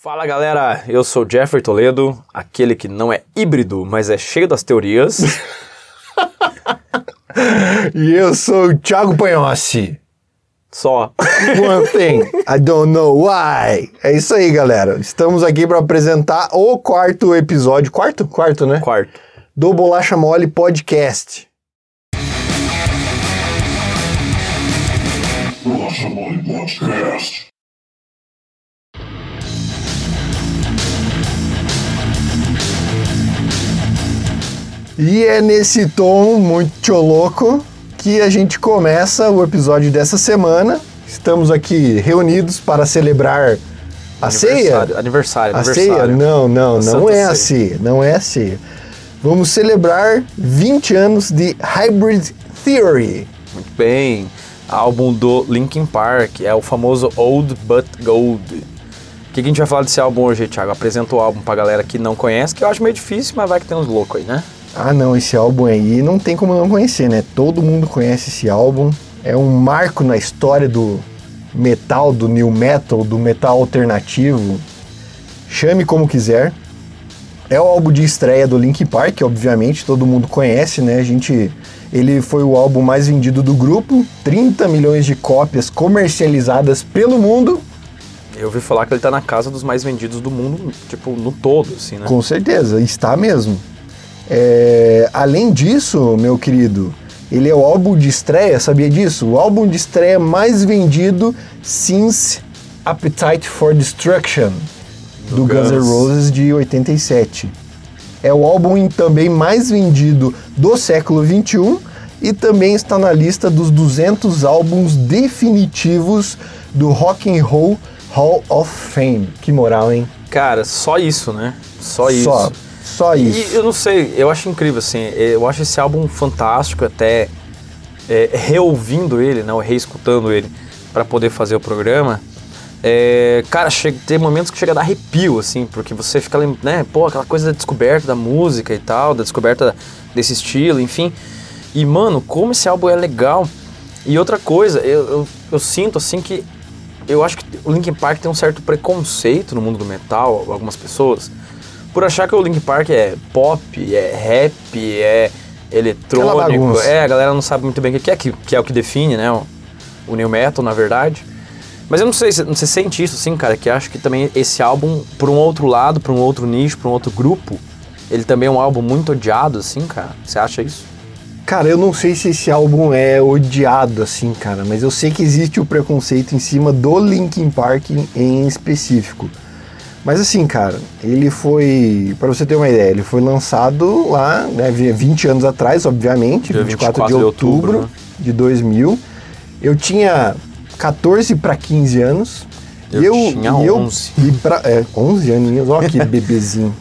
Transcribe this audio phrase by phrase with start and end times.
[0.00, 4.62] Fala galera, eu sou Jeffrey Toledo, aquele que não é híbrido, mas é cheio das
[4.62, 5.18] teorias.
[7.94, 10.00] E eu sou o Thiago Panhossi.
[10.72, 11.12] Só.
[11.62, 13.92] One thing, I don't know why.
[14.02, 14.98] É isso aí, galera.
[14.98, 17.92] Estamos aqui para apresentar o quarto episódio.
[17.92, 18.26] Quarto?
[18.26, 18.80] Quarto, né?
[18.80, 19.20] Quarto.
[19.56, 21.46] Do Bolacha Mole Podcast.
[25.64, 27.47] Bolacha Mole Podcast.
[34.98, 37.64] E é nesse tom muito louco
[37.96, 40.80] que a gente começa o episódio dessa semana.
[41.06, 43.56] Estamos aqui reunidos para celebrar
[44.20, 44.52] a ceia.
[44.80, 45.92] Aniversário, Aniversário, A aniversário.
[45.94, 46.06] ceia?
[46.08, 47.68] Não, não, A não é a Ceia.
[47.68, 48.58] ceia, não é a ceia.
[49.22, 52.30] Vamos celebrar 20 anos de Hybrid
[52.64, 53.26] Theory.
[53.54, 54.28] Muito bem.
[54.68, 58.42] Álbum do Linkin Park, é o famoso Old But Gold.
[58.54, 60.72] O que, que a gente vai falar desse álbum hoje, Thiago?
[60.72, 63.60] Apresenta o álbum pra galera que não conhece, que eu acho meio difícil, mas vai
[63.60, 64.42] que tem uns loucos aí, né?
[64.80, 67.24] Ah, não, esse álbum aí não tem como não conhecer, né?
[67.34, 68.92] Todo mundo conhece esse álbum.
[69.24, 71.00] É um marco na história do
[71.52, 74.60] metal, do new metal, do metal alternativo.
[75.48, 76.52] Chame como quiser.
[77.50, 81.00] É o álbum de estreia do Linkin Park, obviamente, todo mundo conhece, né?
[81.00, 81.50] A gente
[81.92, 87.60] ele foi o álbum mais vendido do grupo, 30 milhões de cópias comercializadas pelo mundo.
[88.36, 91.32] Eu ouvi falar que ele tá na casa dos mais vendidos do mundo, tipo, no
[91.32, 92.06] todo, assim, né?
[92.06, 93.58] Com certeza, está mesmo.
[94.30, 96.94] É, além disso, meu querido,
[97.30, 99.26] ele é o álbum de estreia, sabia disso?
[99.26, 102.40] O álbum de estreia mais vendido since
[102.84, 104.50] Appetite for Destruction,
[105.30, 105.78] do, Guns N'.
[105.78, 107.50] Roses de 87.
[108.22, 111.78] É o álbum também mais vendido do século 21
[112.20, 116.36] e também está na lista dos 200 álbuns definitivos
[116.74, 117.78] do Rock and Roll
[118.10, 119.28] Hall of Fame.
[119.40, 120.08] Que moral, hein?
[120.30, 121.54] Cara, só isso, né?
[121.80, 122.24] Só isso.
[122.96, 123.52] Só, isso.
[123.52, 127.28] E eu não sei, eu acho incrível, assim, eu acho esse álbum fantástico, até
[128.08, 130.50] é, reouvindo ele, né, ou reescutando ele
[130.92, 132.20] para poder fazer o programa.
[132.82, 136.84] É, cara, chega, tem momentos que chega a dar arrepio, assim, porque você fica, né,
[136.92, 139.74] pô, aquela coisa da descoberta da música e tal, da descoberta
[140.14, 141.12] desse estilo, enfim.
[141.74, 143.48] E, mano, como esse álbum é legal.
[144.06, 146.44] E outra coisa, eu, eu, eu sinto, assim, que
[147.06, 150.76] eu acho que o Linkin Park tem um certo preconceito no mundo do metal, algumas
[150.76, 151.30] pessoas,
[151.98, 153.60] por achar que o Linkin Park é pop,
[153.92, 155.32] é rap, é
[155.68, 156.78] eletrônico.
[156.82, 158.72] É, a galera não sabe muito bem o que é, que, que é o que
[158.72, 159.32] define, né?
[159.32, 159.44] O,
[160.06, 161.24] o new metal, na verdade.
[161.88, 164.62] Mas eu não sei, se você sente isso, assim, cara, que acho que também esse
[164.62, 167.58] álbum, por um outro lado, por um outro nicho, por um outro grupo,
[168.08, 170.10] ele também é um álbum muito odiado, assim, cara.
[170.24, 170.84] Você acha isso?
[171.44, 175.20] Cara, eu não sei se esse álbum é odiado assim, cara, mas eu sei que
[175.20, 179.28] existe o preconceito em cima do Linkin Park em específico.
[180.04, 184.70] Mas assim, cara, ele foi, Pra você ter uma ideia, ele foi lançado lá, né,
[184.70, 187.88] 20 anos atrás, obviamente, Dia 24, 24 de de outubro, outubro, né?
[188.18, 188.98] de 2000.
[189.60, 190.34] Eu tinha
[190.78, 192.46] 14 para 15 anos.
[192.92, 194.12] Eu e tinha e 11.
[194.18, 196.74] e pra, é, 11 aninhos, ó que bebezinho.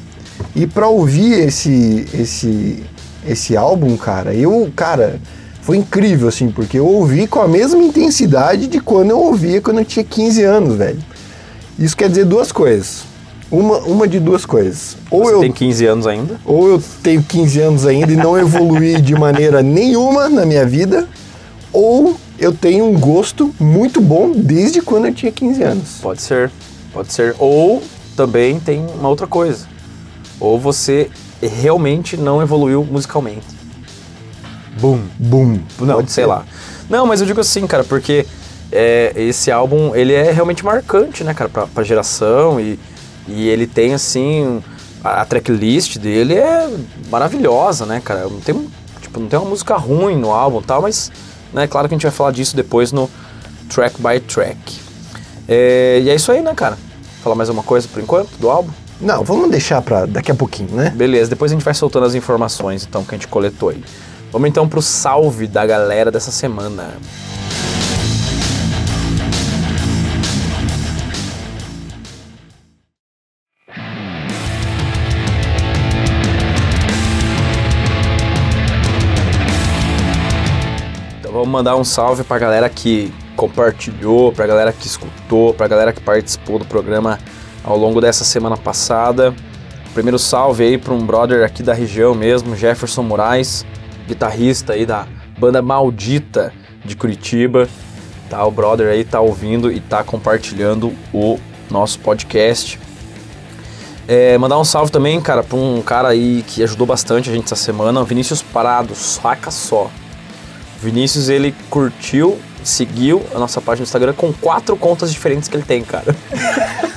[0.56, 2.84] E pra ouvir esse, esse,
[3.28, 5.20] esse álbum, cara, eu, cara,
[5.62, 9.80] foi incrível, assim, porque eu ouvi com a mesma intensidade de quando eu ouvia quando
[9.80, 11.00] eu tinha 15 anos, velho.
[11.78, 13.04] Isso quer dizer duas coisas.
[13.50, 14.98] Uma, uma de duas coisas.
[15.10, 16.40] Ou Você eu, tem 15 anos ainda?
[16.46, 21.08] ou eu tenho 15 anos ainda e não evoluí de maneira nenhuma na minha vida,
[21.72, 25.90] ou eu tenho um gosto muito bom desde quando eu tinha 15 anos.
[26.02, 26.52] Pode ser,
[26.94, 27.36] pode ser.
[27.40, 27.82] Ou
[28.18, 29.66] também tem uma outra coisa.
[30.40, 31.10] Ou você
[31.42, 33.46] realmente não evoluiu musicalmente.
[34.80, 35.02] Boom.
[35.18, 35.60] Boom.
[35.80, 36.28] Não, Pode sei ser.
[36.30, 36.46] lá.
[36.90, 38.26] Não, mas eu digo assim, cara, porque
[38.72, 42.78] é, esse álbum, ele é realmente marcante, né, cara, pra, pra geração e,
[43.28, 44.62] e ele tem, assim,
[45.04, 46.70] a, tracklist dele é
[47.10, 48.28] maravilhosa, né, cara.
[48.28, 48.68] Não tem,
[49.02, 51.12] tipo, não tem uma música ruim no álbum e tal, mas,
[51.54, 53.10] né, claro que a gente vai falar disso depois no
[53.70, 54.80] track by track.
[55.48, 56.78] É, e é isso aí, né, cara?
[57.24, 58.72] Falar mais alguma coisa por enquanto do álbum?
[59.00, 60.90] Não, vamos deixar pra daqui a pouquinho, né?
[60.90, 63.84] Beleza, depois a gente vai soltando as informações então que a gente coletou aí.
[64.32, 66.96] Vamos então pro salve da galera dessa semana.
[81.48, 86.02] Vamos mandar um salve pra galera que compartilhou, pra galera que escutou, pra galera que
[86.02, 87.18] participou do programa
[87.64, 89.34] ao longo dessa semana passada.
[89.94, 93.66] Primeiro salve aí para um brother aqui da região mesmo, Jefferson Moraes,
[94.06, 95.08] guitarrista aí da
[95.40, 96.52] banda Maldita
[96.84, 97.70] de Curitiba.
[98.30, 101.40] Tá, o brother aí tá ouvindo e tá compartilhando o
[101.72, 102.78] nosso podcast.
[104.06, 107.46] É, mandar um salve também, cara, pra um cara aí que ajudou bastante a gente
[107.46, 109.90] essa semana, Vinícius Prado, saca só.
[110.82, 115.64] Vinícius, ele curtiu, seguiu a nossa página no Instagram com quatro contas diferentes que ele
[115.64, 116.16] tem, cara.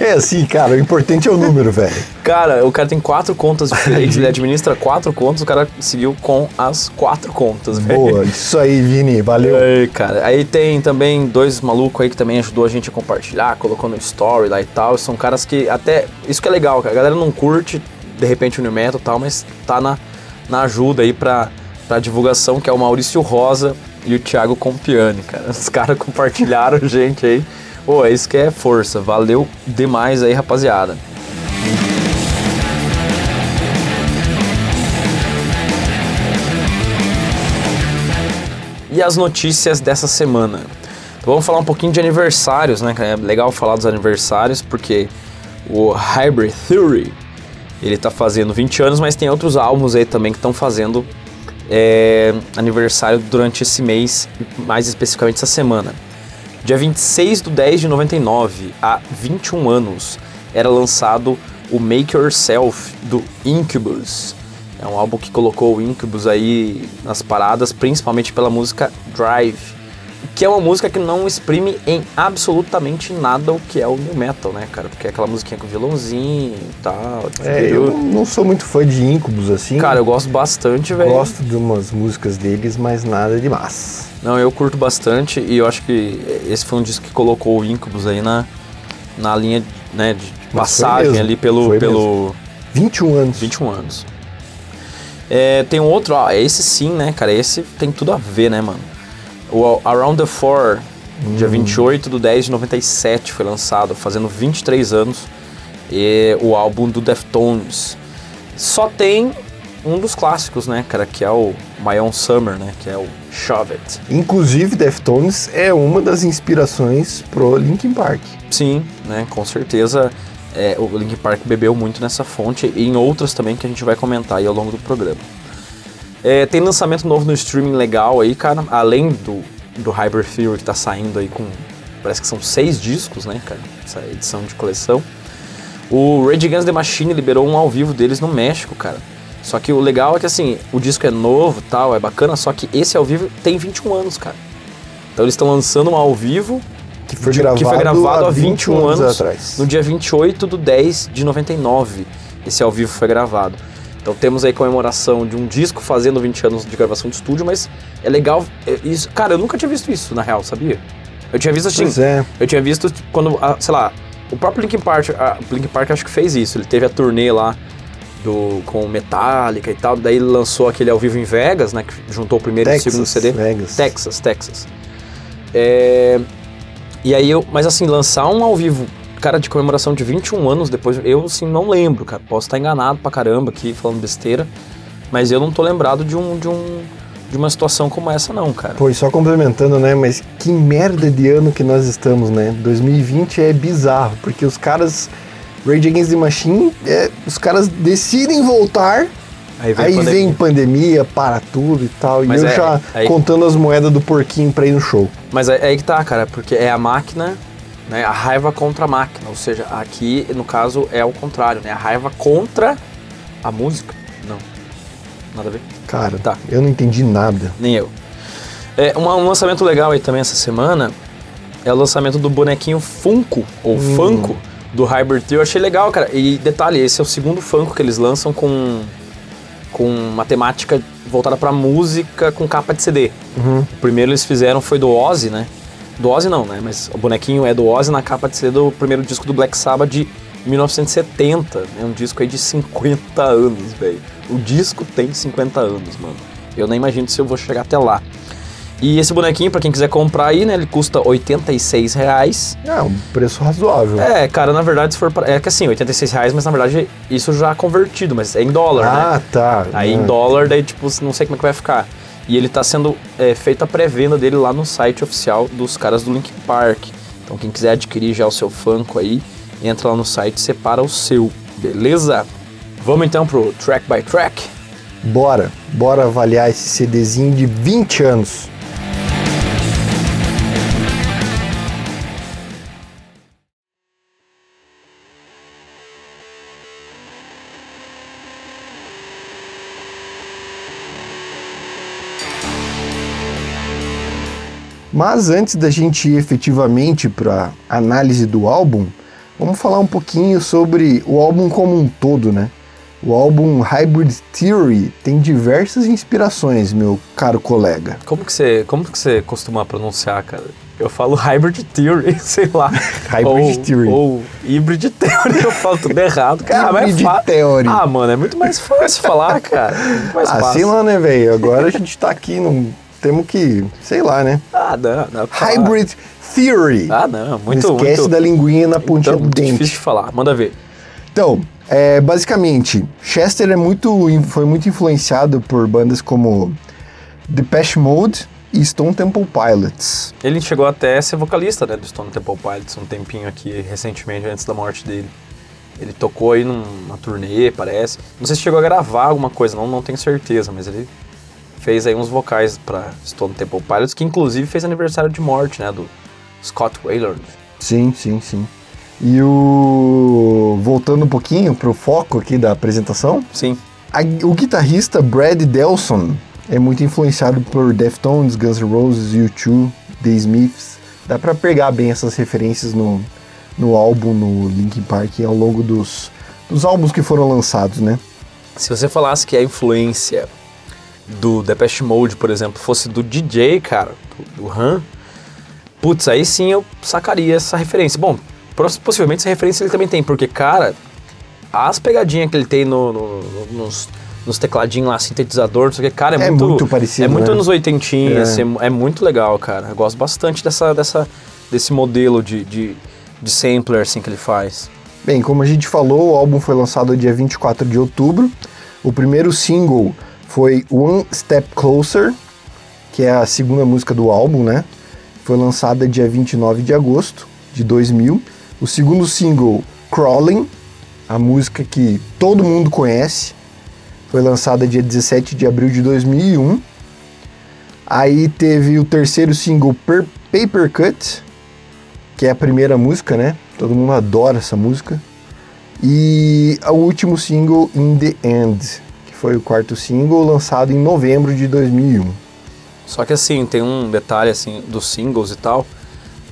[0.00, 1.94] É assim, cara, o importante é o número, velho.
[2.22, 6.48] Cara, o cara tem quatro contas diferentes, ele administra quatro contas, o cara seguiu com
[6.56, 7.98] as quatro contas, velho.
[7.98, 9.56] Boa, isso aí, Vini, valeu.
[9.56, 10.24] Aí, cara.
[10.24, 13.96] Aí tem também dois malucos aí que também ajudou a gente a compartilhar, colocou no
[13.96, 14.98] story lá e tal.
[14.98, 16.06] São caras que até.
[16.28, 16.92] Isso que é legal, cara.
[16.92, 17.80] A galera não curte,
[18.18, 19.98] de repente, o New Metal e tal, mas tá na,
[20.48, 21.50] na ajuda aí pra,
[21.86, 25.50] pra divulgação, que é o Maurício Rosa e o Thiago Compiani, cara.
[25.50, 27.44] Os caras compartilharam gente aí.
[27.84, 29.00] Pô, é isso que é força.
[29.00, 30.96] Valeu demais aí, rapaziada.
[38.90, 40.62] E as notícias dessa semana?
[41.18, 42.94] Então, vamos falar um pouquinho de aniversários, né?
[42.98, 45.06] É legal falar dos aniversários porque
[45.68, 47.12] o Hybrid Theory
[47.82, 51.04] ele tá fazendo 20 anos, mas tem outros álbuns aí também que estão fazendo
[51.70, 54.28] é, aniversário durante esse mês,
[54.58, 55.94] mais especificamente essa semana.
[56.64, 60.18] Dia 26 de 10 de 99, há 21 anos,
[60.52, 61.38] era lançado
[61.70, 64.34] o Make Yourself do Incubus.
[64.80, 69.75] É um álbum que colocou o Incubus aí nas paradas, principalmente pela música Drive,
[70.34, 74.14] que é uma música que não exprime em absolutamente nada o que é o new
[74.14, 74.88] metal, né, cara?
[74.88, 77.30] Porque é aquela musiquinha com violãozinho e tal.
[77.44, 79.78] É, eu não sou muito fã de Incubus, assim.
[79.78, 81.10] Cara, eu gosto bastante, velho.
[81.10, 84.06] Gosto de umas músicas deles, mas nada demais.
[84.22, 87.64] Não, eu curto bastante e eu acho que esse foi um disco que colocou o
[87.64, 88.44] Incubus aí na,
[89.18, 89.62] na linha
[89.94, 92.34] né, de passagem ali pelo, foi pelo
[92.72, 93.38] 21 anos.
[93.38, 94.06] 21 anos.
[95.28, 97.32] É, tem um outro, ó, esse sim, né, cara?
[97.32, 98.95] Esse tem tudo a ver, né, mano?
[99.50, 100.80] O Around the Four,
[101.36, 105.24] dia 28 do 10 de 97, foi lançado, fazendo 23 anos.
[105.90, 107.96] E o álbum do Deftones.
[108.56, 109.32] Só tem
[109.84, 111.06] um dos clássicos, né, cara?
[111.06, 112.72] Que é o My Own Summer, né?
[112.80, 114.00] Que é o Shove It.
[114.10, 118.20] Inclusive, Deftones é uma das inspirações pro Linkin Park.
[118.50, 119.26] Sim, né?
[119.30, 120.10] Com certeza
[120.56, 123.84] é, o Linkin Park bebeu muito nessa fonte e em outras também que a gente
[123.84, 125.20] vai comentar aí ao longo do programa.
[126.28, 128.64] É, tem lançamento novo no streaming legal aí, cara.
[128.68, 129.44] Além do,
[129.78, 131.46] do Hyper Theory que tá saindo aí com.
[132.02, 133.60] Parece que são seis discos, né, cara?
[133.84, 135.00] Essa edição de coleção.
[135.88, 138.98] O Rage Against the Machine liberou um ao vivo deles no México, cara.
[139.40, 142.52] Só que o legal é que assim, o disco é novo tal, é bacana, só
[142.52, 144.34] que esse ao vivo tem 21 anos, cara.
[145.12, 146.60] Então eles estão lançando um ao vivo
[147.06, 149.54] Que foi, de- gravado, que foi gravado há 21 anos, atrás.
[149.58, 152.04] no dia 28 do 10 de 99.
[152.44, 153.54] Esse ao vivo foi gravado.
[154.06, 157.68] Então temos aí comemoração de um disco fazendo 20 anos de gravação de estúdio, mas
[158.04, 158.46] é legal.
[158.64, 160.78] é, isso, cara, eu nunca tinha visto isso, na real, sabia?
[161.32, 161.82] Eu tinha visto assim.
[161.82, 162.24] Pois é.
[162.38, 163.92] Eu tinha visto tipo, quando, ah, sei lá,
[164.30, 166.56] o próprio Linkin Park, a, o Linkin Park acho que fez isso.
[166.56, 167.56] Ele teve a turnê lá
[168.22, 171.82] do, com Metallica e tal, daí ele lançou aquele ao vivo em Vegas, né?
[171.82, 173.32] Que juntou o primeiro e o Texas, segundo CD.
[173.32, 173.74] Vegas.
[173.74, 174.68] Texas, Texas.
[175.52, 176.20] É,
[177.02, 178.86] e aí eu, mas assim, lançar um ao vivo,
[179.26, 182.22] cara, de comemoração de 21 anos depois, eu assim não lembro, cara.
[182.28, 184.46] Posso estar enganado pra caramba aqui falando besteira,
[185.10, 186.82] mas eu não tô lembrado de um de um
[187.28, 188.74] de uma situação como essa não, cara.
[188.74, 189.96] Pô, e só complementando, né?
[189.96, 192.54] Mas que merda de ano que nós estamos, né?
[192.60, 195.10] 2020 é bizarro, porque os caras.
[195.66, 199.08] Rage Against the Machine, é, os caras decidem voltar,
[199.58, 202.24] Aí aí a vem pandemia, para tudo e tal.
[202.24, 205.08] Mas e eu é- já aí- contando as moedas do porquinho pra ir no show.
[205.32, 207.36] Mas é, é aí que tá, cara, porque é a máquina,
[207.88, 208.04] né?
[208.04, 209.28] A raiva contra a máquina.
[209.28, 211.70] Ou seja, aqui, no caso, é o contrário, né?
[211.70, 212.76] A raiva contra
[213.42, 213.94] a música.
[214.28, 214.38] Não.
[215.34, 215.60] Nada a ver.
[215.86, 216.36] Cara, Tá.
[216.48, 217.52] eu não entendi nada.
[217.60, 217.88] Nem eu.
[218.76, 220.90] É, uma- um lançamento legal aí também essa semana
[221.64, 224.36] é o lançamento do bonequinho Funko, ou Funko,
[224.74, 225.36] do Hybrid Theory.
[225.36, 226.10] Eu achei legal, cara.
[226.12, 228.82] E detalhe, esse é o segundo Funko que eles lançam com,
[229.72, 233.10] com uma temática voltada pra música com capa de CD.
[233.36, 233.60] Uhum.
[233.60, 235.46] O primeiro eles fizeram foi do Ozzy, né?
[235.98, 236.60] Do Ozzy não, né?
[236.62, 239.56] Mas o bonequinho é do Ozzy na capa de CD do primeiro disco do Black
[239.56, 240.06] Sabbath de
[240.44, 241.64] 1970.
[241.80, 244.00] É um disco aí de 50 anos, velho.
[244.28, 246.16] O disco tem 50 anos, mano.
[246.56, 248.02] Eu nem imagino se eu vou chegar até lá.
[248.82, 250.52] E esse bonequinho, pra quem quiser comprar aí, né?
[250.52, 252.58] Ele custa 86 reais.
[252.62, 253.98] É, um preço razoável.
[253.98, 255.26] É, cara, na verdade, se for pra...
[255.30, 258.84] É que assim, 86 reais, mas na verdade isso já convertido, mas é em dólar,
[258.84, 258.90] né?
[259.02, 259.66] ah, tá.
[259.72, 261.88] Aí Ah, em dólar, daí tipo, não sei como é que vai ficar.
[262.28, 266.02] E ele tá sendo é, feita a pré-venda dele lá no site oficial dos caras
[266.02, 266.88] do Linkin Park.
[267.24, 269.22] Então quem quiser adquirir já o seu Funko aí,
[269.62, 272.26] entra lá no site e separa o seu, beleza?
[272.84, 274.42] Vamos então pro track by track.
[275.04, 278.48] Bora, bora avaliar esse CDzinho de 20 anos.
[294.96, 298.86] Mas antes da gente ir efetivamente para análise do álbum,
[299.38, 302.50] vamos falar um pouquinho sobre o álbum como um todo, né?
[303.02, 307.98] O álbum Hybrid Theory tem diversas inspirações, meu caro colega.
[308.06, 310.44] Como que você, como que você costuma pronunciar, cara?
[310.80, 312.68] Eu falo Hybrid Theory, sei lá.
[313.10, 313.88] Hybrid ou, Theory.
[313.90, 316.42] Ou Hybrid Theory, eu falo tudo errado.
[316.42, 317.68] Cara, mas é Hybrid fa- Theory.
[317.68, 319.76] Ah, mano, é muito mais fácil falar, cara.
[319.76, 320.68] Muito mais Ah, sei fácil.
[320.68, 321.34] lá, né, velho?
[321.34, 322.66] Agora a gente tá aqui, não
[323.06, 324.40] temos que, sei lá, né?
[324.52, 325.28] Ah, não, não.
[325.30, 325.90] Hybrid
[326.34, 326.88] Theory.
[326.90, 329.52] Ah, não, muito, não esquece muito, da linguinha na pontinha então, do dente.
[329.52, 330.10] difícil de falar.
[330.12, 330.52] Manda ver.
[331.12, 336.52] Então, é, basicamente, Chester é muito, foi muito influenciado por bandas como
[337.28, 340.12] Depeche Mode e Stone Temple Pilots.
[340.22, 344.26] Ele chegou até a ser vocalista né, do Stone Temple Pilots um tempinho aqui, recentemente,
[344.26, 345.08] antes da morte dele.
[345.80, 347.98] Ele tocou aí num- numa turnê, parece.
[348.18, 350.88] Não sei se chegou a gravar alguma coisa, não, não tenho certeza, mas ele
[351.66, 355.72] fez aí uns vocais pra Stone Temple Pilots, que inclusive fez aniversário de morte, né,
[355.72, 355.84] do
[356.40, 357.20] Scott Waylord.
[357.58, 358.46] Sim, sim, sim.
[359.00, 360.60] E o.
[360.62, 363.58] Voltando um pouquinho pro foco aqui da apresentação, Sim,
[363.92, 366.14] a- o guitarrista Brad Delson
[366.48, 369.68] é muito influenciado por Deftones, Guns N' Roses, U2,
[370.04, 370.76] The Smiths.
[371.08, 373.00] Dá pra pegar bem essas referências no,
[373.58, 376.12] no álbum, no Linkin Park, ao longo dos,
[376.48, 377.98] dos álbuns que foram lançados, né?
[378.56, 380.26] se você falasse que a influência
[381.08, 383.92] do Depeche Mode, por exemplo, fosse do DJ, cara,
[384.36, 384.82] do, do Han,
[385.80, 387.98] putz, aí sim eu sacaria essa referência.
[387.98, 388.18] Bom,
[388.54, 390.74] poss- possivelmente essa referência ele também tem, porque, cara,
[391.52, 393.88] as pegadinhas que ele tem no, no- no- nos,
[394.26, 397.08] nos tecladinhos lá, sintetizador, não sei o que, cara, é, É muito, muito parecido, É
[397.08, 397.32] muito né?
[397.34, 397.84] anos 80,
[398.18, 398.22] É.
[398.22, 399.68] assim, é, muito legal, cara.
[399.68, 401.08] Eu gosto bastante dessa, dessa,
[401.50, 402.76] desse modelo de, de,
[403.22, 404.68] de sampler, assim, que ele faz.
[405.04, 408.28] Bem, como a gente falou, o álbum foi lançado dia 24 de outubro.
[408.82, 409.94] O primeiro single
[410.28, 412.12] foi One Step Closer,
[412.92, 414.64] que é a segunda música do álbum, né?
[415.24, 418.20] Foi lançada dia 29 de agosto de 2000.
[418.60, 420.48] O segundo single, Crawling,
[421.08, 423.34] a música que todo mundo conhece,
[424.10, 426.60] foi lançada dia 17 de abril de 2001.
[427.86, 431.22] Aí teve o terceiro single, Per- Paper Cut,
[432.16, 433.36] que é a primeira música, né?
[433.58, 435.00] Todo mundo adora essa música.
[435.82, 438.82] E o último single, In the End,
[439.20, 442.10] foi o quarto single, lançado em novembro de 2001.
[442.86, 445.66] Só que assim, tem um detalhe assim dos singles e tal.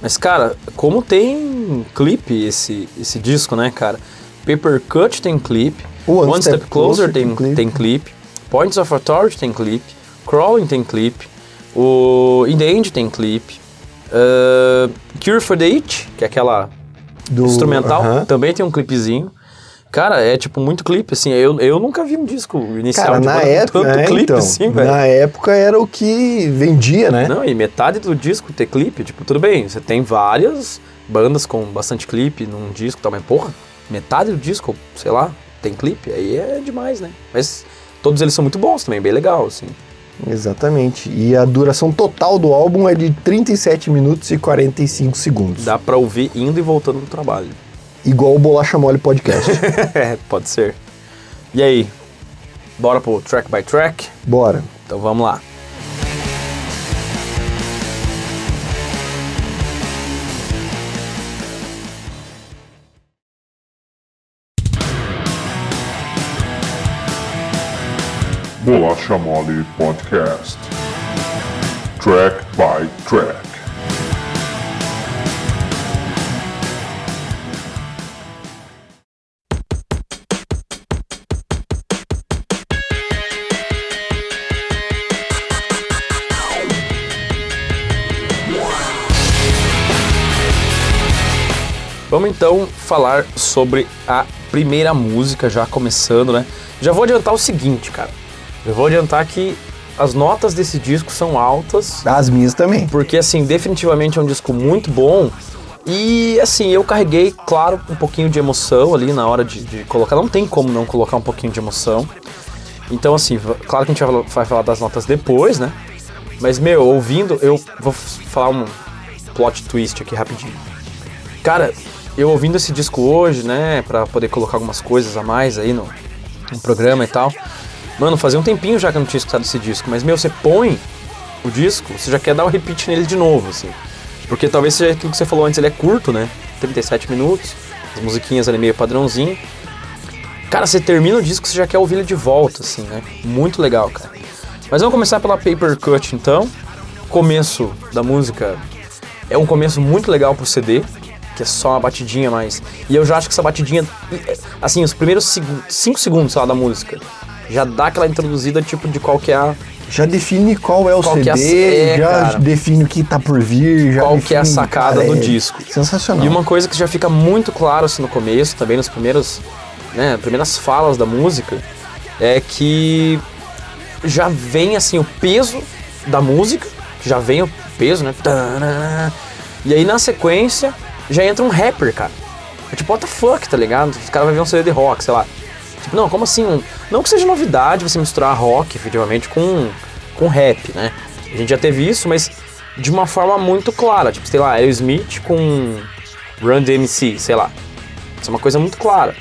[0.03, 3.99] Mas cara, como tem clipe esse, esse disco, né, cara?
[4.47, 7.57] Paper Cut tem clipe, O One, Step, Closer, tem, clipe.
[7.57, 8.12] tem clipe,
[8.50, 9.95] Points of Authority tem clipe,
[10.26, 11.26] Crawling tem clipe,
[11.75, 13.59] o In the End tem clipe,
[14.12, 16.69] uh, Cure for the Itch, que é aquela
[17.31, 18.25] Do- instrumental, Aham.
[18.26, 19.31] também tem um clipezinho.
[19.95, 21.31] Cara, é tipo muito clipe, assim.
[21.31, 24.05] Eu, eu nunca vi um disco inicial Cara, de na banda com época, tanto é,
[24.05, 24.91] clipe então, assim, velho.
[24.91, 27.29] na época era o que vendia, né?
[27.29, 31.63] Não, e metade do disco ter clipe, tipo, tudo bem, você tem várias bandas com
[31.67, 33.55] bastante clipe num disco e tal, mas porra,
[33.89, 35.31] metade do disco, sei lá,
[35.63, 37.13] tem clipe, aí é demais, né?
[37.33, 37.65] Mas
[38.03, 39.67] todos eles são muito bons também, bem legal, assim.
[40.29, 41.09] Exatamente.
[41.09, 45.65] E a duração total do álbum é de 37 minutos e 45 segundos.
[45.65, 47.51] Dá pra ouvir indo e voltando do trabalho.
[48.04, 49.50] Igual o Bolacha Mole Podcast.
[49.94, 50.75] É, pode ser.
[51.54, 51.88] E aí,
[52.78, 54.08] bora pro track by track?
[54.25, 54.62] Bora.
[54.84, 55.40] Então vamos lá.
[68.64, 70.58] Bolacha Mole Podcast.
[72.00, 73.44] Track by track.
[92.14, 96.47] Vamos então falar sobre a primeira música, já começando, né?
[96.80, 98.09] Já vou adiantar o seguinte, cara.
[98.64, 99.59] Eu vou adiantar que
[99.99, 102.87] as notas desse disco são altas, As minhas também.
[102.87, 105.28] porque assim, definitivamente é um disco muito bom.
[105.85, 110.14] E assim, eu carreguei, claro, um pouquinho de emoção ali na hora de, de colocar.
[110.14, 112.09] Não tem como não colocar um pouquinho de emoção.
[112.92, 115.73] Então, assim, claro que a gente vai falar- das notas depois, né?
[116.40, 118.66] Mas, meu, ouvindo, eu vou falar um
[119.35, 120.54] plot twist aqui rapidinho.
[121.42, 121.75] Cara,
[122.16, 125.88] eu ouvindo esse disco hoje, né, pra poder colocar algumas coisas a mais aí no,
[126.52, 127.33] no programa e tal.
[127.99, 130.28] Mano, fazia um tempinho já que eu não tinha escutado esse disco, mas, meu, você
[130.28, 130.78] põe
[131.44, 133.68] o disco, você já quer dar um repeat nele de novo, assim.
[134.28, 136.28] Porque talvez seja aquilo que você falou antes, ele é curto, né?
[136.61, 137.54] 37 minutos,
[137.97, 139.37] as musiquinhas ali meio padrãozinho.
[140.50, 143.02] Cara, você termina o disco, você já quer ouvir ele de volta, assim, né?
[143.25, 144.11] Muito legal, cara.
[144.71, 146.49] Mas vamos começar pela Paper Cut, então,
[147.09, 148.59] começo da música
[149.30, 150.83] é um começo muito legal pro CD,
[151.35, 152.62] que é só uma batidinha mais.
[152.88, 153.85] E eu já acho que essa batidinha,
[154.62, 155.38] assim, os primeiros
[155.69, 156.99] 5 segundos, sei lá, da música,
[157.50, 159.55] já dá aquela introduzida tipo de qual que é a.
[159.91, 162.38] Já define qual é o Qual é CD, é, já cara.
[162.38, 165.17] define o que tá por vir, já Qual que é a define, sacada cara, do
[165.17, 165.62] é disco.
[165.71, 166.25] Sensacional.
[166.25, 169.41] E uma coisa que já fica muito claro assim no começo, também nos primeiros,
[169.95, 171.62] né, primeiras falas da música,
[172.19, 173.21] é que
[174.03, 175.62] já vem assim o peso
[176.07, 176.67] da música,
[177.05, 178.14] já vem o peso, né?
[179.67, 180.75] E aí na sequência
[181.11, 182.11] já entra um rapper, cara.
[182.73, 183.90] É tipo, what the fuck, tá ligado?
[183.90, 185.26] Os caras vão ver um CD de rock, sei lá.
[185.82, 186.62] Tipo, não, como assim?
[186.90, 189.70] Não que seja novidade você misturar rock, efetivamente, com,
[190.16, 190.90] com rap, né?
[191.32, 192.30] A gente já teve isso, mas
[192.76, 194.11] de uma forma muito clara.
[194.11, 195.78] Tipo, sei lá, Aerosmith com
[196.40, 197.50] Run DMC, sei lá.
[198.20, 199.14] Isso é uma coisa muito clara.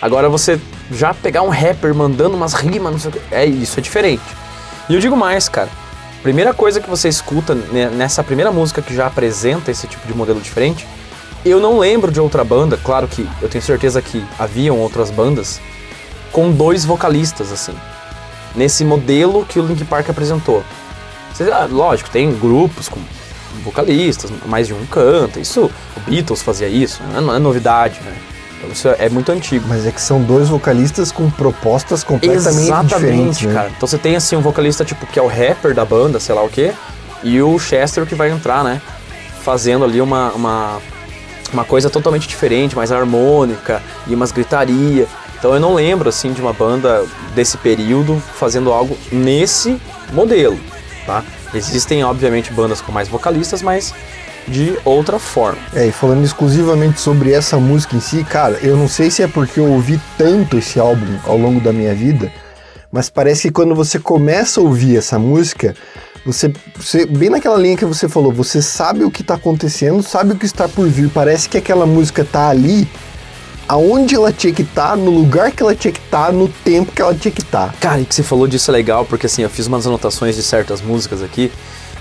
[0.00, 0.58] Agora você
[0.90, 4.22] já pegar um rapper mandando umas rimas, não sei o que, é isso, é diferente.
[4.88, 5.68] E eu digo mais, cara.
[6.22, 10.38] Primeira coisa que você escuta nessa primeira música que já apresenta esse tipo de modelo
[10.38, 10.86] diferente,
[11.44, 15.58] eu não lembro de outra banda, claro que eu tenho certeza que haviam outras bandas
[16.30, 17.74] com dois vocalistas assim,
[18.54, 20.62] nesse modelo que o Link Park apresentou.
[21.52, 23.00] Ah, lógico, tem grupos com
[23.64, 27.20] vocalistas, mais de um canta, isso, o Beatles fazia isso, né?
[27.20, 28.14] não é novidade, né?
[28.68, 29.66] Isso é muito antigo.
[29.68, 32.68] Mas é que são dois vocalistas com propostas completamente diferentes.
[32.68, 33.54] Exatamente, né?
[33.54, 33.72] cara.
[33.76, 36.42] Então você tem assim um vocalista tipo que é o rapper da banda, sei lá
[36.42, 36.72] o quê,
[37.22, 38.80] e o Chester que vai entrar, né?
[39.42, 40.78] Fazendo ali uma, uma,
[41.52, 45.06] uma coisa totalmente diferente, mais harmônica e umas gritaria.
[45.38, 49.80] Então eu não lembro assim de uma banda desse período fazendo algo nesse
[50.12, 50.60] modelo,
[51.06, 51.24] tá?
[51.54, 53.94] Existem obviamente bandas com mais vocalistas, mas
[54.50, 55.58] de outra forma.
[55.74, 59.28] É, e falando exclusivamente sobre essa música em si, cara, eu não sei se é
[59.28, 62.30] porque eu ouvi tanto esse álbum ao longo da minha vida,
[62.92, 65.74] mas parece que quando você começa a ouvir essa música,
[66.26, 70.32] você, você- bem naquela linha que você falou, você sabe o que tá acontecendo, sabe
[70.32, 72.88] o que está por vir, parece que aquela música tá ali
[73.68, 77.00] aonde ela tinha que estar, no lugar que ela tinha que estar, no tempo que
[77.00, 77.72] ela tinha que estar.
[77.80, 80.42] Cara, e que você falou disso é legal, porque assim, eu fiz umas anotações de
[80.42, 81.52] certas músicas aqui,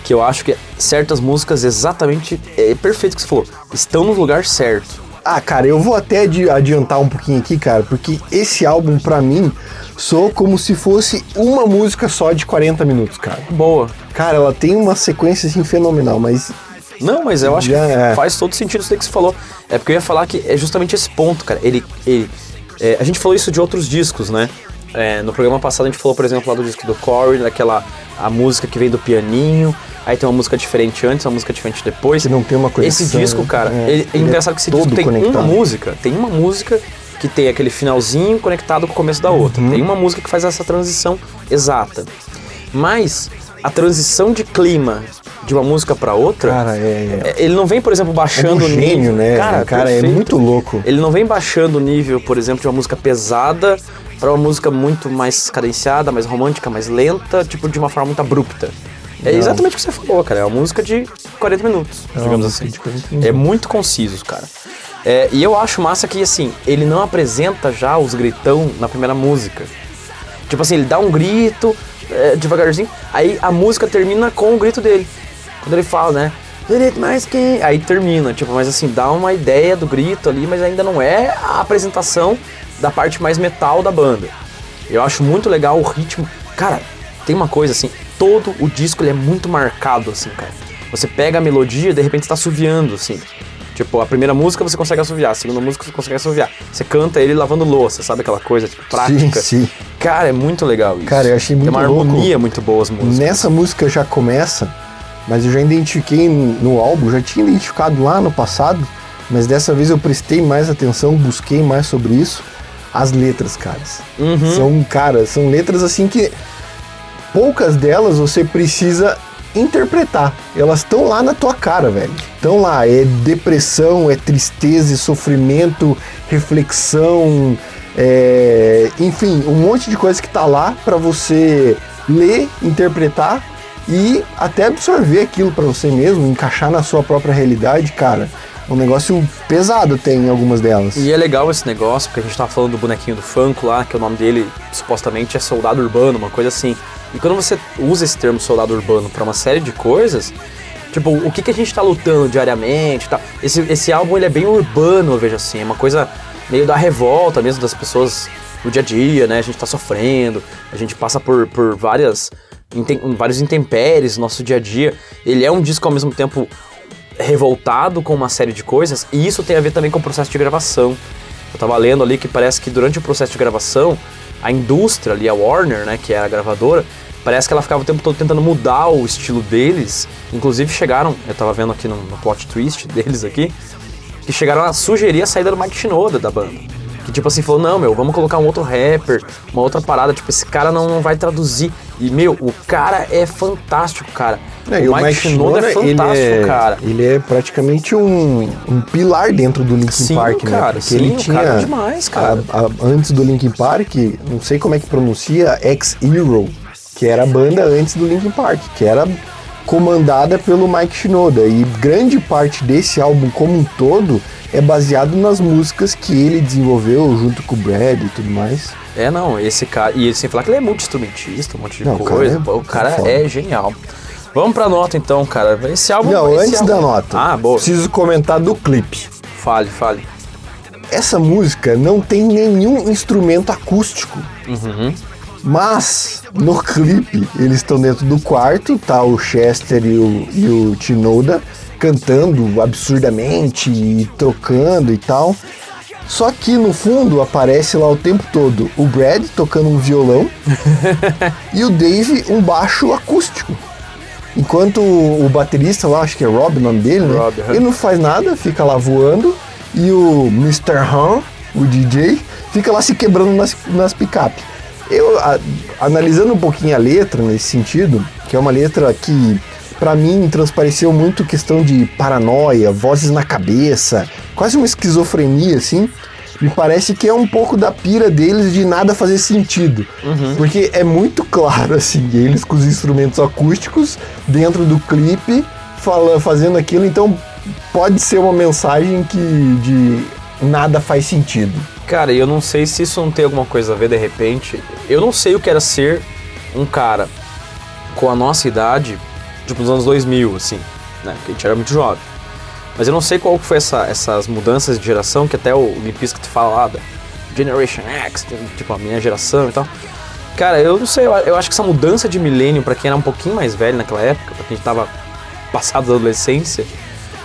[0.03, 4.45] que eu acho que certas músicas exatamente, é perfeito que você falou, estão no lugar
[4.45, 5.01] certo.
[5.23, 9.21] Ah, cara, eu vou até adi- adiantar um pouquinho aqui, cara, porque esse álbum, pra
[9.21, 9.51] mim,
[9.97, 13.39] soou como se fosse uma música só de 40 minutos, cara.
[13.51, 13.89] Boa.
[14.13, 16.51] Cara, ela tem uma sequência assim fenomenal, mas
[17.01, 18.13] Não, mas eu acho Já que é.
[18.15, 19.35] faz todo sentido isso que você falou.
[19.69, 21.59] É porque eu ia falar que é justamente esse ponto, cara.
[21.63, 21.83] Ele.
[22.07, 22.29] ele
[22.81, 24.49] é, a gente falou isso de outros discos, né?
[24.93, 27.84] É, no programa passado a gente falou, por exemplo, lá do disco do Corey, daquela
[28.17, 29.73] a música que vem do pianinho,
[30.06, 32.23] aí tem uma música diferente antes, uma música diferente depois.
[32.23, 33.06] que não tem uma conexão.
[33.06, 35.36] Esse disco, cara, é, ele, é engraçado que esse disco tem conectado.
[35.36, 36.80] uma música, tem uma música
[37.19, 39.62] que tem aquele finalzinho conectado com o começo da outra.
[39.62, 39.69] Uhum.
[39.71, 41.19] Tem uma música que faz essa transição
[41.52, 42.06] exata.
[42.73, 43.30] Mas
[43.62, 45.04] a transição de clima
[45.45, 46.80] de uma música pra outra, Cara, é.
[46.80, 49.15] é, ele não vem, por exemplo, É baixando um o gênio, nível.
[49.15, 49.36] né?
[49.38, 50.82] Cara, Cara, é muito louco.
[50.86, 53.78] Ele não vem baixando o nível, por exemplo, de uma música pesada
[54.19, 58.19] pra uma música muito mais cadenciada, mais romântica, mais lenta, tipo de uma forma muito
[58.19, 58.69] abrupta.
[59.23, 59.38] É Não.
[59.39, 60.41] exatamente o que você falou, cara.
[60.41, 61.05] É uma música de
[61.39, 62.65] 40 minutos, É uma digamos assim.
[62.67, 63.29] de 40 minutos.
[63.29, 64.43] É muito conciso, cara.
[65.05, 69.13] É, e eu acho massa que, assim, ele não apresenta já os gritão na primeira
[69.13, 69.65] música.
[70.49, 71.75] Tipo assim, ele dá um grito
[72.12, 75.08] é, devagarzinho, aí a música termina com o grito dele.
[75.62, 76.32] Quando ele fala, né?
[76.67, 77.60] "Direito mais que.
[77.62, 81.29] Aí termina, tipo, mas assim, dá uma ideia do grito ali, mas ainda não é
[81.43, 82.38] a apresentação
[82.81, 84.27] da parte mais metal da banda.
[84.89, 86.27] Eu acho muito legal o ritmo.
[86.55, 86.81] Cara,
[87.25, 90.51] tem uma coisa assim, todo o disco ele é muito marcado, assim, cara.
[90.91, 93.19] Você pega a melodia e de repente está assoviando, assim.
[93.75, 96.49] Tipo, a primeira música você consegue assoviar, a segunda música você consegue assoviar.
[96.73, 99.41] Você canta ele lavando louça, sabe aquela coisa, tipo, prática.
[99.41, 99.69] Sim, sim.
[99.99, 101.05] Cara, é muito legal isso.
[101.05, 102.01] Cara, eu achei muito Tem uma louco.
[102.09, 103.19] harmonia muito boa as músicas.
[103.19, 104.73] Nessa música já começa,
[105.29, 108.85] mas eu já identifiquei no álbum, já tinha identificado lá no passado,
[109.29, 112.43] mas dessa vez eu prestei mais atenção, busquei mais sobre isso.
[112.93, 114.02] As letras, caras.
[114.17, 114.56] Uhum.
[114.56, 116.32] São, cara, são letras assim que
[117.34, 119.17] poucas delas você precisa
[119.56, 120.34] interpretar.
[120.56, 122.13] Elas estão lá na tua cara, velho.
[122.36, 125.97] Estão lá, é depressão, é tristeza, é sofrimento,
[126.30, 127.58] reflexão,
[127.97, 131.75] é, enfim, um monte de coisa que tá lá pra você
[132.08, 133.43] ler, interpretar
[133.88, 138.30] e até absorver aquilo pra você mesmo, encaixar na sua própria realidade, cara.
[138.69, 140.95] Um negócio pesado tem em algumas delas.
[140.95, 143.84] E é legal esse negócio, porque a gente tava falando do bonequinho do Funko lá,
[143.84, 146.77] que o nome dele supostamente é soldado urbano, uma coisa assim.
[147.13, 150.32] E quando você usa esse termo soldado urbano pra uma série de coisas,
[150.93, 153.19] tipo, o que, que a gente tá lutando diariamente tal.
[153.41, 156.08] Esse, esse álbum ele é bem urbano, eu vejo assim, é uma coisa
[156.47, 158.29] meio da revolta mesmo das pessoas
[158.63, 159.39] no dia a dia, né?
[159.39, 162.29] A gente tá sofrendo, a gente passa por, por várias
[162.75, 164.93] intem- vários intempéries no nosso dia a dia.
[165.25, 166.47] Ele é um disco ao mesmo tempo
[167.19, 170.32] revoltado com uma série de coisas, e isso tem a ver também com o processo
[170.32, 170.95] de gravação.
[171.53, 173.97] Eu tava lendo ali que parece que durante o processo de gravação,
[174.41, 176.86] a indústria ali, a Warner, né, que era a gravadora,
[177.23, 180.08] parece que ela ficava o tempo todo tentando mudar o estilo deles.
[180.32, 183.51] Inclusive chegaram, eu tava vendo aqui no, no plot twist deles aqui,
[184.21, 186.60] que chegaram a sugerir a saída do Mike Shinoda da banda.
[187.09, 190.29] Que tipo assim, falou, não, meu, vamos colocar um outro rapper, uma outra parada, tipo,
[190.29, 191.71] esse cara não, não vai traduzir.
[191.99, 194.37] E, meu, o cara é fantástico, cara.
[194.69, 196.77] É, e o Mike Shinoda é fantástico, ele é, cara.
[196.83, 200.51] Ele é praticamente um, um pilar dentro do Linkin Sim, Park, né?
[200.51, 202.43] cara, Porque sim, ele o tinha cara é demais, cara.
[202.49, 203.95] a- a- antes do Linkin Park,
[204.29, 206.47] não sei como é que pronuncia, X-Hero,
[206.95, 209.07] que era a banda antes do Linkin Park, que era
[209.69, 211.41] comandada pelo Mike Shinoda.
[211.45, 214.19] E grande parte desse álbum como um todo
[214.51, 218.71] é baseado nas músicas que ele desenvolveu junto com o Brad e tudo mais.
[218.97, 219.93] É, não, esse cara.
[219.95, 222.41] E sem falar que ele é multi-instrumentista, um monte de Não, o cara coisa.
[222.47, 223.71] é o cara é genial.
[224.34, 225.60] Vamos pra nota então, cara.
[225.71, 226.10] Esse álbum.
[226.10, 227.55] Não, esse antes álbum- da nota, Ah, boa.
[227.58, 229.08] preciso comentar do clipe.
[229.38, 230.01] Fale, fale.
[230.91, 234.17] Essa música não tem nenhum instrumento acústico.
[234.47, 234.91] Uhum.
[235.43, 240.75] Mas no clipe eles estão dentro do quarto, tá o Chester e o, e o
[240.75, 241.41] Tinoda
[241.80, 245.36] cantando absurdamente e trocando e tal.
[246.08, 250.30] Só que no fundo aparece lá o tempo todo o Brad tocando um violão
[251.54, 253.56] e o Dave um baixo acústico.
[254.36, 257.17] Enquanto o baterista lá, acho que é Rob o nome dele, né?
[257.17, 257.41] Rob.
[257.49, 259.36] Ele não faz nada, fica lá voando.
[259.73, 260.78] E o Mr.
[260.78, 261.21] Han,
[261.54, 262.19] o DJ,
[262.52, 264.43] fica lá se quebrando nas, nas picapes.
[264.89, 265.39] Eu, a-
[265.80, 269.39] analisando um pouquinho a letra nesse sentido, que é uma letra que,
[269.80, 275.89] pra mim, transpareceu muito questão de paranoia, vozes na cabeça, quase uma esquizofrenia, assim.
[276.41, 279.86] Me parece que é um pouco da pira deles de nada fazer sentido.
[280.38, 285.43] Porque é muito claro, assim, eles com os instrumentos acústicos dentro do clipe,
[285.80, 287.17] fala, fazendo aquilo, então
[287.73, 291.54] pode ser uma mensagem que de nada faz sentido.
[291.89, 294.63] Cara, eu não sei se isso não tem alguma coisa a ver de repente.
[294.88, 295.99] Eu não sei o que era ser
[296.56, 297.10] um cara
[297.95, 298.95] com a nossa idade,
[299.47, 300.60] tipo nos anos 2000, assim,
[301.04, 301.13] né?
[301.15, 301.99] Porque a gente era muito jovem.
[302.78, 306.19] Mas eu não sei qual foi essa, essas mudanças de geração que até o Limpisco
[306.19, 306.71] te fala
[307.36, 308.23] Generation X,
[308.56, 309.67] tipo a minha geração e tal.
[310.38, 313.02] Cara, eu não sei, eu, acho que essa mudança de milênio pra quem era um
[313.02, 314.88] pouquinho mais velho naquela época, pra quem tava
[315.52, 316.63] passado da adolescência,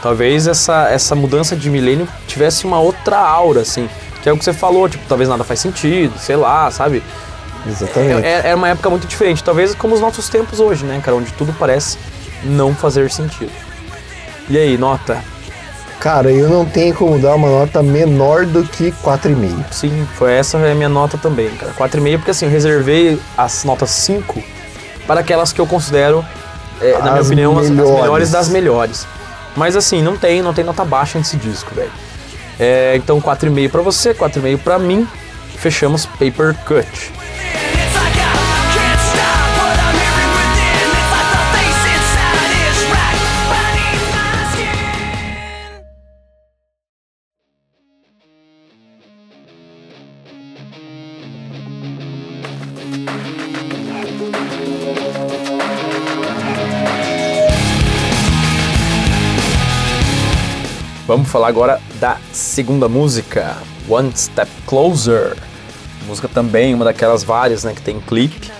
[0.03, 3.91] talvez essa, essa mudança de milênio tivesse uma outra aura, assim.
[4.25, 7.03] Que é o que você falou, tipo, talvez nada faz sentido, sei lá, sabe?
[7.67, 8.27] Exatamente.
[8.27, 11.15] É, é uma época muito diferente, talvez como os nossos tempos hoje, né, cara?
[11.15, 11.99] Onde tudo parece
[12.43, 13.53] não fazer sentido.
[14.49, 15.23] E aí, nota?
[16.01, 19.65] Cara, eu não tenho como dar uma nota menor do que 4,5.
[19.71, 21.75] Sim, foi essa é a minha nota também, cara.
[21.75, 24.43] 4,5, porque assim, eu reservei as notas 5
[25.07, 26.25] para aquelas que eu considero,
[26.81, 28.01] é, na minha opinião, as, as melhores.
[28.01, 29.07] melhores das melhores.
[29.55, 31.93] Mas assim, não tem, não tem nota baixa nesse disco, velho.
[32.59, 35.07] É, então 4,5 pra você, 4,5 pra mim.
[35.57, 37.13] Fechamos Paper Cut.
[61.35, 63.57] Falar agora da segunda música,
[63.89, 65.35] One Step Closer.
[66.07, 68.53] Música também, uma daquelas várias, né, que tem clipe.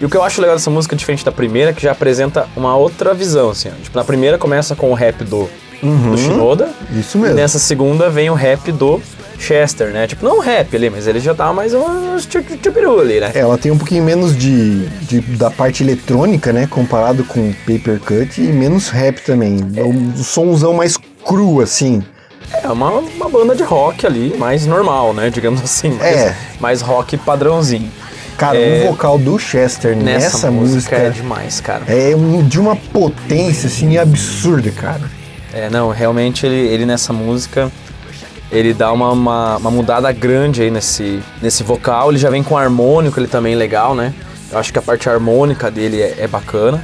[0.00, 2.46] E o que eu acho legal dessa música, diferente da primeira, é que já apresenta
[2.56, 3.70] uma outra visão, assim.
[3.70, 3.82] ó.
[3.82, 5.50] Tipo, na primeira começa com o rap do,
[5.82, 6.70] do Shinoda.
[6.96, 7.34] Isso E mesmo.
[7.34, 9.02] nessa segunda vem o rap do
[9.36, 10.06] Chester, né?
[10.06, 13.32] Tipo, não rap ali, mas ele já tá mais um chupiru ali, né?
[13.34, 16.68] É, ela tem um pouquinho menos de, de- da parte eletrônica, né?
[16.68, 19.58] Comparado com Paper Cut e menos rap também.
[19.74, 22.02] É um somzão mais cru, assim.
[22.62, 25.30] É uma, uma banda de rock ali, mais normal, né?
[25.30, 25.90] Digamos assim.
[25.90, 26.36] Mais, É.
[26.60, 27.90] mais rock padrãozinho.
[28.36, 31.84] Cara, É, o vocal do Chester nessa, Nessa, música, música é demais, cara.
[31.86, 32.12] é
[32.46, 35.02] de uma potência, assim, absurda, cara.
[35.52, 37.70] É, não, realmente ele, ele nessa música,
[38.50, 42.10] ele dá uma, uma, uma mudada grande aí nesse, nesse vocal.
[42.10, 44.14] Ele já vem com harmônico, ele também é legal, né?
[44.50, 46.82] Eu acho que a parte harmônica dele é, é bacana.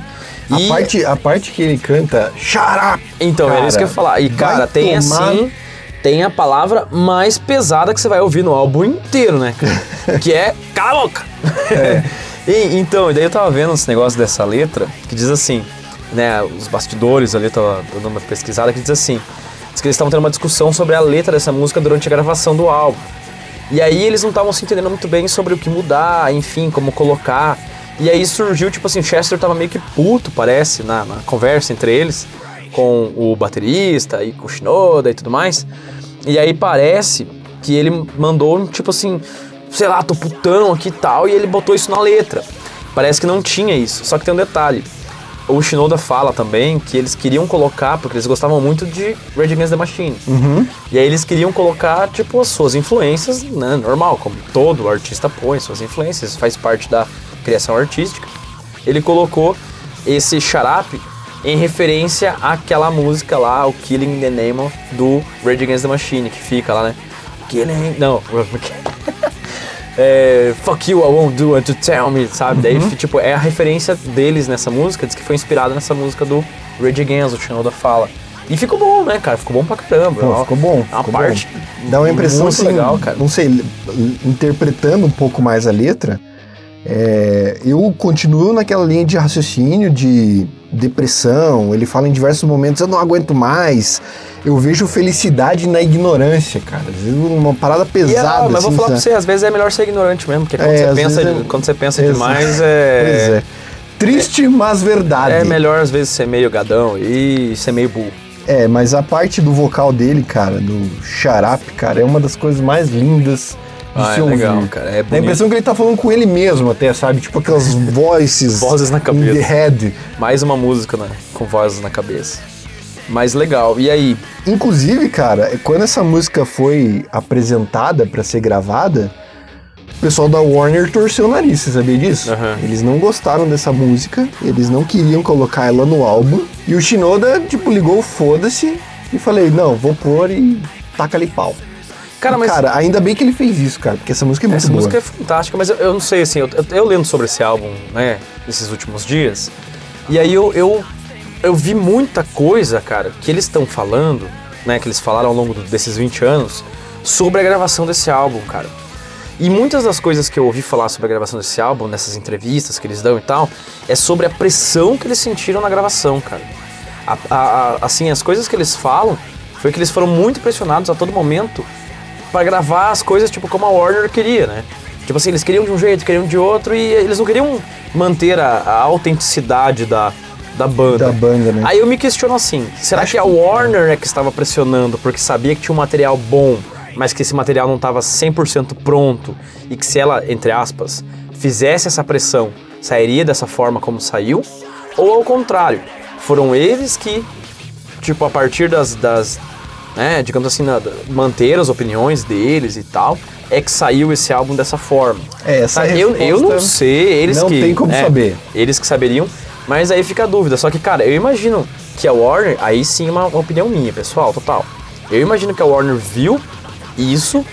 [0.51, 2.33] A, E- parte, a parte que ele canta
[2.95, 3.05] up!
[3.21, 4.21] Então, Cara, é isso que eu ia falar.
[4.21, 5.51] E, cara, tem assim.
[6.03, 9.55] Tem a palavra mais pesada que você vai ouvir no álbum inteiro, né?
[10.23, 11.23] que é cala a boca!
[12.49, 15.63] E, então, e daí eu tava vendo esse negócio dessa letra, que diz assim,
[16.15, 16.41] né?
[16.43, 19.21] Os bastidores ali, eu tava dando uma pesquisada, que diz assim:
[19.71, 22.57] diz que eles estavam tendo uma discussão sobre a letra dessa música durante a gravação
[22.57, 22.97] do álbum.
[23.71, 26.91] E aí eles não estavam se entendendo muito bem sobre o que mudar, enfim, como
[26.91, 27.59] colocar.
[28.01, 31.73] E aí surgiu, tipo assim, o Chester tava meio que puto, parece, na, na conversa
[31.73, 32.27] entre eles,
[32.73, 35.67] com o baterista e com o Shinoda e tudo mais.
[36.27, 37.27] E aí parece
[37.63, 39.21] que ele mandou, tipo assim,
[39.71, 42.45] sei lá, tô putão aqui e tal, e ele botou isso na letra.
[42.95, 44.85] Parece que não tinha isso, só que tem um detalhe.
[45.49, 49.71] O Shinoda fala também que eles queriam colocar, porque eles gostavam muito de Rage Against
[49.71, 50.17] the Machine.
[50.93, 55.59] E aí eles queriam colocar, tipo, as suas influências, né, normal, como todo artista põe
[55.59, 57.07] suas influências, faz parte da
[57.49, 58.27] criação artística.
[58.87, 59.57] Ele colocou
[60.07, 61.01] esse xarape
[61.45, 65.89] em referência àquela música lá, o Killing in the Name of, do Rage Against the
[65.89, 66.95] Machine, que fica lá, né?
[67.49, 67.97] Killing...
[67.99, 68.23] Não,
[69.97, 72.61] é, Fuck you, I won't do it to tell me, sabe?
[72.63, 76.45] Daí, tipo, é a referência deles nessa música, diz que foi inspirada nessa música do
[76.81, 78.09] Rage Against, o Shinoda fala.
[78.51, 79.37] E ficou bom, né, cara?
[79.37, 80.21] Ficou bom pra caramba.
[80.21, 80.83] Pô, ficou bom.
[80.83, 81.91] Ficou parte bom.
[81.91, 83.17] Dá uma impressão muito assim, legal, cara.
[83.17, 83.63] não sei,
[84.25, 86.19] interpretando um pouco mais a letra,
[86.87, 91.75] é, eu continuo naquela linha de raciocínio de depressão.
[91.75, 94.01] Ele fala em diversos momentos: eu não aguento mais.
[94.45, 96.85] Eu vejo felicidade na ignorância, cara.
[96.89, 98.49] Às vezes uma parada ah, pesada.
[98.49, 100.71] mas vou assim, falar pra você, às vezes é melhor ser ignorante mesmo, porque quando,
[100.71, 103.43] É, você, pensa, é- quando você pensa demais, Pois é, é.
[103.99, 105.35] Triste, mas verdade.
[105.35, 108.13] é melhor às vezes ser meio gadão e ser meio burro.
[108.47, 112.61] É, mas a parte do vocal dele, cara, do xarape, cara, é uma das coisas
[112.61, 113.59] mais lindas
[113.95, 114.37] Ah, é ouvir.
[114.37, 117.21] legal, cara, é Dá a impressão que ele tá falando com ele mesmo até, sabe?
[117.21, 118.61] Tipo aquelas voices...
[118.61, 119.33] Vozes na In cabeça.
[119.35, 119.95] the head.
[120.19, 122.39] Mais uma música né, com vozes na cabeça.
[123.09, 123.81] Mas legal.
[123.81, 124.17] E aí?
[124.47, 129.11] Inclusive, cara, quando essa música foi apresentada pra ser gravada,
[129.97, 132.31] o pessoal da Warner torceu o nariz, você sabia disso?
[132.33, 132.59] Aham.
[132.63, 137.41] Eles não gostaram dessa música, eles não queriam colocar ela no álbum, e o Shinoda,
[137.41, 138.79] tipo, ligou o foda-se
[139.13, 140.63] e falei, não, vou pôr e
[140.97, 141.57] taca ali pau.
[142.21, 144.59] Cara, mas Cara, ainda bem que ele fez isso, cara, porque essa música é muito
[144.59, 144.77] essa boa.
[144.79, 147.73] música é fantástica, mas eu, eu não sei, assim, eu, eu- lendo sobre esse álbum,
[147.93, 149.51] né, esses últimos dias,
[150.09, 150.85] e aí eu, eu,
[151.45, 154.29] eu vi muita coisa, cara, que eles estão falando,
[154.67, 156.65] né, que eles falaram ao longo do- desses 20 anos,
[157.05, 158.67] sobre a gravação desse álbum, cara.
[159.39, 162.77] E muitas das coisas que eu ouvi falar sobre a gravação desse álbum, nessas entrevistas
[162.81, 163.49] que eles dão e tal,
[163.89, 166.43] é sobre a pressão que eles sentiram na gravação, cara.
[167.07, 169.17] A- a- a- assim, as coisas que eles falam
[169.63, 171.65] foi que eles foram muito pressionados a todo momento
[172.31, 174.65] pra gravar as coisas tipo como a Warner queria, né?
[175.07, 177.59] Tipo assim, eles queriam de um jeito, queriam de outro e eles não queriam
[177.95, 180.13] manter a, a autenticidade da,
[180.57, 181.07] da banda.
[181.07, 181.63] Da banda, né?
[181.65, 184.99] Aí eu me questiono assim, será Acho que a que- Warner é que estava pressionando
[184.99, 186.59] porque sabia que tinha um material bom,
[186.95, 189.35] mas que esse material não estava 100% pronto
[189.71, 192.51] e que se ela, entre aspas, fizesse essa pressão,
[192.83, 194.43] sairia dessa forma como saiu?
[194.97, 195.81] Ou ao contrário,
[196.19, 197.25] foram eles que,
[198.03, 199.39] tipo, a partir das, das
[199.99, 203.19] né, digamos assim, na, manter as opiniões deles e tal,
[203.51, 205.19] é que saiu esse álbum dessa forma.
[205.45, 207.61] É, essa Tá, eu, eu não sei, eles não que.
[207.61, 208.37] tem como é, saber.
[208.55, 209.27] Eles que saberiam,
[209.67, 210.57] mas aí fica a dúvida.
[210.57, 214.33] Só que, cara, eu imagino que a Warner, aí sim uma, uma opinião minha, pessoal,
[214.33, 214.65] total.
[215.11, 216.41] Eu imagino que a Warner viu
[216.97, 217.45] isso,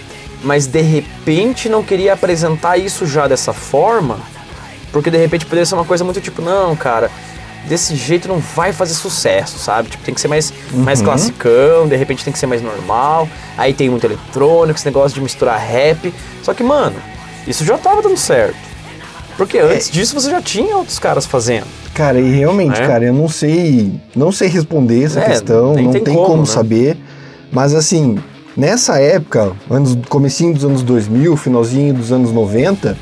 [0.44, 4.20] mas de repente não queria apresentar isso já dessa forma,
[4.92, 7.10] porque de repente poderia ser uma coisa muito tipo, não, cara,
[7.68, 9.90] desse jeito não vai fazer sucesso, sabe?
[9.90, 11.06] Tipo, tem que ser mais, mais Uhum.
[11.06, 15.22] classicão, de repente tem que ser mais normal, aí tem muito eletrônico, esse negócio de
[15.22, 16.14] misturar rap.
[16.44, 16.96] Só que, mano,
[17.48, 18.56] isso já tava dando certo.
[19.38, 19.62] Porque É.
[19.62, 21.66] antes disso você já tinha outros caras fazendo.
[21.94, 22.88] Cara, e realmente, É.
[22.88, 26.40] cara, eu não sei, não sei responder essa É, questão, não tem tem, como, como,
[26.42, 26.46] né?
[26.46, 26.98] saber.
[27.52, 28.18] Mas assim,
[28.56, 32.98] nessa época, anos, comecinho dos anos 2000, finalzinho dos anos 90,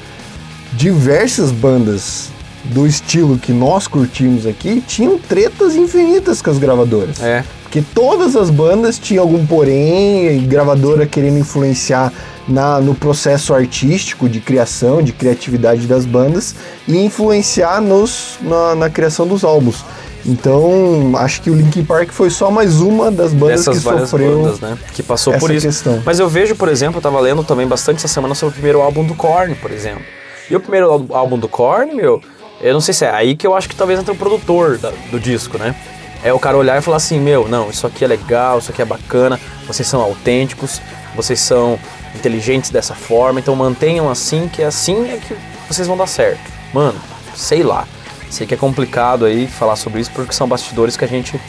[0.73, 2.29] diversas bandas
[2.65, 7.21] do estilo que nós curtimos aqui tinham tretas infinitas com as gravadoras.
[7.21, 7.43] É.
[7.63, 12.13] Porque todas as bandas tinham algum porém, e gravadora querendo influenciar
[12.47, 16.55] na, no processo artístico de criação, de criatividade das bandas
[16.87, 19.83] e influenciar nos, na, na criação dos álbuns.
[20.25, 24.41] Então, acho que o Linkin Park foi só mais uma das bandas Dessas que sofreu
[24.43, 24.77] bandas, né?
[24.93, 25.67] Que passou por isso.
[25.67, 26.01] questão.
[26.05, 28.81] Mas eu vejo, por exemplo, eu tava lendo também bastante essa semana sobre o primeiro
[28.81, 30.03] álbum do Korn, por exemplo.
[30.49, 32.21] E o primeiro ál- álbum do Korn, meu,
[32.63, 34.91] eu não sei se é aí que eu acho que talvez entre o produtor da-
[35.11, 35.75] do disco, né?
[36.23, 38.81] É o cara olhar e falar assim, meu, não, isso aqui é legal, isso aqui
[38.81, 40.81] é bacana, vocês são autênticos,
[41.15, 41.77] vocês são
[42.15, 45.35] inteligentes dessa forma, então mantenham assim, que assim é que
[45.67, 46.39] vocês vão dar certo.
[46.73, 46.99] Mano,
[47.35, 47.85] sei lá.
[48.29, 51.39] Sei que é complicado aí falar sobre isso porque são bastidores que a gente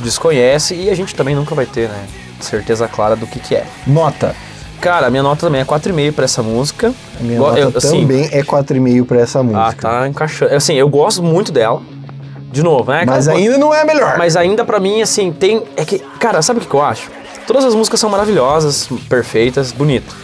[0.00, 2.06] desconhece e a gente também nunca vai ter, né?
[2.40, 3.64] Certeza clara do que que é.
[3.86, 4.34] nota.
[4.80, 6.92] Cara, a minha nota também é 4,5 pra essa música.
[7.18, 9.60] A minha Go- nota eu- assim, também é 4,5 pra essa música.
[9.68, 10.54] Ah, tá encaixando.
[10.54, 11.80] Assim, eu gosto muito dela.
[12.52, 13.04] De novo, né?
[13.06, 14.16] Mas Cara, ainda não é a melhor.
[14.16, 15.62] Mas ainda pra mim, assim, tem.
[15.76, 17.10] É que, cara, sabe o que que eu acho?
[17.46, 20.14] Todas as músicas são maravilhosas, perfeitas, bonito.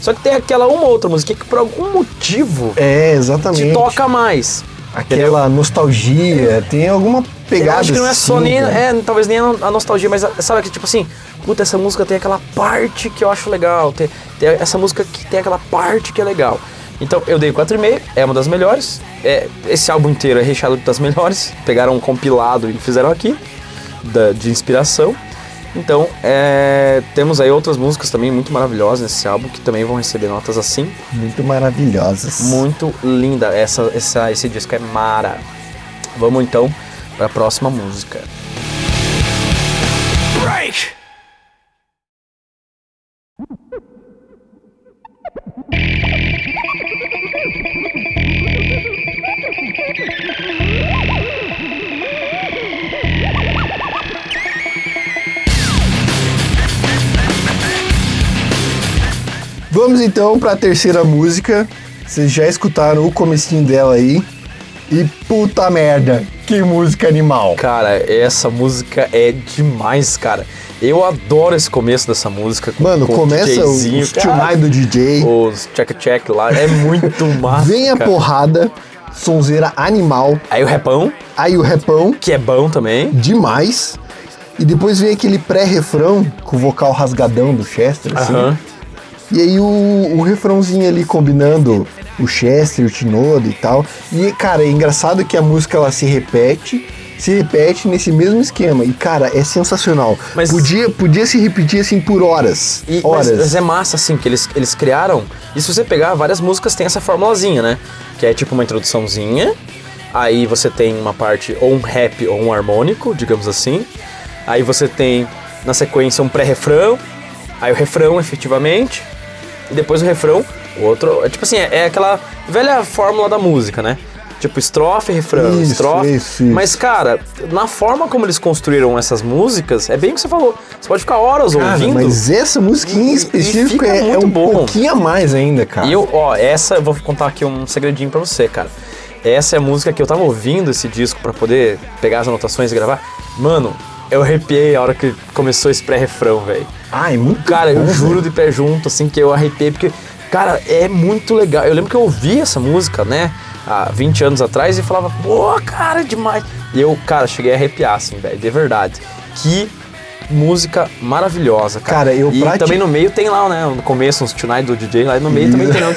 [0.00, 3.68] Só que tem aquela uma outra música que por algum motivo É, exatamente.
[3.68, 4.64] te toca mais.
[4.94, 7.22] aquela nostalgia, tem alguma
[7.58, 8.58] pegada Eu acho que não é só nem.
[8.58, 11.06] É, talvez nem a nostalgia, mas a- sabe que tipo assim,
[11.44, 13.92] puta, essa música tem aquela parte que eu acho legal.
[13.92, 16.60] Tem, tem essa música que tem aquela parte que é legal.
[17.00, 19.00] Então eu dei 4,5, é uma das melhores.
[19.24, 21.52] É, esse álbum inteiro é recheado das melhores.
[21.66, 23.36] Pegaram um compilado e fizeram aqui,
[24.04, 25.14] da- de inspiração.
[25.74, 30.26] Então, é, temos aí outras músicas também muito maravilhosas nesse álbum que também vão receber
[30.28, 30.92] notas assim.
[31.12, 32.42] Muito maravilhosas.
[32.42, 33.46] Muito linda.
[33.46, 35.38] Essa, essa, esse disco é mara.
[36.18, 36.72] Vamos então
[37.16, 38.20] para a próxima música.
[40.42, 40.92] Break!
[59.70, 61.66] Vamos então pra terceira música.
[62.06, 64.22] Vocês já escutaram o comecinho dela aí.
[64.90, 67.54] E puta merda, que música animal.
[67.56, 70.46] Cara, essa música é demais, cara.
[70.80, 72.72] Eu adoro esse começo dessa música.
[72.72, 73.78] com- Mano, com começa o,
[74.20, 75.24] tonight do DJ.
[75.24, 76.50] Os check-check lá.
[76.52, 77.66] É muito massa.
[77.66, 78.10] Vem a cara.
[78.10, 78.70] porrada,
[79.14, 80.38] sonzeira animal.
[80.50, 83.10] Aí o repão, Aí o repão, que é bom também.
[83.10, 83.96] demais.
[84.58, 88.32] E depois vem aquele pré-refrão com o vocal rasgadão do Chester, assim.
[88.34, 88.58] Aham.
[89.30, 89.64] E aí o,
[90.18, 91.86] o refrãozinho ali combinando
[92.18, 93.84] o Chester, o Tinodo e tal.
[94.12, 96.86] E, cara, é engraçado que a música ela se repete,
[97.18, 98.84] se repete nesse mesmo esquema.
[98.84, 100.18] E, cara, é sensacional.
[100.34, 102.82] Mas- Podia, podia se repetir assim por horas.
[102.88, 103.38] E, mas, horas.
[103.38, 105.24] mas é massa, assim, que eles, eles criaram.
[105.54, 107.78] E se você pegar, várias músicas tem essa formulazinha, né?
[108.18, 109.52] Que é tipo uma introduçãozinha.
[110.14, 113.86] Aí você tem uma parte, ou um rap ou um harmônico, digamos assim.
[114.46, 115.26] Aí você tem,
[115.64, 116.98] na sequência, um pré-refrão.
[117.60, 119.02] Aí o refrão, efetivamente.
[119.70, 120.44] E depois o refrão,
[120.78, 121.24] o outro.
[121.24, 123.98] É tipo assim, é, é aquela velha fórmula da música, né?
[124.40, 126.14] Tipo, estrofe, refrão, Isso, estrofe.
[126.16, 126.52] isso, isso.
[126.52, 127.20] Mas, cara,
[127.52, 130.58] na forma como eles construíram essas músicas, é bem o que você falou.
[130.80, 131.94] Você pode ficar horas Cara, ouvindo.
[131.94, 134.50] mas essa música E- em específico é, é um bom.
[134.50, 135.86] pouquinho a mais ainda, cara.
[135.86, 138.68] E eu, ó, essa eu vou contar aqui um segredinho pra você, cara.
[139.24, 142.72] Essa é a música que eu tava ouvindo esse disco pra poder pegar as anotações
[142.72, 143.00] e gravar.
[143.38, 143.72] Mano,
[144.10, 146.66] eu arrepiei a hora que começou esse pré-refrão, velho.
[146.90, 148.22] Ah, é muito Cara, eu bom, juro velho.
[148.22, 149.92] de pé junto, assim, que eu arrepiei, porque,
[150.32, 151.64] cara, é muito legal.
[151.64, 153.30] Eu lembro que eu ouvi essa música, né,
[153.66, 156.42] há 20 anos atrás e falava, pô, cara, é demais.
[156.74, 159.00] E eu, cara, cheguei a arrepiar, assim, velho, de verdade.
[159.36, 159.68] Que
[160.30, 161.98] música maravilhosa, cara.
[161.98, 164.76] Cara, eu E prati- também no meio tem lá, né, no começo, uns tonight do
[164.76, 165.94] DJ, lá no meio também tem, né,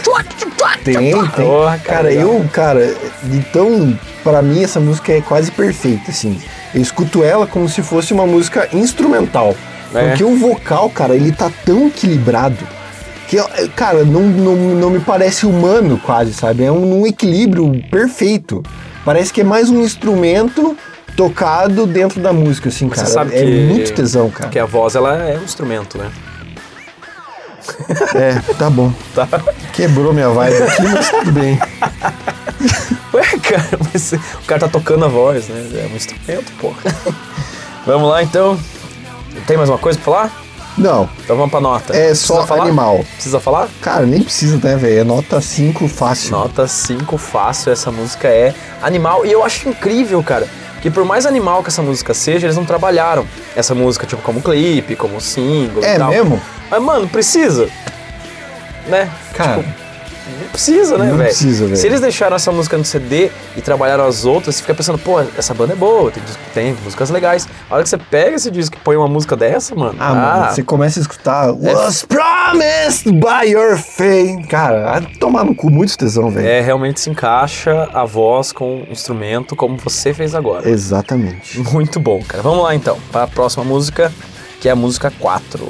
[0.83, 1.45] Tem, tem.
[1.45, 2.95] Porra, cara, cara, eu, cara,
[3.31, 6.39] então, pra mim essa música é quase perfeita, assim.
[6.73, 9.55] Eu escuto ela como se fosse uma música instrumental.
[9.93, 10.09] É.
[10.09, 12.57] Porque o vocal, cara, ele tá tão equilibrado
[13.35, 16.63] que, cara, não, não, não me parece humano quase, sabe?
[16.63, 18.63] É um, um equilíbrio perfeito.
[19.03, 20.77] Parece que é mais um instrumento
[21.15, 23.07] tocado dentro da música, assim, Você cara.
[23.07, 24.49] sabe é que, muito tesão, cara.
[24.49, 26.11] Que a voz, ela é um instrumento, né?
[28.13, 28.91] É, tá bom.
[29.15, 29.27] Tá?
[29.73, 31.59] Quebrou minha vibe aqui, mas tudo bem.
[33.13, 35.83] Ué, cara, mas o cara tá tocando a voz, né?
[35.83, 36.81] É um instrumento, porra.
[37.85, 38.59] Vamos lá, então.
[39.47, 40.44] Tem mais uma coisa pra falar?
[40.77, 41.95] Não, Então vamos pra nota.
[41.95, 42.63] É Precisa só falar?
[42.63, 43.05] animal.
[43.13, 43.69] Precisa falar?
[43.81, 44.99] cara, nem precisa, né, velho?
[44.99, 46.31] É nota 5 fácil.
[46.31, 49.25] Nota 5 fácil, essa música é animal.
[49.25, 50.47] E eu acho incrível, cara,
[50.81, 54.41] que por mais animal que essa música seja, eles não trabalharam essa música, tipo, como
[54.41, 56.09] clipe, como single É e tal.
[56.09, 56.41] mesmo?
[56.69, 57.69] Mas, mano, precisa.
[58.87, 59.09] Né?
[59.33, 59.63] Cara,
[60.41, 61.29] Não precisa, né, Não velho?
[61.29, 61.77] precisa, velho.
[61.77, 65.19] Se eles deixaram essa música no CD e trabalharam as outras, você fica pensando, pô,
[65.37, 67.47] essa banda é boa, tem, tem músicas legais.
[67.69, 69.95] A hora que você pega esse disco e põe uma música dessa, mano.
[69.99, 74.45] ah, mano, você começa a escutar Was promised by your fame.
[74.47, 76.47] Cara, tomar no cu muito tesão, velho.
[76.47, 80.67] É, realmente se encaixa a voz com o instrumento como você fez agora.
[80.69, 81.59] Exatamente.
[81.59, 82.41] Muito bom, cara.
[82.41, 84.11] Vamos lá então, para a próxima música,
[84.59, 85.67] que é a música 4.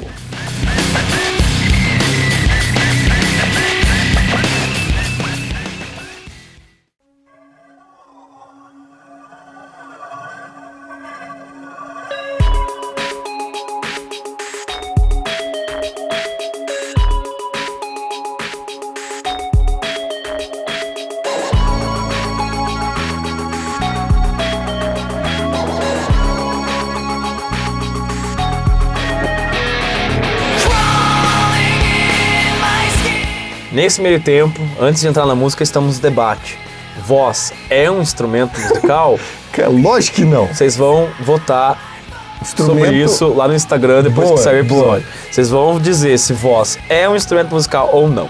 [33.86, 36.58] Nesse meio tempo, antes de entrar na música, estamos no debate.
[37.06, 39.16] Voz é um instrumento musical?
[39.54, 40.48] Cara, lógico que não.
[40.48, 41.78] Vocês vão votar
[42.44, 45.06] sobre Instrumento- isso lá no Instagram depois Boa, que sair o episódio.
[45.30, 48.28] Vocês vão dizer se voz é um instrumento musical ou não.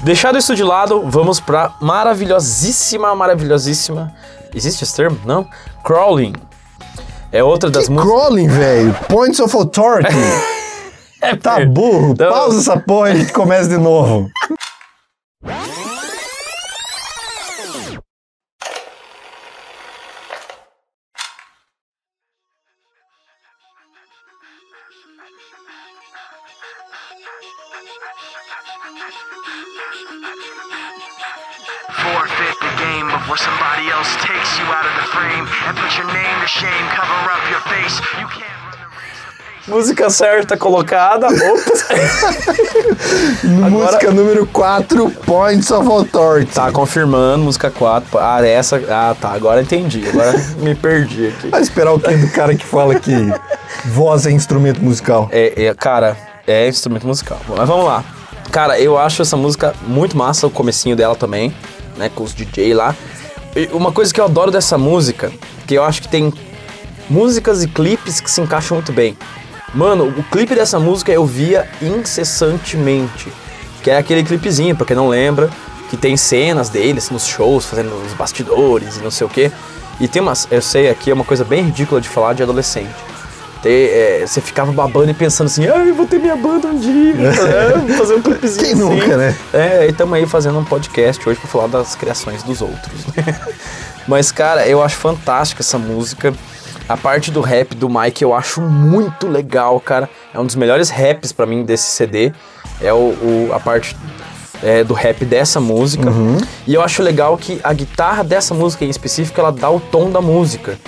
[0.00, 4.14] Deixado isso de lado, vamos pra maravilhosíssima, maravilhosíssima.
[4.54, 5.18] Existe esse termo?
[5.26, 5.46] Não?
[5.84, 6.32] Crawling.
[7.30, 8.10] É outra das músicas.
[8.18, 8.96] crawling, velho.
[9.06, 10.16] Points of Authority.
[11.42, 12.14] tá burro.
[12.18, 12.30] Não.
[12.30, 14.30] Pausa essa porra e a gente começa de novo.
[39.78, 41.28] Música certa colocada.
[41.28, 41.86] Ops.
[43.70, 46.52] Música número 4, Points of Authority.
[46.52, 48.18] tá confirmando, música 4.
[48.18, 48.82] Ah, essa.
[48.90, 49.30] Ah, tá.
[49.30, 50.02] Agora entendi.
[50.08, 51.50] Agora me perdi aqui.
[51.50, 53.14] Vai esperar o quê do cara que fala que
[53.84, 55.28] voz é instrumento musical?
[55.30, 57.40] É, é, cara, é instrumento musical.
[57.48, 58.04] Mas vamos lá.
[58.50, 61.54] Cara, eu acho essa música muito massa, o comecinho dela também,
[61.96, 62.96] né, com os DJ lá.
[63.54, 65.30] E uma coisa que eu adoro dessa música,
[65.68, 66.34] que eu acho que tem
[67.08, 69.16] músicas e clipes que se encaixam muito bem.
[69.74, 73.32] Mano, o clipe dessa música eu via incessantemente.
[73.82, 75.50] Que é aquele clipezinho, pra quem não lembra,
[75.88, 79.50] que tem cenas deles nos shows, fazendo os bastidores e não sei o quê.
[80.00, 82.94] E tem umas, eu sei aqui, é uma coisa bem ridícula de falar de adolescente.
[83.62, 87.14] Ter, é, você ficava babando e pensando assim, ai, vou ter minha banda um dia,
[87.28, 88.80] é, vou fazer um clipezinho Quem assim.
[88.80, 89.36] nunca, né?
[89.52, 93.06] É, e estamos aí fazendo um podcast hoje pra falar das criações dos outros.
[93.16, 93.40] né?
[94.06, 96.32] Mas, cara, eu acho fantástica essa música.
[96.88, 100.08] A parte do rap do Mike eu acho muito legal, cara.
[100.32, 102.32] É um dos melhores raps pra mim desse CD.
[102.80, 103.94] É o, o- a parte
[104.62, 106.10] é, do rap dessa música.
[106.66, 110.10] E eu acho legal que a guitarra dessa música em específico, ela dá o tom
[110.10, 110.78] da música.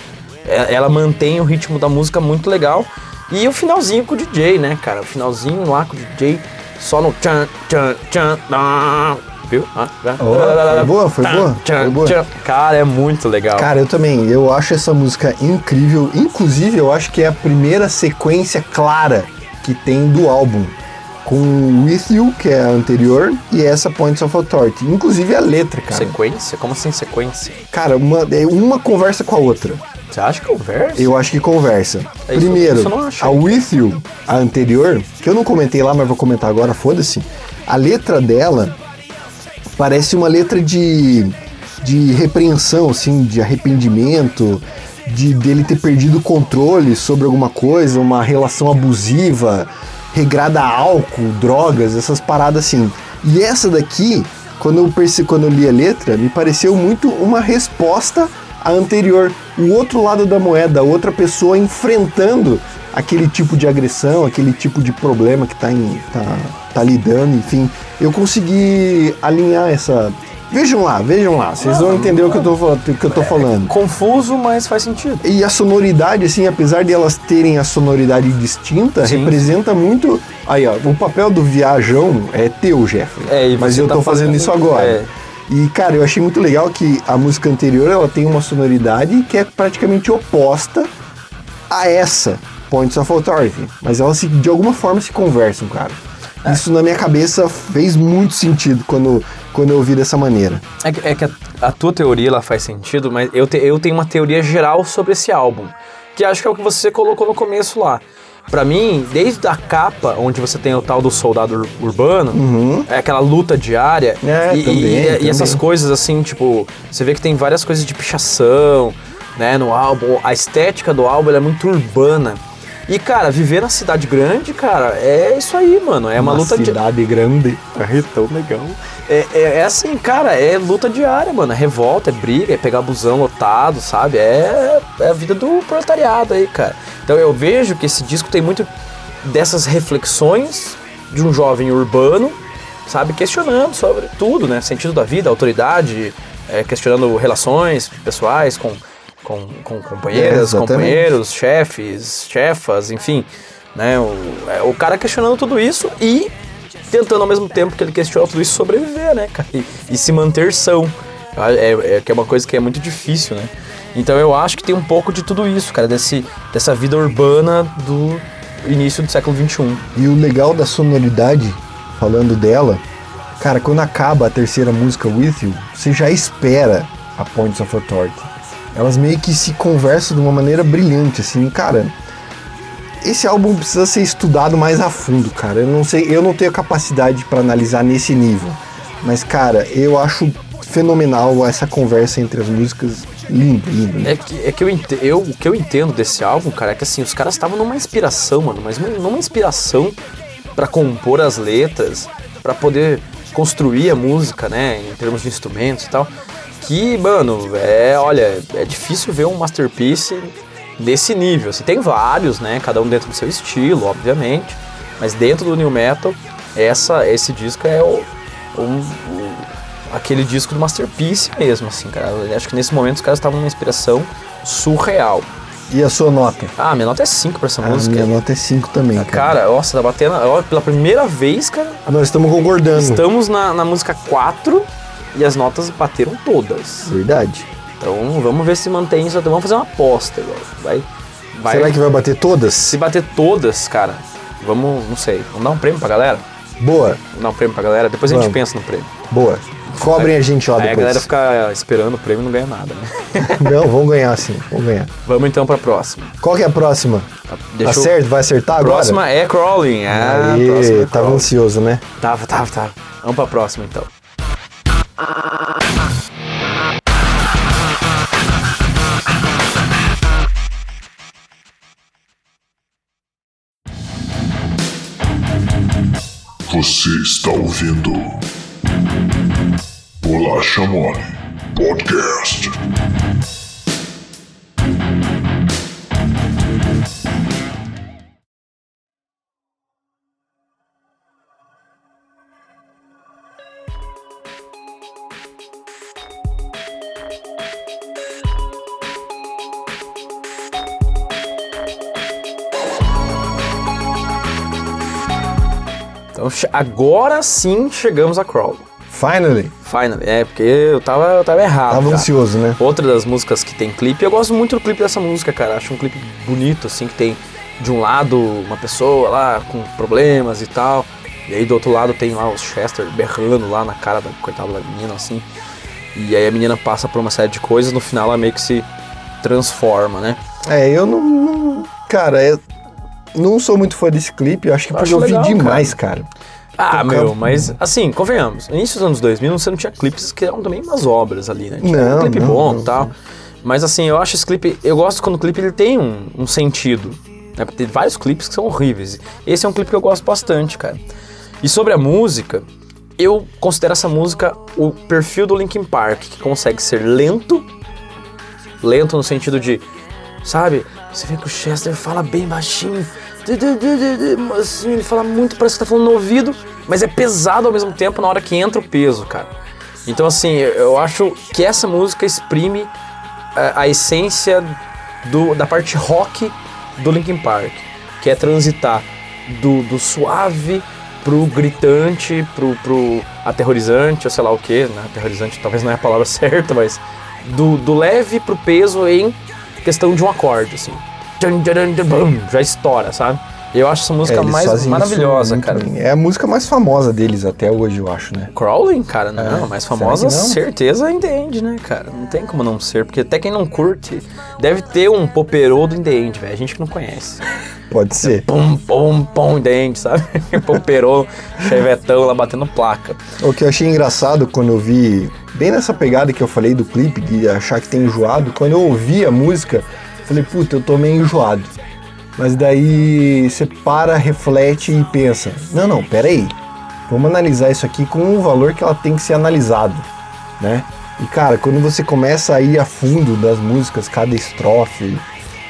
[0.46, 2.84] É- Ela mantém o ritmo da música muito legal.
[3.30, 5.02] E o finalzinho com o DJ, né, cara?
[5.02, 6.40] O finalzinho lá com o DJ,
[6.80, 8.38] só no tchan, tchan, tchan,
[9.50, 9.64] viu?
[9.76, 9.88] Ah,
[10.20, 10.34] Oh,
[10.76, 12.06] foi boa, foi tchan, boa, tchan, foi boa.
[12.06, 12.24] tchan.
[12.44, 13.58] Cara, é muito legal.
[13.58, 14.28] Cara, eu também.
[14.28, 16.10] Eu acho essa música incrível.
[16.14, 19.24] Inclusive, eu acho que é a primeira sequência clara
[19.64, 20.64] que tem do álbum.
[21.24, 24.84] Com With You, que é a anterior, e essa Points of Authority.
[24.84, 25.94] Inclusive a letra, cara.
[25.96, 26.56] Sequência?
[26.58, 27.52] Como assim sequência?
[27.70, 29.74] Cara, uma, é uma conversa com a outra.
[30.10, 31.00] Você acha que conversa?
[31.00, 32.00] Eu acho que conversa.
[32.26, 36.08] É isso- Primeiro, isso a With You, a anterior, que eu não comentei lá, mas
[36.08, 37.22] vou comentar agora, foda-se.
[37.64, 38.74] A letra dela
[39.80, 41.26] parece uma letra de,
[41.82, 44.60] de repreensão, assim, de arrependimento,
[45.06, 49.66] de dele ter perdido o controle sobre alguma coisa, uma relação abusiva,
[50.12, 52.92] regrada a álcool, drogas, essas paradas assim.
[53.24, 54.22] E essa daqui,
[54.58, 58.28] quando eu, perce, quando eu li a letra, me pareceu muito uma resposta
[58.62, 59.32] à anterior.
[59.56, 62.60] O outro lado da moeda, outra pessoa enfrentando
[62.94, 66.38] aquele tipo de agressão, aquele tipo de problema que tá, em, tá,
[66.74, 67.68] tá lidando, enfim.
[68.00, 70.12] Eu consegui alinhar essa.
[70.52, 73.68] Vejam lá, vejam lá, vocês vão entender o que eu tô, que eu tô falando.
[73.68, 75.20] Confuso, mas faz sentido.
[75.24, 79.18] E a sonoridade, assim, apesar de elas terem a sonoridade distinta, Sim.
[79.18, 80.20] representa muito.
[80.48, 83.26] Aí, ó, o papel do viajão é teu, Jeffrey.
[83.30, 84.84] É, e Mas eu tá tô fazendo fazendo- isso agora.
[84.84, 85.04] é.
[85.52, 89.36] E, cara, eu achei muito legal que a música anterior ela tem uma sonoridade que
[89.38, 90.84] é praticamente oposta
[91.68, 92.36] a essa,
[92.70, 93.66] Points of Authority.
[93.82, 95.90] Mas elas, se, de alguma forma, se conversam, cara.
[96.44, 96.52] É.
[96.52, 100.62] Isso na minha cabeça fez muito sentido quando, quando eu ouvi dessa maneira.
[100.82, 103.78] É que, é que a, a tua teoria ela faz sentido, mas eu, te- eu
[103.78, 105.66] tenho uma teoria geral sobre esse álbum,
[106.16, 108.00] que acho que é o que você colocou no começo lá.
[108.50, 112.96] Pra mim, desde a capa, onde você tem o tal do soldado ur- urbano, é
[112.96, 114.28] aquela luta diária, Uhum.
[114.30, 115.28] É, e, também, e- e também.
[115.30, 118.94] essas coisas assim, tipo, você vê que tem várias coisas de pichação,
[119.36, 122.34] né, no álbum, a estética do álbum é muito urbana.
[122.90, 126.10] E, cara, viver na cidade grande, cara, é isso aí, mano.
[126.10, 126.64] É uma, luta diária.
[126.64, 127.56] cidade grande.
[127.78, 128.66] É tão legal.
[129.08, 131.52] É, é, é assim, cara, é luta diária, mano.
[131.52, 134.18] É revolta, é briga, é pegar busão lotado, sabe?
[134.18, 136.74] É, é a vida do proletariado aí, cara.
[137.04, 138.66] Então eu vejo que esse disco tem muito
[139.26, 140.76] dessas reflexões
[141.12, 142.32] de um jovem urbano,
[142.88, 143.12] sabe?
[143.12, 144.60] Questionando sobre tudo, né?
[144.60, 146.12] Sentido da vida, autoridade,
[146.48, 148.72] é, questionando relações pessoais com,
[149.24, 153.24] com, com companheiras, É, companheiros, chefes, chefas, enfim.
[153.74, 153.98] Né?
[153.98, 154.14] O,
[154.50, 156.30] é, o cara questionando tudo isso e
[156.90, 159.48] tentando ao mesmo tempo que ele questiona tudo isso sobreviver, né, cara?
[159.54, 160.90] E, e se manter são.
[161.36, 163.48] É, é- que é uma coisa que é muito difícil, né?
[163.94, 167.62] Então eu acho que tem um pouco de tudo isso, cara, desse, dessa vida urbana
[167.86, 168.20] do
[168.66, 169.76] início do século XXI.
[169.96, 171.52] E o legal da sonoridade,
[171.98, 172.78] falando dela,
[173.40, 178.20] cara, quando acaba a terceira música With You, você já espera a Points of Authority.
[178.76, 181.86] Elas meio que se conversam de uma maneira brilhante, assim, cara.
[183.04, 185.60] Esse álbum precisa ser estudado mais a fundo, cara.
[185.60, 188.50] Eu não sei, eu não tenho capacidade para analisar nesse nível.
[189.02, 190.30] Mas, cara, eu acho
[190.62, 192.98] fenomenal essa conversa entre as músicas.
[193.28, 194.06] Lindo, lindo.
[194.08, 196.74] É que, é que eu, ente- eu, o que eu entendo desse álbum, cara, é
[196.74, 199.92] que assim, os caras estavam numa inspiração, mano, mas numa inspiração
[200.56, 202.08] pra compor as letras,
[202.42, 203.00] pra poder
[203.32, 206.08] construir a música, né, em termos de instrumentos e tal.
[206.70, 210.16] Que, mano, é, olha, é difícil ver um masterpiece
[210.78, 211.50] desse nível.
[211.50, 214.56] Assim, tem vários, né, cada um dentro do seu estilo, obviamente,
[215.00, 216.14] mas dentro do new metal,
[216.56, 218.04] essa, esse disco é o,
[218.56, 219.34] o- o-
[219.92, 222.06] aquele disco do masterpiece mesmo, assim, cara.
[222.06, 224.06] Eu acho que nesse momento os caras estavam numa inspiração
[224.44, 225.22] surreal.
[225.72, 226.46] E a sua nota?
[226.56, 227.96] Ah, minha nota é 5 pra essa A música.
[227.96, 229.10] minha nota é 5 também, cara.
[229.10, 230.14] Cara, nossa, tá batendo.
[230.14, 232.78] ó, pela primeira vez, cara, Nós estamos concordando.
[232.80, 234.64] estamos na, na música 4
[235.16, 236.84] e as notas bateram todas.
[236.88, 237.44] Verdade.
[237.78, 239.20] Então vamos ver se mantém isso.
[239.20, 240.36] Vamos fazer uma aposta, velho.
[240.62, 240.82] Vai.
[241.42, 242.52] vai Será que vai bater todas?
[242.54, 243.94] Se bater todas, cara,
[244.46, 246.18] vamos, não sei, vamos dar um prêmio pra galera?
[246.60, 247.88] Boa, Vamos dar um prêmio pra galera?
[247.88, 248.34] Depois a gente Vamos.
[248.34, 248.84] pensa no prêmio.
[249.10, 249.38] boa.
[249.78, 250.78] Cobrem a gente lá Aí a depois.
[250.84, 253.26] galera fica esperando o prêmio e não ganha nada, né?
[253.50, 254.86] Não, vamos ganhar sim, vamos ganhar.
[255.06, 256.06] Vamos então pra próxima.
[256.20, 257.00] Qual que é a próxima?
[257.54, 258.74] Deixa eu- Acerta, vai acertar agora?
[258.74, 259.86] Próxima é Crawling.
[259.86, 261.14] Ah, Aê, próxima é tava Crawling.
[261.14, 261.80] ansioso, né?
[262.02, 262.70] Tava, tava, tava.
[263.00, 263.84] Vamos pra próxima então.
[276.52, 277.92] Você está ouvindo
[280.02, 280.98] Bolacha Mole
[281.56, 282.50] Podcast.
[306.52, 308.58] Agora sim chegamos a Crawling.
[308.90, 309.50] Finally.
[309.62, 310.02] Finally.
[310.04, 311.74] É, porque eu tava, eu tava errado.
[311.74, 311.94] Tava já.
[311.96, 312.54] ansioso, né?
[312.58, 315.56] Outra das músicas que tem clipe, eu gosto muito do clipe dessa música, cara.
[315.56, 317.16] Acho um clipe bonito, assim, que tem
[317.60, 320.84] de um lado uma pessoa lá com problemas e tal.
[321.28, 324.52] E aí do outro lado tem lá os Chester berrando lá na cara da coitada
[324.52, 325.22] da menina, assim.
[325.96, 328.40] E aí a menina passa por uma série de coisas, no final ela meio que
[328.40, 328.64] se
[329.22, 330.16] transforma, né?
[330.48, 331.00] É, eu não.
[331.00, 332.40] não- cara, eu
[333.14, 336.04] não sou muito fã desse clipe, eu acho que Eu vi legal, demais, cara.
[336.58, 340.24] Ah, meu, mas assim, convenhamos, no início dos anos 2000 você não tinha clipes que
[340.24, 341.58] eram também umas obras ali, né?
[341.60, 342.90] Tinha Não, um clipe não, bom e tal.
[343.42, 346.26] Mas assim, eu acho esse clipe, eu gosto quando o clipe ele tem um, um
[346.26, 346.90] sentido.
[347.36, 347.44] Né?
[347.44, 348.98] Porque Tem vários clipes que são horríveis.
[349.26, 350.78] Esse é um clipe que eu gosto bastante, cara.
[351.42, 352.42] E sobre a música,
[352.98, 357.42] eu considero essa música o perfil do Linkin Park, que consegue ser lento,
[358.62, 359.58] lento no sentido de,
[360.22, 362.86] sabe, você vê que o Chester fala bem baixinho,
[364.38, 366.34] assim, ele fala muito, parece que tá falando no ouvido,
[366.66, 369.28] mas é pesado ao mesmo tempo na hora que entra o peso, cara.
[369.86, 372.66] Então, assim, eu- acho que essa música exprime
[373.36, 374.42] a, a essência
[375.06, 376.30] do- da parte rock
[376.78, 377.52] do Linkin Park,
[378.02, 378.82] que é transitar
[379.40, 380.62] do, do suave
[381.04, 384.82] pro gritante, pro, pro aterrorizante, ou sei lá o que, né?
[384.86, 386.78] Aterrorizante talvez não é a palavra certa, mas
[387.36, 389.14] do, do leve pro peso em
[389.64, 390.72] questão de um acorde, assim.
[392.30, 393.18] Já estoura, sabe?
[393.52, 395.58] Eu acho essa É, música eles mais maravilhosa, cara.
[395.58, 395.80] bem.
[395.80, 398.28] É a música mais famosa deles até hoje, eu acho, né?
[398.34, 400.10] Crawling, cara, não, É, mais famosa, não?
[400.10, 401.90] certeza é In The End, né, cara?
[401.90, 404.00] Não tem como não ser, porque até quem não curte
[404.38, 406.32] deve ter um poperô do In The End, velho.
[406.32, 407.20] A gente que não conhece.
[407.72, 408.22] Pode ser.
[408.22, 410.04] Pum, pum, pum, End, sabe?
[410.46, 411.04] poperô,
[411.48, 412.94] chevetão lá batendo placa.
[413.20, 416.64] O que eu achei engraçado quando eu vi, bem nessa pegada que eu falei do
[416.64, 419.62] clipe, de achar que tem enjoado, quando eu ouvi a música,
[420.10, 421.42] falei, puta, eu tô meio enjoado.
[422.18, 426.26] Mas daí você para, reflete e pensa, não, não, pera aí,
[426.90, 429.74] vamos analisar isso aqui com o valor que ela tem que ser analisado,
[430.40, 430.64] né?
[431.00, 434.98] E cara, quando você começa a ir a fundo das músicas, cada estrofe,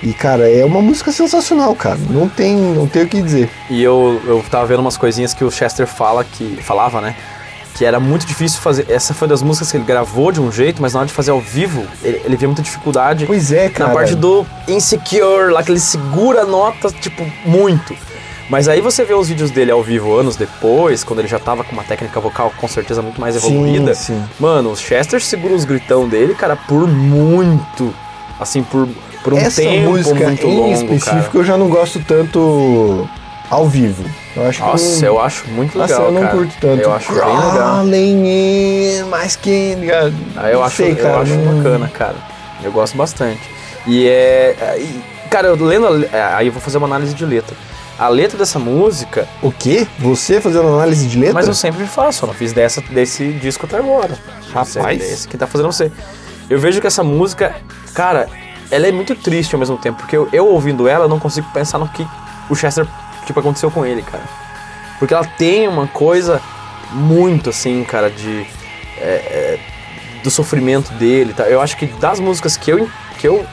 [0.03, 3.51] e cara, é uma música sensacional, cara, não tem, não tem o que dizer.
[3.69, 6.57] E eu, eu tava vendo umas coisinhas que o Chester fala que.
[6.63, 7.17] falava, né?
[7.75, 8.87] Que era muito difícil fazer.
[8.91, 11.31] Essa foi das músicas que ele gravou de um jeito, mas na hora de fazer
[11.31, 13.27] ao vivo, ele, ele via muita dificuldade.
[13.27, 13.89] Pois é, cara.
[13.91, 17.95] Na parte do Insecure, lá que ele segura a nota, tipo, muito.
[18.51, 21.63] Mas aí você vê os vídeos dele ao vivo anos depois, quando ele já tava
[21.63, 23.95] com uma técnica vocal com certeza muito mais Sim, evoluída.
[23.95, 24.21] sim.
[24.41, 27.95] Mano, o Chester segura os gritão dele, cara, por muito.
[28.41, 28.89] Assim, por,
[29.23, 31.31] por um Essa tempo música muito em longo, específico cara.
[31.39, 33.09] eu já não gosto tanto
[33.51, 34.05] ao vivo.
[34.37, 36.37] Eu acho Nossa, que eu acho muito Nossa, legal, eu não cara.
[36.37, 36.83] curto tanto.
[36.83, 37.87] Eu acho bem legal.
[37.87, 39.77] In, mas que...
[40.37, 42.17] Ah, eu não acho, sei, eu cara, acho não- bacana, cara.
[42.63, 43.41] Eu gosto bastante.
[43.87, 44.57] E é.
[44.61, 45.87] é, e, cara, eu lendo.
[46.13, 47.57] a é, Aí eu vou fazer uma análise de letra.
[47.99, 49.87] a letra dessa música, O quê?
[49.99, 51.35] Você fazendo análise de letra?
[51.35, 54.17] mas eu sempre faço, eu não fiz dessa, desse disco até agora.
[54.53, 54.99] Rapaz.
[54.99, 55.91] Desse que tá fazendo você.
[56.49, 57.55] Eu vejo que essa música,
[57.95, 58.29] cara,
[58.71, 61.47] ela é muito triste ao mesmo tempo, porque eu, eu ouvindo ela, eu não consigo
[61.53, 62.07] pensar no que
[62.51, 62.87] o Chester,
[63.31, 64.25] tipo, aconteceu com ele, cara.
[64.99, 66.41] Porque ela tem uma coisa
[66.93, 68.47] muito, assim, cara, de...
[68.99, 69.59] é, é,
[70.23, 71.45] do sofrimento dele, tá?
[71.45, 73.47] Eu acho que das músicas que eu, que eu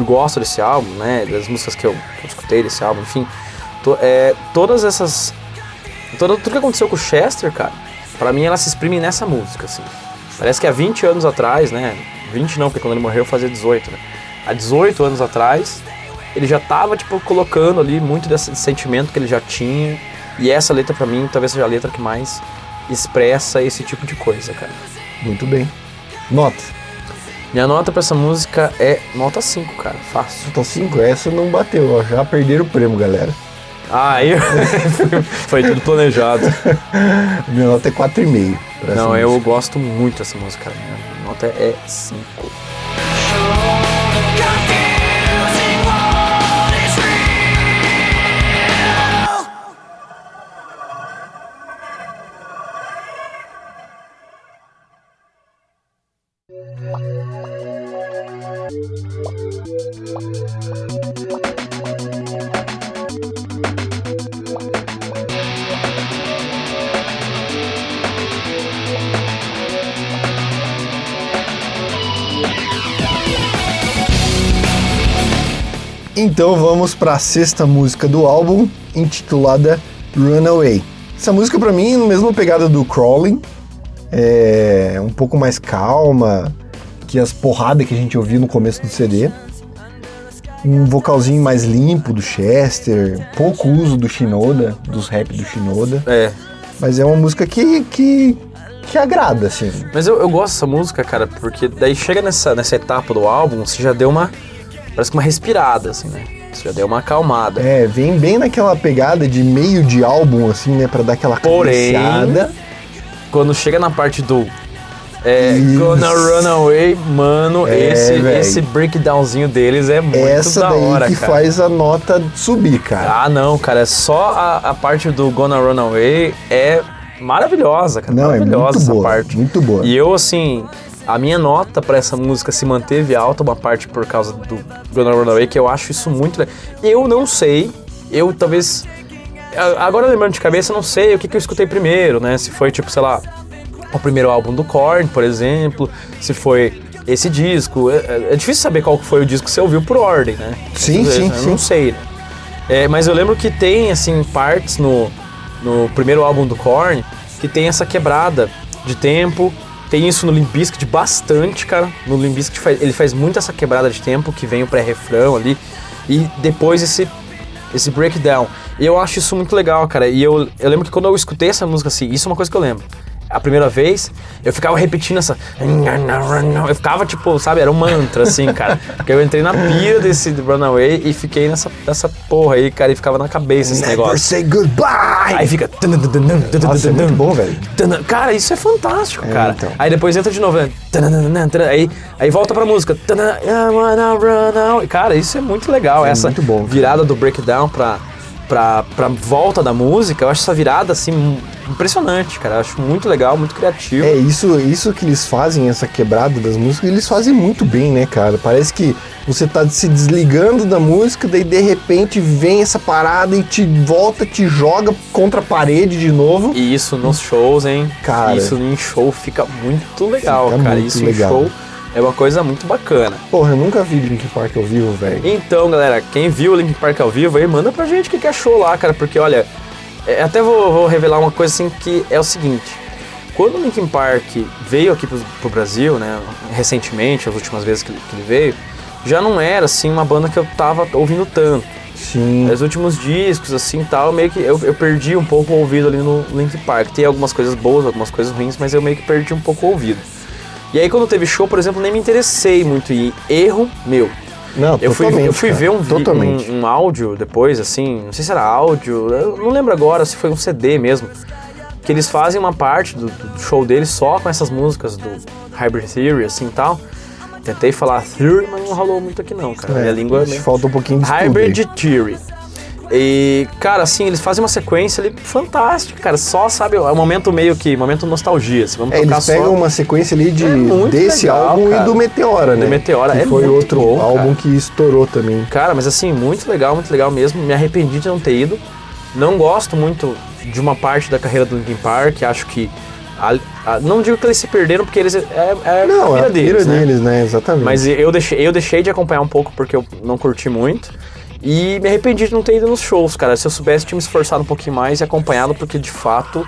[0.00, 1.26] gosto desse álbum, né?
[1.30, 3.26] Das músicas que eu, que eu escutei desse álbum, enfim...
[3.84, 5.32] to- é, todas essas...
[6.18, 7.72] Tudo que aconteceu com o Chester, cara,
[8.18, 9.82] pra mim ela se exprime nessa música, assim.
[10.38, 11.96] Parece que há 20 anos atrás, né?
[12.32, 13.98] 20 não, porque quando ele morreu fazia 18, né?
[14.46, 15.80] Há 18 anos atrás,
[16.36, 19.98] ele já tava, tipo, colocando ali muito desse sentimento que ele já tinha.
[20.38, 22.40] E essa letra, pra mim, talvez seja a letra que mais
[22.88, 24.72] expressa esse tipo de coisa, cara.
[25.22, 25.68] Muito bem.
[26.30, 26.56] Nota.
[27.52, 29.96] Minha nota pra essa música é nota 5, cara.
[30.12, 30.46] Fácil.
[30.46, 32.02] Nota 5, essa não bateu, ó.
[32.04, 33.34] Já perderam o prêmio, galera.
[33.90, 34.34] Ah, aí
[35.48, 36.42] foi tudo planejado.
[37.48, 38.56] Minha nota é 4,5.
[38.80, 39.50] pra essa Não, eu música.
[39.50, 40.76] gosto muito dessa música, cara.
[40.76, 42.20] Minha nota é 5.
[76.40, 78.66] Então vamos para a sexta música do álbum,
[78.96, 79.78] intitulada
[80.16, 80.82] Runaway.
[81.14, 83.42] Essa música pra mim é a mesma pegada do Crawling,
[84.10, 86.50] é um pouco mais calma
[87.06, 89.30] que as porradas que a gente ouviu no começo do CD.
[90.64, 96.32] Um vocalzinho mais limpo do Chester, pouco uso do Shinoda, dos rap do Shinoda, É,
[96.80, 98.38] mas é uma música que, que,
[98.90, 99.70] que agrada, assim.
[99.92, 103.58] Mas eu, eu gosto dessa música, cara, porque daí chega nessa, nessa etapa do álbum,
[103.58, 104.30] você já deu uma.
[104.94, 106.24] Parece que uma respirada, assim, né?
[106.52, 107.60] Você já deu uma acalmada.
[107.60, 111.94] É, vem bem naquela pegada de meio de álbum, assim, né, pra dar aquela Porém.
[113.30, 114.46] Quando chega na parte do.
[115.24, 115.78] É, Isso.
[115.78, 121.14] Gonna Run Away, mano, É, esse, esse breakdownzinho deles é muito Essa da hora, que
[121.14, 121.32] cara.
[121.32, 123.24] faz a nota subir, cara.
[123.24, 126.80] Ah, não, cara, é só a, a parte do Gonna Run Away é
[127.20, 128.14] maravilhosa, cara.
[128.14, 129.36] Não, é maravilhosa muito essa boa, parte.
[129.36, 129.84] muito boa.
[129.84, 130.64] E eu, assim,
[131.06, 134.58] a minha nota pra essa música se manteve alta, uma parte por causa do
[134.92, 136.54] Gonna Run Away, que eu acho isso muito legal.
[136.82, 137.70] Eu não sei,
[138.10, 138.84] eu talvez.
[139.78, 142.38] Agora lembrando de cabeça, eu não sei o que, que eu escutei primeiro, né?
[142.38, 143.20] Se foi, tipo, sei lá,
[143.92, 145.90] o primeiro álbum do Korn, por exemplo,
[146.20, 147.90] se foi esse disco.
[147.90, 150.54] É, é- é difícil saber qual foi o disco que você ouviu por ordem, né?
[150.74, 151.36] Sim, vezes, sim, né?
[151.36, 151.50] Eu sim.
[151.50, 151.98] não sei, né?
[152.68, 155.10] É, mas eu lembro que tem, assim, partes no,
[155.62, 157.04] no primeiro álbum do Korn
[157.40, 158.48] que tem essa quebrada
[158.86, 159.52] de tempo.
[159.90, 161.90] Tem isso no Limp Bizkit bastante, cara.
[162.06, 165.58] No Limp Bizkit ele faz muito essa quebrada de tempo, que vem o pré-refrão ali.
[166.08, 167.08] E depois esse,
[167.74, 168.46] esse breakdown.
[168.78, 170.06] E eu acho isso muito legal, cara.
[170.08, 172.48] E eu, eu lembro que quando eu escutei essa música assim, isso é uma coisa
[172.48, 172.84] que eu lembro.
[173.30, 174.10] A primeira vez,
[174.44, 175.38] eu ficava repetindo essa.
[176.68, 178.80] Eu ficava tipo, sabe, era um mantra, assim, cara.
[178.96, 182.96] Porque eu entrei na pira desse Runaway e fiquei nessa, nessa porra aí, cara, e
[182.96, 184.18] ficava na cabeça esse Never negócio.
[184.18, 185.34] say goodbye!
[185.36, 185.70] Aí fica.
[186.60, 187.56] Nossa, é muito bom, velho.
[188.06, 189.54] Cara, isso é fantástico, cara.
[189.56, 189.70] então.
[189.78, 190.70] Aí depois entra de novo, né?
[191.68, 192.96] Aí, aí volta pra música.
[194.88, 196.04] Cara, isso é muito legal.
[196.04, 197.98] É essa muito bom, virada do breakdown pra,
[198.48, 201.38] pra, pra volta da música, eu acho essa virada assim
[201.70, 202.56] impressionante, cara.
[202.56, 204.04] Eu acho muito legal, muito criativo.
[204.04, 208.06] É, isso, isso que eles fazem, essa quebrada das músicas, eles fazem muito bem, né,
[208.06, 208.38] cara?
[208.38, 208.96] Parece que
[209.26, 214.26] você tá se desligando da música, daí de repente vem essa parada e te volta,
[214.26, 216.52] te joga contra a parede de novo.
[216.54, 217.90] E isso nos shows, hein?
[218.02, 218.36] Cara.
[218.36, 220.74] Isso em show fica muito legal, Fica cara.
[220.76, 221.30] muito isso legal.
[221.30, 221.50] em show
[221.94, 223.16] é uma coisa muito bacana.
[223.30, 225.20] Porra, eu nunca vi Linkin Park ao vivo, velho.
[225.24, 228.18] Então, galera, quem viu o Linkin Park ao vivo aí, manda pra gente o que,
[228.18, 229.44] que achou lá, cara, porque olha,
[230.22, 232.72] até vou, vou revelar uma coisa assim que é o seguinte.
[233.34, 234.24] Quando o Linkin Park
[234.68, 236.18] veio aqui pro, pro Brasil, né,
[236.52, 238.54] recentemente, as últimas vezes que, ele- que ele veio,
[239.06, 241.64] já não era assim uma banda que eu tava ouvindo tanto.
[241.94, 242.50] Sim.
[242.50, 245.98] Os últimos discos, assim, tal, meio que eu, eu perdi um pouco o ouvido ali
[245.98, 246.88] no Linkin Park.
[246.92, 249.70] Tem algumas coisas boas, algumas coisas ruins, mas eu meio que perdi um pouco o
[249.70, 249.98] ouvido.
[250.72, 254.08] E aí quando teve show, por exemplo, nem me interessei muito em erro meu.
[254.56, 255.60] Não, Eu fui, eu fui cara.
[255.60, 256.50] ver um, Totalmente.
[256.50, 260.16] um, um áudio depois, assim, não sei se era áudio, eu não lembro agora se
[260.16, 261.08] foi um CD mesmo.
[261.82, 265.08] Que eles fazem uma parte do, do show deles só com essas músicas do
[265.52, 266.78] Hybrid Theory, assim e tal.
[267.42, 269.78] Tentei falar Theory, mas não rolou muito aqui não, cara.
[269.78, 270.40] É, Minha língua é meio...
[270.42, 271.66] falta um pouquinho de Hybrid.
[271.74, 272.18] Theory.
[272.92, 276.16] E, cara, assim, eles fazem uma sequência ali fantástica, cara.
[276.16, 278.66] Só, sabe, é um momento meio que, momento nostalgia.
[278.66, 279.32] Se vamos É, eles só...
[279.32, 281.82] pegam uma sequência ali de, É desse legal, álbum cara.
[281.82, 282.64] e do Meteora, né?
[282.64, 284.36] Do Meteora, que é foi outro bom, álbum cara.
[284.36, 285.44] que estourou também.
[285.50, 287.40] Cara, mas assim, muito legal, muito legal mesmo.
[287.42, 288.58] Me arrependi de não ter ido.
[289.14, 292.22] Não gosto muito de uma parte da carreira do Linkin Park.
[292.24, 292.68] Acho que.
[293.20, 293.36] a-
[293.66, 295.14] a- não digo que eles se perderam, porque eles.
[295.14, 295.22] É,
[295.64, 296.52] é Não, a é mira a deles.
[296.52, 296.78] mira né?
[296.86, 297.22] deles, né?
[297.22, 297.64] Exatamente.
[297.64, 300.90] Mas eu deixei, eu deixei de acompanhar um pouco porque eu não curti muito.
[301.42, 303.36] E me arrependi de não ter ido nos shows, cara.
[303.36, 306.46] Se eu soubesse, tinha me esforçado um pouquinho mais e acompanhado, porque de fato.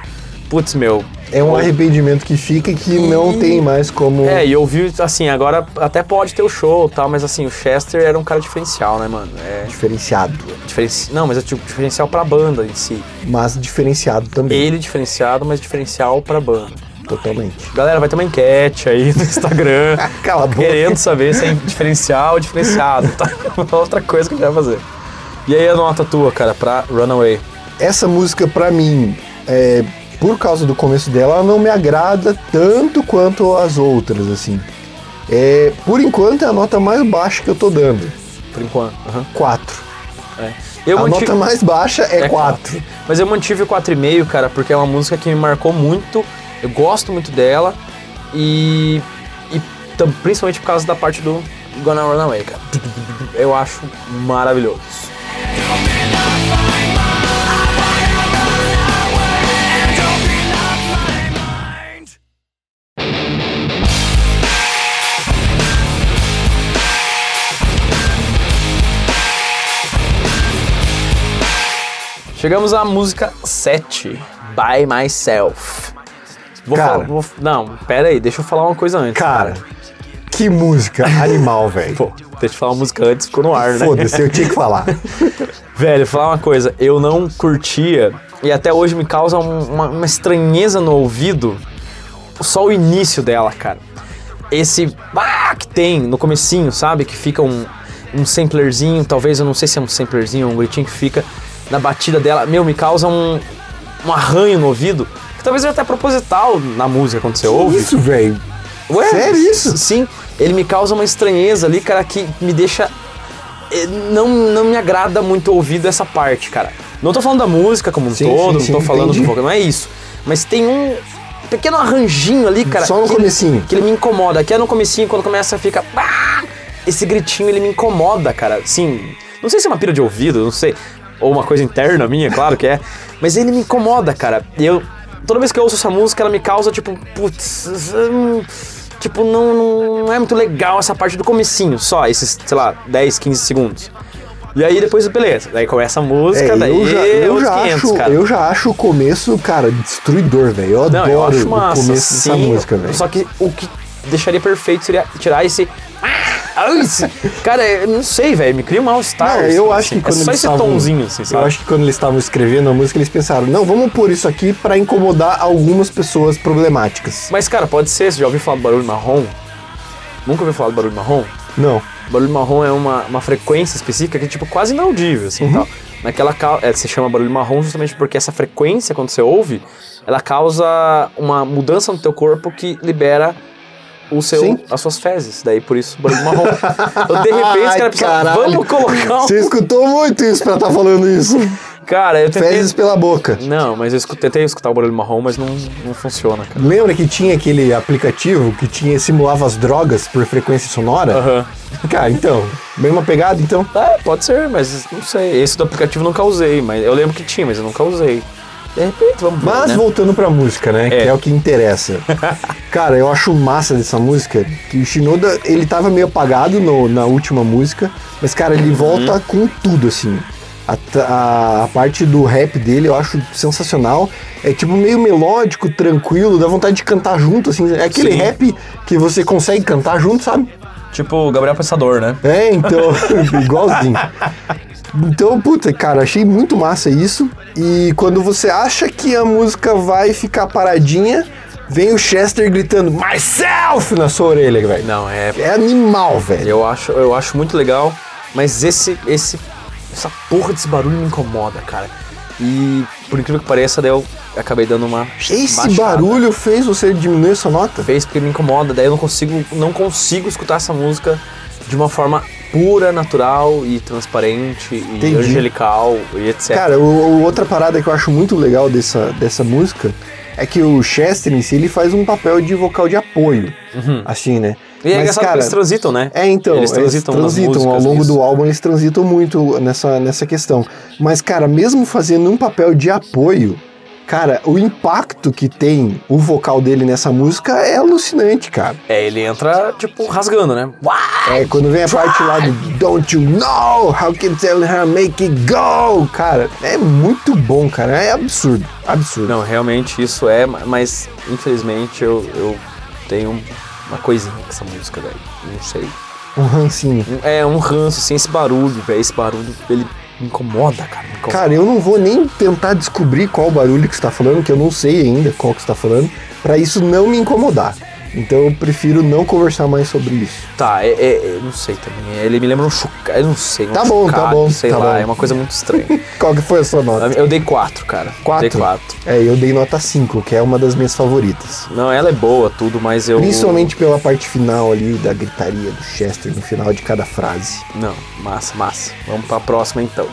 [0.51, 1.03] Putz, meu.
[1.33, 4.27] é um arrependimento que fica e que não E- tem mais como.
[4.27, 7.47] É, e eu vi, assim, agora até pode ter o show e tal, mas assim,
[7.47, 9.33] o Chester era um cara diferencial, né, mano?
[9.43, 9.65] É.
[9.67, 10.35] Diferenciado.
[10.67, 11.11] Diferenci...
[11.11, 13.03] Não, mas é tipo diferencial pra banda em si.
[13.27, 14.59] Mas diferenciado também.
[14.59, 16.73] Ele diferenciado, mas diferencial pra banda.
[17.09, 17.71] Totalmente.
[17.75, 19.97] Galera, vai ter uma enquete aí no Instagram.
[20.23, 20.61] Cala a boca.
[20.61, 23.31] querendo saber se é diferencial ou diferenciado, tá?
[23.73, 24.79] Outra coisa que a gente vai fazer.
[25.49, 27.41] E aí a nota tua, cara, pra Runaway?
[27.81, 29.85] Essa música, pra mim, é,
[30.21, 34.61] por causa do começo dela, ela não me agrada tanto quanto as outras, assim.
[35.29, 38.11] É, por enquanto é a nota mais baixa que eu tô dando.
[38.53, 38.95] Por enquanto.
[39.09, 39.27] Aham.
[39.35, 39.77] 4.
[40.39, 40.53] É.
[40.87, 42.83] Eu a mantive- nota mais baixa é, É 4.
[43.09, 46.25] Mas eu mantive o 4,5, cara, porque é uma música que me marcou muito.
[46.63, 47.75] Eu gosto muito dela.
[48.33, 49.03] E.
[49.51, 49.61] E
[50.23, 51.43] principalmente por causa da parte do
[51.83, 52.63] Gonna Run Away, cara.
[53.35, 53.81] Eu acho
[54.27, 54.81] maravilhoso.
[72.37, 74.19] Chegamos à música 7,
[74.57, 76.02] By Myself.
[76.67, 76.93] Vou Cara.
[76.93, 79.21] falar, vou- não, pera aí, deixa eu falar uma coisa antes.
[79.21, 79.55] Cara,
[80.31, 81.97] que música animal, velho.
[81.97, 83.85] Pô, deixa eu falar uma música antes, ficou no ar, né?
[83.87, 84.85] Foda-se, eu tinha que falar.
[85.75, 90.07] Velho, falar uma coisa, eu não curtia e até hoje me causa um- uma, uma
[90.07, 91.57] estranheza no ouvido
[92.41, 93.79] só o início dela, cara.
[94.51, 97.05] Esse ah, que tem no comecinho, sabe?
[97.07, 97.65] Que fica um,
[98.15, 101.25] um samplerzinho, talvez eu não sei se é um samplerzinho ou um gritinho que fica
[101.71, 102.45] na batida dela.
[102.45, 103.41] Meu, me causa um,
[104.05, 105.09] um arranho no ouvido,
[105.43, 107.77] talvez seja até proposital na música quando você ouve.
[107.79, 108.41] Isso, velho.
[108.91, 109.77] Ué, Sério isso?
[109.79, 110.07] Sim,
[110.39, 112.91] ele me causa uma estranheza ali, cara, que me deixa.
[113.71, 116.71] eh, Não, não me agrada muito ouvir essa parte, cara.
[117.03, 119.21] Não tô falando da música como um Sim, todo, sim, não tô sim, falando entendi.
[119.21, 119.89] do vocal, não é isso.
[120.27, 120.97] Mas tem um
[121.51, 122.85] pequeno arranjinho ali, cara.
[122.87, 123.65] Só no que ele- comecinho.
[123.69, 124.45] que ele me incomoda.
[124.45, 125.85] Que é no comecinho, quando começa a ficar.
[125.97, 126.43] "Ah!"
[126.87, 128.57] Esse gritinho, ele me incomoda, cara.
[128.57, 130.75] Assim, não sei se é uma pira de ouvido, não sei.
[131.21, 132.81] Ou uma coisa interna minha, claro que é.
[133.21, 134.45] Mas ele me incomoda, cara.
[134.59, 134.83] E eu.
[135.27, 137.69] Toda vez que eu ouço essa música, ela me causa, tipo, putz.
[137.95, 138.43] hum,
[139.01, 143.19] Tipo, não, não é muito legal essa parte do comecinho, só esses, sei lá, 10,
[143.19, 143.91] 15 segundos.
[144.55, 145.51] E aí depois, beleza.
[145.53, 148.13] Daí começa a música, É, daí eu, já, eu, outros já 500, acho, cara.
[148.13, 150.71] eu já acho o começo, cara, destruidor, velho.
[150.71, 152.95] Eu Não, adoro eu acho massa, o começo dessa sim, música, velho.
[152.95, 153.69] Só que o que
[154.07, 155.69] deixaria perfeito seria tirar esse.
[157.43, 158.55] Cara, eu não sei, velho.
[158.55, 159.39] Me cria um mal-estar.
[159.43, 161.47] Não, eu assim, acho que é quando só eles esse estavam, tonzinho, assim, Eu sabe?
[161.47, 164.53] acho que quando eles estavam escrevendo a música, eles pensaram, não, vamos pôr isso aqui
[164.53, 167.29] pra incomodar algumas pessoas problemáticas.
[167.31, 168.13] Mas, cara, pode ser.
[168.13, 169.25] Você já ouviu falar do barulho marrom?
[170.27, 171.25] Nunca ouviu falar do barulho marrom?
[171.57, 171.81] Não.
[172.11, 175.53] Barulho marrom é uma, uma frequência específica que é tipo quase inaudível, assim, Uhum.
[175.53, 175.69] tal.
[176.03, 179.63] Naquela é, se chama barulho marrom justamente porque essa frequência, quando você ouve,
[180.05, 183.35] ela causa uma mudança no teu corpo que libera
[184.13, 184.59] o seu, Sim.
[184.71, 185.43] as suas fezes.
[185.43, 186.45] Daí por isso barulho marrom.
[186.47, 188.53] então, de repente, Ai, pensaram, caralho.
[188.53, 189.21] vamos colocar um...
[189.23, 191.37] Você escutou muito isso pra estar falando isso.
[191.87, 192.51] Cara, eu tentei...
[192.51, 193.39] Fezes pela boca.
[193.43, 195.47] Não, mas eu tentei escutar o barulho marrom, mas não,
[195.85, 196.65] não funciona, cara.
[196.65, 201.13] Lembra que tinha aquele aplicativo que tinha simulava as drogas por frequência sonora?
[201.15, 201.47] Aham.
[201.91, 202.45] Cara, então,
[202.79, 203.67] mesma pegada, então.
[203.75, 205.43] É, pode ser, mas não sei.
[205.43, 208.23] Esse do aplicativo eu nunca usei, mas eu lembro que tinha, mas eu nunca usei.
[208.75, 209.77] De repente, vamos ver, Mas né?
[209.77, 210.89] voltando pra música, né?
[210.89, 211.07] Que É.
[211.09, 211.99] é o que interessa.
[212.73, 217.05] Cara, eu acho massa dessa música que o Shinoda, ele tava meio apagado no- na
[217.05, 220.19] última música, mas, cara, ele volta com tudo, assim.
[220.67, 224.09] A, a- a parte do rap dele eu acho sensacional.
[224.43, 227.71] É tipo meio melódico, tranquilo, dá vontade de cantar junto, assim.
[227.75, 228.17] É aquele Sim.
[228.17, 228.55] rap
[228.87, 230.49] que você consegue cantar junto, sabe?
[230.93, 232.17] Tipo o Gabriel Pensador, né?
[232.25, 232.91] É, então,
[233.43, 233.99] igualzinho.
[234.95, 237.31] Então, puta, cara, achei muito massa isso.
[237.57, 241.27] E quando você acha que a música vai ficar paradinha,
[241.69, 244.85] vem o Chester gritando Myself na sua orelha, velho.
[244.85, 245.33] Não, é.
[245.39, 246.49] É animal, velho.
[246.49, 247.93] Eu acho, eu acho muito legal,
[248.35, 249.39] mas esse, esse,
[249.93, 251.89] essa porra desse barulho me incomoda, cara.
[252.39, 254.05] E por incrível que pareça, daí eu
[254.37, 255.07] acabei dando uma.
[255.19, 255.75] Esse baixada.
[255.75, 257.83] barulho fez você diminuir essa nota?
[257.83, 261.21] fez porque me incomoda, daí eu não consigo, não consigo escutar essa música
[261.69, 262.23] de uma forma
[262.53, 265.17] pura, natural e transparente e Entendi.
[265.17, 266.55] angelical e etc.
[266.55, 269.91] Cara, o, o- outra parada que eu acho muito legal dessa, dessa música
[270.37, 273.53] é que o Chester em si ele faz um papel de vocal de apoio,
[274.05, 274.57] assim, né?
[274.85, 274.91] Uhum.
[274.91, 276.11] e é engraçado que eles transitam, né?
[276.15, 278.13] É, então, Eles transitam, nas ao músicas, longo isso.
[278.13, 280.65] do álbum, eles transitam muito nessa, nessa questão.
[280.99, 283.59] Mas, cara, mesmo fazendo um papel de apoio,
[284.13, 288.77] cara, o impacto que tem o vocal dele nessa música é alucinante, cara.
[288.87, 290.69] É, ele entra, tipo, rasgando, né?
[291.31, 295.25] É, quando vem a parte lá do Don't you know how can tell her make
[295.25, 296.07] it go?
[296.13, 297.93] Cara, é muito bom, cara.
[297.93, 299.31] É absurdo, absurdo.
[299.31, 302.55] Não, realmente isso é, mas infelizmente eu, eu
[303.09, 303.43] tenho
[303.89, 305.17] uma coisinha com essa música, velho.
[305.51, 305.89] Não sei.
[306.37, 307.07] Um rancinho.
[307.23, 309.01] É um ranço, assim, esse barulho, velho.
[309.01, 309.87] Esse barulho, ele
[310.21, 311.07] me incomoda, cara.
[311.07, 311.33] Me incomoda.
[311.33, 314.57] Cara, eu não vou nem tentar descobrir qual barulho que você tá falando, que eu
[314.57, 316.11] não sei ainda qual que você tá falando,
[316.43, 317.75] pra isso não me incomodar.
[318.15, 320.47] Então eu prefiro não conversar mais sobre isso.
[320.57, 322.15] Tá, é, é- eu não sei também.
[322.23, 323.67] Ele me lembra um chocalho, eu não sei.
[323.67, 324.99] Um Tá bom, tá bom, Sei tá lá, bom.
[324.99, 325.87] é uma coisa muito estranha.
[326.19, 327.07] Qual que foi a sua nota?
[327.19, 328.13] eu dei quatro, cara.
[328.23, 328.49] Quatro?
[328.49, 328.97] Dei quatro.
[329.07, 331.67] É, eu dei nota 5, que é uma das minhas favoritas.
[331.71, 333.19] Não, ela é boa, tudo, mas eu.
[333.19, 337.61] Principalmente pela parte final ali, da gritaria do Chester no final de cada frase.
[337.75, 338.93] Não, massa, massa.
[339.07, 340.07] Vamos pra próxima então.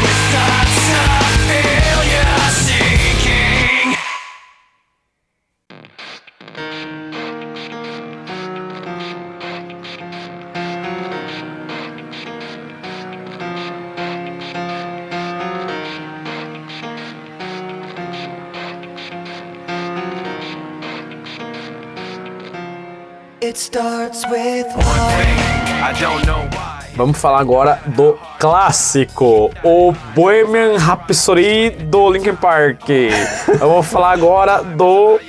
[0.00, 0.67] It
[26.96, 32.88] Vamos falar agora do clássico, o Bohemian Rhapsody do Linkin Park.
[32.88, 35.20] Eu vou falar agora do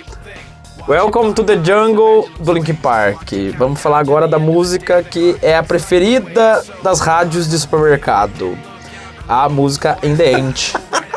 [0.87, 3.31] Welcome to the Jungle do Linkin Park.
[3.59, 8.57] Vamos falar agora da música que é a preferida das rádios de supermercado.
[9.27, 10.73] A música In The End.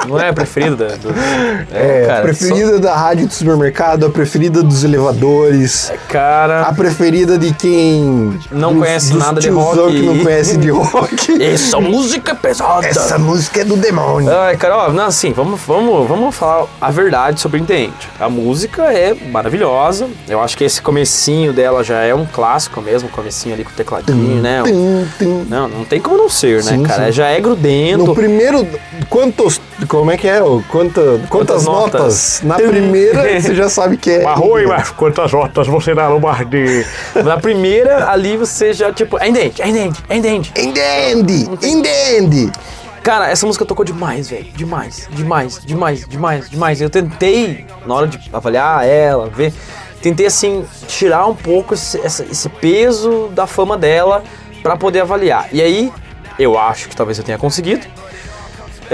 [0.09, 0.97] Não é a preferida?
[0.99, 1.13] Do...
[1.73, 6.73] É, cara, a preferida da rádio do supermercado, a preferida dos elevadores, só- Cara, a
[6.73, 9.93] preferida de quem Não dos- conhece dos nada de rock.
[9.93, 11.43] que não conhece de rock.
[11.43, 12.87] essa música é pesada.
[12.87, 14.31] Essa música é do demônio.
[14.31, 18.09] Ai, cara, ó, não, assim, vamos, vamos, vamos falar a verdade sobre o Intendente.
[18.21, 20.09] A música é maravilhosa.
[20.29, 23.75] Eu acho que esse comecinho dela já é um clássico mesmo, comecinho ali com o
[23.75, 24.63] tecladinho, né?
[24.65, 25.47] Tum, tum.
[25.49, 27.07] Não, não tem como não ser, né, Sim, cara?
[27.07, 27.13] sim.
[27.13, 28.05] Já é grudento.
[28.05, 28.67] No primeiro,
[29.09, 29.61] quantos,
[29.93, 30.41] como é que é?
[30.41, 32.01] Quanta, quantas, Quantas notas?
[32.01, 32.41] notas?
[32.45, 34.25] Na primeira, você já sabe que é.
[34.25, 36.87] Arroi, mas quantas notas você dá no barde?
[37.23, 39.69] Na primeira, ali você já, tipo, é Intendente, é é
[40.09, 40.53] Intendente.
[40.57, 42.53] Entende, entende.
[43.03, 44.47] Cara, essa música tocou demais, velho.
[44.55, 46.81] Demais, demais, demais, demais, demais.
[46.81, 49.53] Eu tentei, na hora de avaliar ela, ver,
[50.01, 54.25] tentei, assim, tirar um pouco esse, esse peso da fama dela
[54.63, 55.51] pra poder avaliar.
[55.53, 55.93] E aí,
[56.39, 57.87] eu acho que talvez eu tenha conseguido.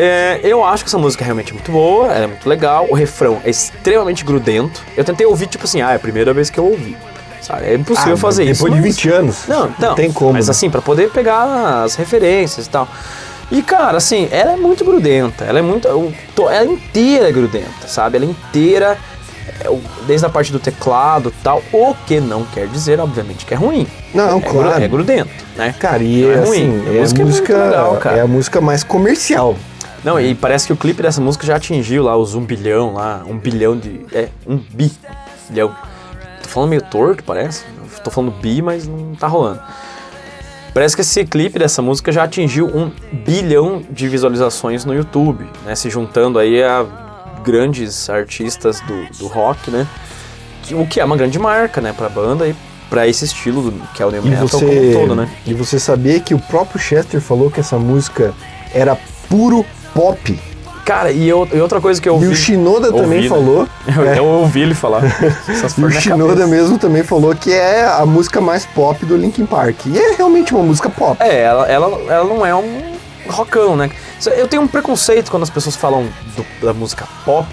[0.01, 2.87] É, eu acho que essa música é realmente muito boa, ela é muito legal.
[2.89, 4.83] O refrão é extremamente grudento.
[4.97, 6.97] Eu tentei ouvir, tipo assim, ah, é a primeira vez que eu ouvi.
[7.41, 7.67] Sabe?
[7.67, 8.63] É impossível Ah, fazer isso.
[8.65, 9.39] Depois de mas- 20 anos.
[9.49, 9.95] não, não.
[9.95, 10.33] tem como.
[10.35, 10.51] Mas né?
[10.53, 12.87] assim, pra poder pegar as referências e tal.
[13.51, 15.45] E, cara, assim, ela é muito grudenta.
[15.45, 15.89] Ela é muito.
[16.35, 18.17] to- Ela inteira é grudenta, sabe?
[18.19, 18.99] Ela é inteira.
[20.07, 21.63] Desde a parte do teclado e tal.
[21.73, 23.87] O que não quer dizer, obviamente, que é ruim.
[24.15, 24.83] Não, é, claro.
[24.83, 25.75] É grudento, né?
[25.79, 26.43] Cara, e é é ruim.
[26.43, 28.17] assim, A é a música música, é legal, cara.
[28.17, 29.57] é a música mais comercial.
[30.05, 33.23] Não, e parece que o clipe dessa música já atingiu lá os um bilhão lá.
[33.27, 34.07] Um bilhão de.
[34.13, 35.75] É, um bilhão.
[36.43, 37.65] Tô falando meio torto, parece.
[38.05, 39.61] Tô falando bi, mas não tá rolando.
[40.73, 45.75] Parece que esse clipe dessa música já atingiu um bilhão de visualizações no YouTube, né?
[45.75, 46.87] Se juntando aí a
[47.43, 49.87] grandes artistas do, do rock, né?
[50.73, 51.93] O que é uma grande marca, né?
[51.93, 52.55] Pra banda e
[52.89, 55.29] pra esse estilo do, que é o new metal você, como um todo, né?
[55.47, 58.33] e você sabia que o próprio Chester falou que essa música
[58.73, 58.97] era
[59.29, 59.65] puro
[60.01, 60.41] pop.
[60.85, 62.27] Cara, e, eu- e outra coisa que eu ouvi...
[62.27, 63.29] E o Shinoda ouvi, também né?
[63.29, 63.69] falou.
[63.95, 65.03] Eu, é, eu ouvi ele falar.
[65.05, 66.47] E o Shinoda cabeça.
[66.47, 69.85] mesmo também falou que é a música mais pop do Linkin Park.
[69.87, 71.17] E é realmente uma música pop.
[71.23, 72.93] É, ela, ela, ela não é um
[73.29, 73.91] rockão, né?
[74.37, 77.47] Eu tenho um preconceito quando as pessoas falam do- da música pop,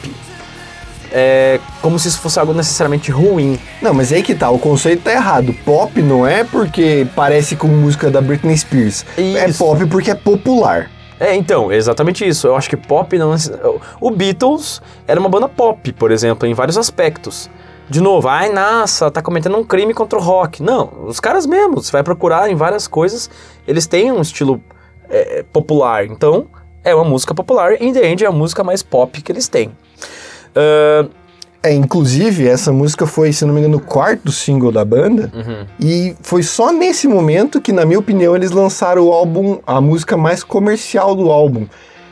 [1.12, 3.60] é como se isso fosse algo necessariamente ruim.
[3.82, 5.54] Não, mas aí que tá, o conceito tá errado.
[5.66, 9.06] Pop não é porque parece com música da Britney Spears.
[9.18, 9.60] É Isso.
[9.64, 10.90] pop porque é popular.
[11.20, 12.48] É, então, é exatamente isso.
[12.48, 13.32] Eu acho que pop não.
[13.32, 13.58] necess-
[14.02, 17.50] O Beatles era uma banda pop, por exemplo, em vários aspectos.
[17.90, 20.62] De novo, ai, nossa, tá cometendo um crime contra o rock.
[20.62, 23.30] Não, os caras mesmos, você vai procurar em várias coisas,
[23.68, 24.60] eles têm um estilo
[25.10, 26.06] é, popular.
[26.06, 26.48] Então,
[26.84, 29.48] é uma música popular, e In The End é a música mais pop que eles
[29.48, 29.72] têm.
[30.56, 31.10] Ahn,
[31.66, 35.32] É, inclusive, essa música foi, se não me engano, o quarto single da banda.
[35.34, 35.66] Uhum.
[35.80, 40.16] E foi só nesse momento que, na minha opinião, eles lançaram o álbum, a música
[40.16, 41.66] mais comercial do álbum.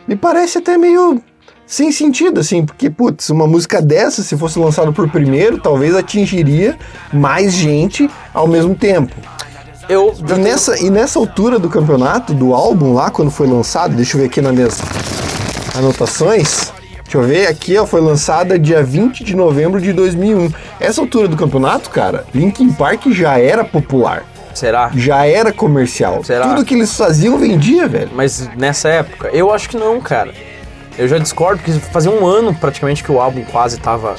[0.07, 1.21] Me parece até meio
[1.67, 6.75] sem sentido, assim, porque, putz, uma música dessa, se fosse lançada por primeiro, talvez atingiria
[7.13, 9.15] mais gente ao mesmo tempo.
[9.87, 14.17] Eu, E nessa, e nessa altura do campeonato, do álbum lá, quando foi lançado, deixa
[14.17, 14.81] eu ver aqui nas minhas
[15.75, 16.73] anotações.
[17.13, 20.51] Deixa eu ver, aqui ó, foi lançada dia 20 de novembro de 2001.
[20.79, 24.89] Essa altura do campeonato, cara, Linkin Park já era popular, será?
[24.95, 26.23] já era comercial.
[26.23, 26.47] Será?
[26.47, 28.09] Tudo que eles faziam vendia, velho.
[28.15, 30.33] Mas nessa época, eu acho que não, cara.
[30.97, 34.15] Eu já discordo, porque fazia um ano praticamente que o álbum quase tava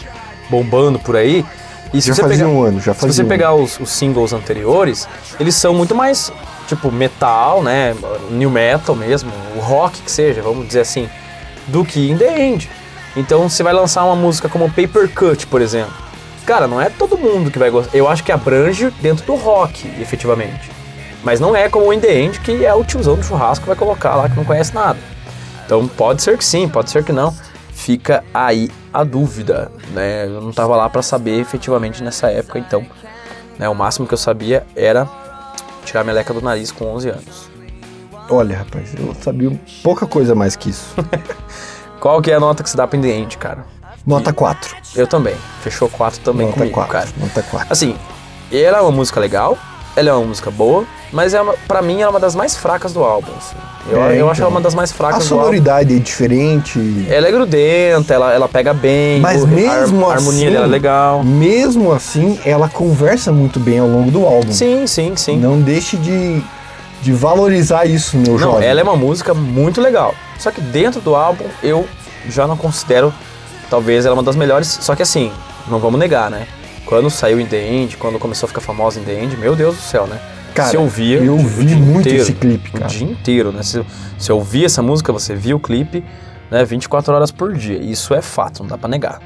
[0.48, 1.44] bombando por aí.
[1.92, 3.80] E se Já você fazia pegar, um ano, já Se fazia você um pegar os,
[3.80, 5.08] os singles anteriores,
[5.40, 6.32] eles são muito mais,
[6.68, 7.92] tipo, metal, né?
[8.30, 11.08] New metal mesmo, o rock que seja, vamos dizer assim,
[11.66, 12.70] do que in the end.
[13.16, 15.92] Então você vai lançar uma música como Paper Cut, por exemplo.
[16.44, 17.96] Cara, não é todo mundo que vai gostar.
[17.96, 20.70] Eu acho que abrange dentro do rock, efetivamente.
[21.22, 23.68] Mas não é como o In The End, que é o tiozão do churrasco que
[23.68, 24.98] vai colocar lá que não conhece nada.
[25.64, 27.34] Então pode ser que sim, pode ser que não.
[27.72, 30.26] Fica aí a dúvida, né?
[30.26, 32.84] Eu não tava lá pra saber efetivamente nessa época, então.
[33.58, 33.68] Né?
[33.68, 35.08] O máximo que eu sabia era
[35.84, 37.50] tirar a meleca do nariz com 11 anos.
[38.28, 40.94] Olha, rapaz, eu sabia pouca coisa mais que isso.
[42.04, 43.64] Qual que é a nota que se dá pra In The End, cara?
[44.06, 44.76] Nota 4.
[44.94, 45.34] Eu também.
[45.62, 46.92] Fechou 4 também Nota comigo, 4.
[46.92, 47.08] cara.
[47.18, 47.68] Nota 4.
[47.72, 47.96] Assim,
[48.52, 49.56] ela é uma música legal,
[49.96, 52.54] ela é uma música boa, mas é uma, pra mim ela é uma das mais
[52.58, 53.32] fracas do álbum.
[53.38, 53.56] assim.
[53.90, 54.48] Eu, É, eu acho então.
[54.48, 55.44] ela uma das mais A fracas do álbum.
[55.46, 57.06] sonoridade é diferente.
[57.08, 60.66] Ela é grudenta, ela, ela pega bem, Mas o- a- mesmo a, assim, harmonia dela
[60.66, 61.24] é legal.
[61.24, 64.52] Mesmo assim, ela conversa muito bem ao longo do álbum.
[64.52, 65.38] Sim, sim, sim.
[65.38, 66.42] Não deixe de,
[67.00, 68.68] de valorizar isso, meu Não, jovem.
[68.68, 70.14] ela é uma música muito legal.
[70.38, 71.88] Só que dentro do álbum eu
[72.28, 73.12] já não considero,
[73.70, 74.68] talvez ela uma das melhores.
[74.80, 75.32] Só que assim,
[75.68, 76.46] não vamos negar, né?
[76.86, 79.76] Quando saiu In The End, quando começou a ficar famosa In The End, meu Deus
[79.76, 80.20] do céu, né?
[80.54, 82.84] Cara, você ouvia eu o vi dia muito inteiro, esse clipe, cara.
[82.84, 83.62] O dia inteiro, né?
[83.62, 83.84] Você,
[84.16, 86.04] você ouvia essa música, você via o clipe,
[86.50, 86.64] né?
[86.64, 87.78] 24 horas por dia.
[87.78, 89.20] Isso é fato, não dá pra negar.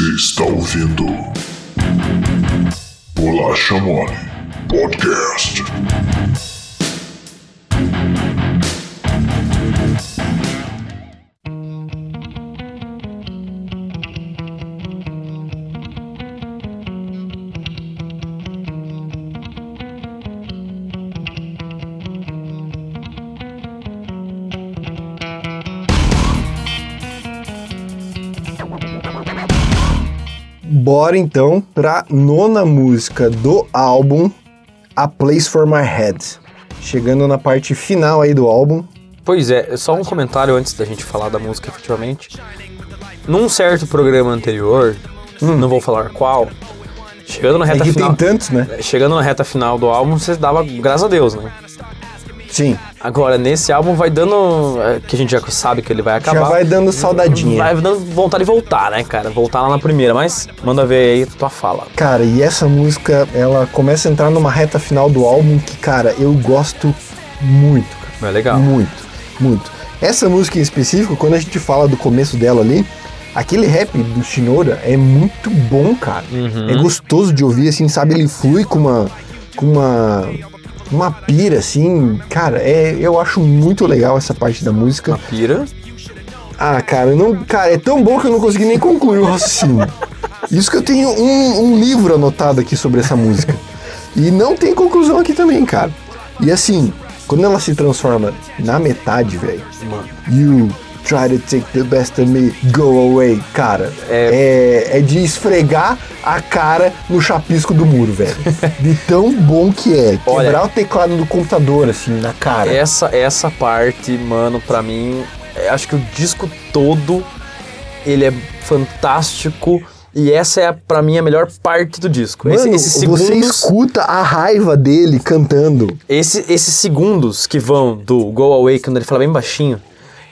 [0.00, 1.04] Você está ouvindo
[3.14, 4.16] Bolacha Mole
[4.66, 5.62] Podcast.
[30.90, 34.28] Bora então pra nona música do álbum,
[34.96, 36.18] A Place for My Head.
[36.80, 38.82] Chegando na parte final aí do álbum.
[39.24, 42.36] Pois é, só um comentário antes da gente falar da música efetivamente.
[43.28, 44.96] Num certo programa anterior,
[45.40, 46.48] não vou falar qual,
[47.24, 47.68] chegando na Hum.
[47.68, 48.08] É reta que final.
[48.16, 48.66] tem tantos, né?
[48.80, 51.52] Chegando na reta final do álbum, você dava graças a Deus, né?
[52.50, 52.76] Sim.
[53.00, 54.76] Agora, nesse álbum vai dando.
[54.82, 56.40] é, Que a gente já sabe que ele vai acabar.
[56.40, 57.56] Já vai dando saudadinha.
[57.62, 59.30] Vai dando vontade de voltar, né, cara?
[59.30, 61.86] Voltar lá na primeira, mas manda ver aí tua fala.
[61.96, 66.14] Cara, e essa música, ela começa a entrar numa reta final do álbum que, cara,
[66.18, 66.94] eu gosto
[67.40, 67.88] muito,
[68.20, 68.30] cara.
[68.30, 68.58] É legal.
[68.58, 68.90] Muito,
[69.38, 69.70] muito.
[70.02, 72.84] Essa música em específico, quando a gente fala do começo dela ali,
[73.34, 76.24] aquele rap do Shinora é muito bom, cara.
[76.32, 76.68] Uhum.
[76.70, 78.14] É gostoso de ouvir, assim, sabe?
[78.14, 79.06] Ele flui com uma.
[79.56, 80.28] com uma.
[80.90, 82.20] Uma pira, assim.
[82.28, 85.12] Cara, é, eu acho muito legal essa parte da música.
[85.12, 85.64] Uma pira.
[86.58, 89.86] Ah, cara, não, cara, é tão bom que eu não consegui nem concluir o raciocínio.
[90.50, 93.54] Isso que eu tenho um, um livro anotado aqui sobre essa música.
[94.14, 95.90] E não tem conclusão aqui também, cara.
[96.40, 96.92] E assim,
[97.26, 99.62] quando ela se transforma na metade, velho.
[100.30, 100.70] You
[101.10, 103.40] try to take the best of me, go away.
[103.52, 104.90] Cara, é...
[104.92, 108.36] É, de esfregar a cara no chapisco do muro, velho.
[108.78, 110.18] De tão bom que é.
[110.24, 112.72] Olha- Quebrar o teclado do computador, assim, na cara.
[112.72, 115.24] Essa, essa parte, mano, pra mim,
[115.56, 117.24] é, acho que o disco todo
[118.06, 118.32] ele é
[118.62, 119.82] fantástico.
[120.14, 122.48] E essa é, pra mim, a melhor parte do disco.
[122.48, 125.96] Esse- Mano, esses você segundos, escuta a raiva dele cantando.
[126.08, 129.80] esse- esses segundos que vão do Go Away, quando ele fala bem baixinho,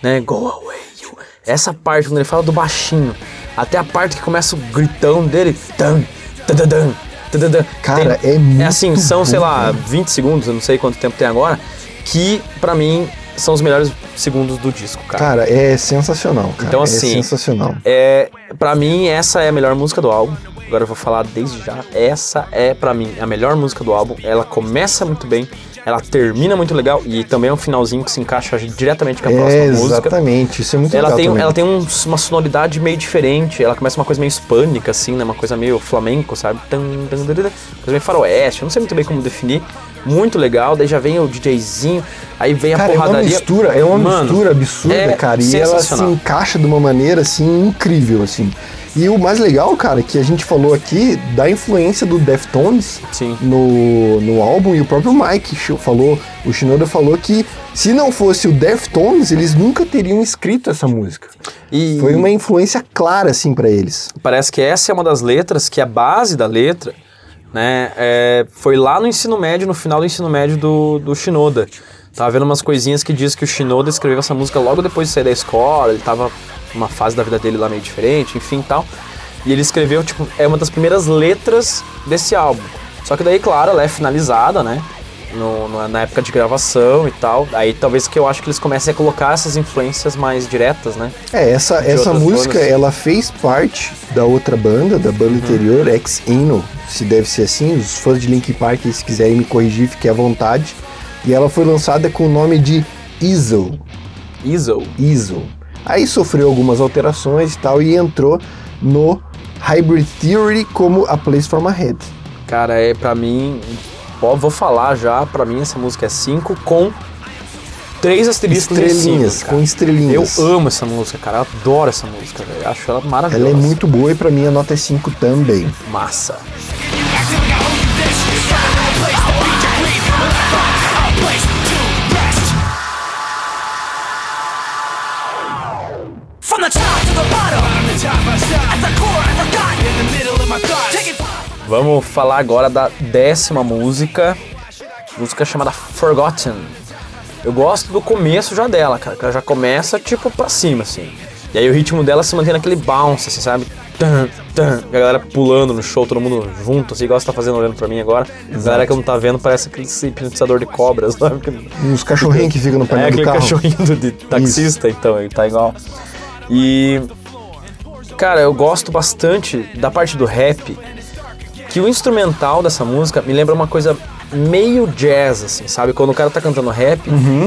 [0.02, 0.20] né?
[0.20, 1.16] Go Away, you.
[1.46, 3.14] Essa parte, quando ele fala do baixinho,
[3.56, 6.02] até a parte que começa o gritão dele, tan,
[6.46, 6.92] tan,
[7.30, 7.64] tadadã.
[7.82, 9.72] Cara, Tem- é muito É assim, são, sei bom, lá, cara.
[9.72, 11.58] 20 segundos, eu não sei quanto tempo tem agora,
[12.04, 15.18] que pra mim são os melhores segundos do disco, cara.
[15.18, 16.68] Cara, é sensacional, cara.
[16.68, 17.74] Então, assim, É sensacional.
[17.84, 20.34] É, pra mim, essa é a melhor música do álbum.
[20.66, 21.78] Agora eu vou falar desde já.
[21.94, 24.16] Essa é, pra mim, a melhor música do álbum.
[24.22, 25.48] Ela começa muito bem,
[25.88, 29.32] ela termina muito legal e também é um finalzinho que se encaixa diretamente com a
[29.32, 29.86] próxima É, música.
[29.98, 30.62] exatamente.
[30.62, 31.42] Isso é muito Ela legal tem, também.
[31.42, 33.62] ela tem um- uma sonoridade meio diferente.
[33.64, 35.24] Ela começa uma coisa meio hispânica, assim, né?
[35.24, 36.60] Uma coisa meio flamenco, sabe?
[36.68, 37.50] Tan, tan, Coisa
[37.88, 38.62] meio faroeste.
[38.62, 39.62] Eu não sei muito bem como definir.
[40.04, 40.76] Muito legal.
[40.76, 42.04] Daí já vem o DJzinho.
[42.38, 43.30] Aí vem Cara, a é uma porradaria.
[43.30, 45.42] mistura, é uma Mano, mistura absurda, é cara.
[45.42, 48.50] E ela se encaixa de uma maneira, assim, incrível, assim.
[48.98, 53.38] E o mais legal, cara, que a gente falou aqui da influência do Deftones Sim.
[53.40, 58.48] no, no álbum, e o próprio Mike falou, o Shinoda falou que se não fosse
[58.48, 61.28] o Deftones, eles nunca teriam escrito essa música.
[61.70, 64.08] E Foi uma influência clara, assim, pra eles.
[64.20, 66.92] parece que essa é uma das letras, que a base da letra,
[67.54, 71.68] né, é, foi lá no ensino médio, no final do ensino médio do, do Shinoda.
[72.16, 75.14] Tava vendo umas coisinhas que diz que o Shinoda escreveu essa música logo depois de
[75.14, 76.32] sair da escola, ele tava
[76.74, 78.84] numa fase da vida dele lá meio diferente, enfim tal.
[79.46, 82.62] E ele escreveu, tipo, é uma das primeiras letras desse álbum.
[83.04, 84.82] Só que daí, claro, ela é finalizada, né?
[85.34, 87.46] no- no- na época de gravação e tal.
[87.52, 91.12] Aí talvez que eu acho que eles comecem a colocar essas influências mais diretas, né?
[91.30, 92.70] É, essa, essa música, bandas.
[92.72, 97.76] ela fez parte da outra banda, da banda anterior, Ex Ino, se deve ser assim.
[97.76, 100.74] Os fãs de Linkin Park, se quiserem me corrigir, fiquem à vontade.
[101.26, 102.82] E ela foi lançada com o nome de
[103.20, 103.78] Easel.
[104.46, 104.82] Easel.
[104.98, 105.42] Easel.
[105.88, 108.38] Aí sofreu algumas alterações e tal, e entrou
[108.80, 109.20] no
[109.60, 111.98] Hybrid Theory como A Place for My Head.
[112.46, 113.60] Cara, é pra mim.
[114.20, 116.92] Ó, vou falar já, pra mim essa música é 5 com
[118.00, 120.38] três asteriscos Estrelinhas, cinco, com estrelinhas.
[120.38, 121.38] Eu amo essa música, cara.
[121.38, 122.68] Eu adoro essa música, velho.
[122.68, 123.50] Acho ela maravilhosa.
[123.50, 125.68] Ela é muito boa e pra mim a nota é 5 também.
[125.90, 126.38] massa.
[141.68, 144.36] Vamos falar agora da décima música.
[145.18, 146.54] Música chamada Forgotten.
[147.44, 149.16] Eu gosto do começo já dela, cara.
[149.16, 151.10] Que ela já começa tipo pra cima, assim.
[151.52, 153.66] E aí o ritmo dela se mantém naquele bounce, assim, sabe?
[153.98, 157.56] Tan, tan, a galera pulando no show, todo mundo junto, assim, igual você tá fazendo
[157.56, 158.26] olhando pra mim agora.
[158.52, 161.40] A galera que não tá vendo parece aquele hipnotizador de cobras, sabe?
[161.84, 163.38] Uns cachorrinhos que ficam no É painel do aquele carro.
[163.40, 165.74] cachorrinho do- de taxista, então, ele tá igual.
[166.50, 167.00] E.
[168.16, 170.76] Cara, eu gosto bastante da parte do rap,
[171.68, 173.96] que o instrumental dessa música me lembra uma coisa
[174.32, 175.92] meio jazz, assim, sabe?
[175.92, 177.00] Quando o cara tá cantando rap,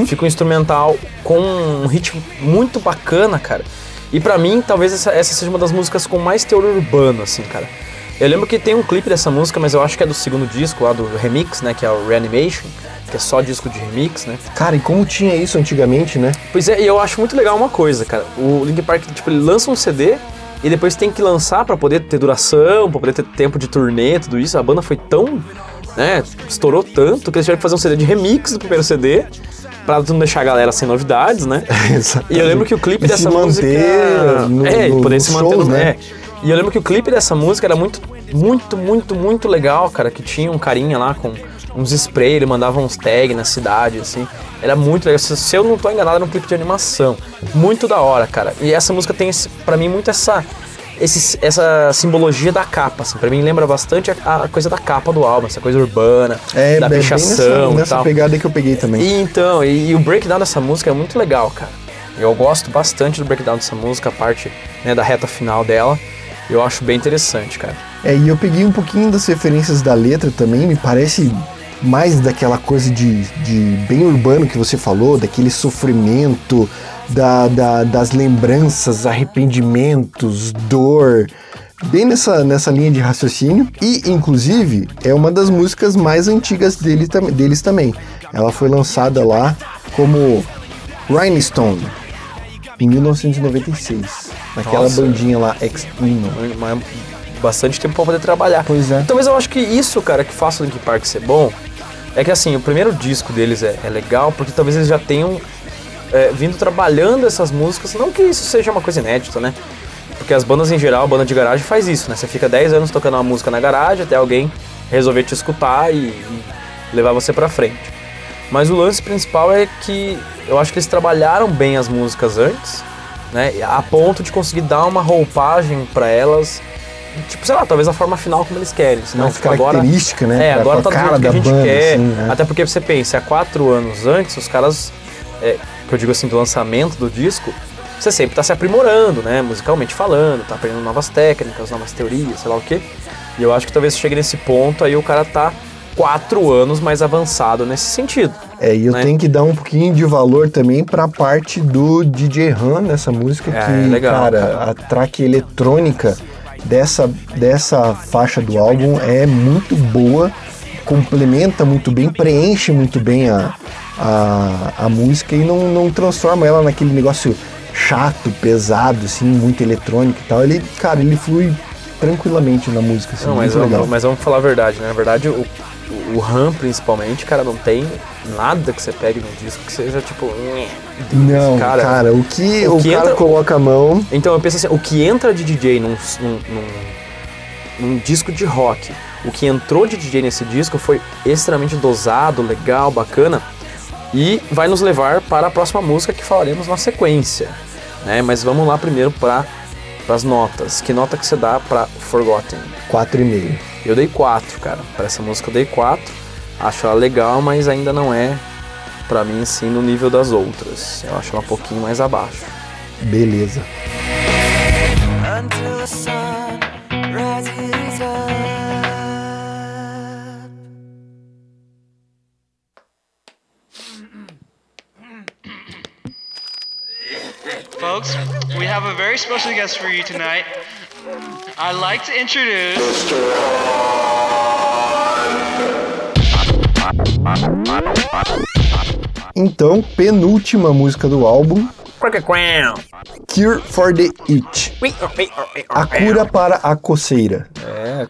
[0.06, 3.64] fica um instrumental com um ritmo muito bacana, cara.
[4.12, 7.42] E pra mim, talvez essa, essa seja uma das músicas com mais teor urbano, assim,
[7.42, 7.68] cara.
[8.22, 10.46] Eu lembro que tem um clipe dessa música, mas eu acho que é do segundo
[10.46, 11.74] disco lá, do remix, né?
[11.74, 12.62] Que é o Reanimation,
[13.10, 14.38] que é só disco de remix, né?
[14.54, 16.30] Cara, e como tinha isso antigamente, né?
[16.52, 18.24] Pois é, e eu acho muito legal uma coisa, cara.
[18.38, 20.14] O Linkin Park, tipo, ele lança um CD
[20.62, 24.20] e depois tem que lançar pra poder ter duração, pra poder ter tempo de turnê,
[24.20, 24.56] tudo isso.
[24.56, 25.42] A banda foi tão,
[25.96, 29.24] né, estourou tanto que eles tiveram que fazer um CD de remix do primeiro CD
[29.84, 31.64] pra não deixar a galera sem novidades, né?
[32.30, 33.66] E eu lembro que o clipe E dessa se música.
[34.48, 35.74] no- é, no- poder se manter shows, no.
[35.74, 35.96] né?
[36.08, 36.22] É.
[36.44, 38.00] E eu lembro que o clipe dessa música era muito,
[38.32, 40.10] muito, muito, muito legal, cara.
[40.10, 41.32] Que tinha um carinha lá com
[41.74, 44.26] uns spray, ele mandava uns tags na cidade, assim.
[44.62, 45.18] Era muito legal.
[45.18, 47.16] Se, se eu não tô enganado, era um clipe de animação.
[47.54, 48.54] Muito da hora, cara.
[48.60, 49.30] E essa música tem,
[49.64, 50.44] pra mim, muito essa.
[51.00, 55.12] esse- essa simbologia da capa, assim, pra mim lembra bastante a, a coisa da capa
[55.12, 58.04] do álbum, essa coisa urbana, É, da bem pichação nessa, e nessa tal.
[58.04, 59.00] pegada que eu peguei também.
[59.00, 61.70] E então, e, e o breakdown dessa música é muito legal, cara.
[62.18, 64.52] Eu gosto bastante do breakdown dessa música, a parte
[64.84, 65.98] né, da reta final dela.
[66.50, 67.74] Eu acho bem interessante, cara.
[68.04, 71.32] É, e eu peguei um pouquinho das referências da letra também, me parece
[71.82, 76.68] mais daquela coisa de, de bem urbano que você falou, daquele sofrimento,
[77.08, 81.26] da, da- das lembranças, arrependimentos, dor,
[81.86, 83.68] bem nessa, nessa linha de raciocínio.
[83.80, 87.92] E, inclusive, é uma das músicas mais antigas dele, deles também.
[88.32, 89.56] Ela foi lançada lá
[89.94, 90.44] como
[91.08, 91.84] Rhinestone,
[92.80, 94.30] em 1996.
[94.56, 95.02] Naquela Nossa.
[95.02, 96.28] bandinha lá, Ex-Ino.
[97.42, 98.64] Bastante tempo pra poder trabalhar.
[98.64, 99.00] Pois é.
[99.00, 101.52] E talvez eu acho que isso, cara, que faça o Linkin Park ser bom,
[102.14, 105.40] é que assim, o primeiro disco deles é, é legal, porque talvez eles já tenham
[106.12, 109.52] é, vindo trabalhando essas músicas, não que isso seja uma coisa inédita, né?
[110.18, 112.14] Porque as bandas em geral, a banda de garagem faz isso, né?
[112.14, 114.52] Você fica 10 anos tocando uma música na garagem até alguém
[114.90, 116.42] resolver te escutar e, e
[116.92, 117.92] levar você pra frente.
[118.50, 122.84] Mas o lance principal é que eu acho que eles trabalharam bem as músicas antes,
[123.32, 123.52] né?
[123.62, 126.60] A ponto de conseguir dar uma roupagem pra elas
[127.28, 129.04] tipo, sei lá, talvez a forma final como eles querem.
[129.04, 130.48] Senão, Mais tipo, agora, característica, né?
[130.48, 131.94] É, agora tá a do jeito que a gente banda, quer.
[131.94, 132.28] assim, né?
[132.30, 134.92] Até porque você pensa, há quatro anos antes, os caras,
[135.42, 135.56] é,
[135.88, 137.52] que eu digo assim, do lançamento do disco,
[137.98, 139.42] você sempre tá se aprimorando, né?
[139.42, 142.80] Musicalmente falando, tá aprendendo novas técnicas, novas teorias, sei lá o quê.
[143.38, 145.52] E eu acho que talvez chegue nesse ponto aí o cara tá
[145.96, 148.32] quatro anos mais avançado nesse sentido.
[148.60, 149.02] É, e eu né?
[149.02, 153.50] tenho que dar um pouquinho de valor também pra parte do DJ Han nessa música,
[153.50, 154.70] É, que, legal, cara, cara.
[154.70, 156.16] a track eletrônica
[156.64, 160.30] dessa, dessa faixa do álbum é muito boa,
[160.84, 163.54] complementa muito bem, preenche muito bem a,
[163.98, 167.36] a, a música e não, não transforma ela naquele negócio
[167.72, 170.42] chato, pesado, assim, muito eletrônico e tal.
[170.44, 171.52] Ele, cara, ele flui
[172.00, 174.88] tranquilamente na música, assim, Não, mas vamos, mas vamos falar a verdade, né?
[174.88, 175.46] Na verdade, o,
[176.14, 177.86] o RAM, principalmente, cara, não tem
[178.36, 180.26] nada que você pegue no disco que seja tipo.
[181.12, 184.40] Não, cara, cara, o que o o, que cara entra- coloca a mão Então eu
[184.40, 186.92] penso assim, o que entra de DJ num, num, num-
[187.80, 188.92] num disco de rock,
[189.24, 193.42] o que entrou de DJ nesse disco foi extremamente dosado, legal, bacana,
[194.14, 197.48] e vai nos levar para a próxima música que falaremos na sequência.
[198.04, 198.20] Né?
[198.22, 199.44] Mas vamos lá primeiro para
[200.08, 200.80] as notas.
[200.80, 202.58] Que nota que você dá para Forgotten?
[202.90, 203.58] 4,5.
[203.84, 204.78] Eu dei 4, cara.
[204.96, 206.02] Para essa música eu dei 4.
[206.60, 208.38] Acho ela legal, mas ainda não é,
[209.08, 211.02] pra mim, assim, no nível das outras.
[211.04, 212.44] Eu acho ela um pouquinho mais abaixo.
[213.02, 213.62] Beleza.
[227.80, 228.14] Folks,
[228.56, 230.46] we have a very special guest for you tonight.
[231.64, 232.76] I'd like to introduce.
[239.36, 241.68] Então, penúltima música do álbum,
[243.32, 244.72] Cure for the Itch.
[245.68, 247.48] A cura para a coceira.
[247.64, 248.08] É,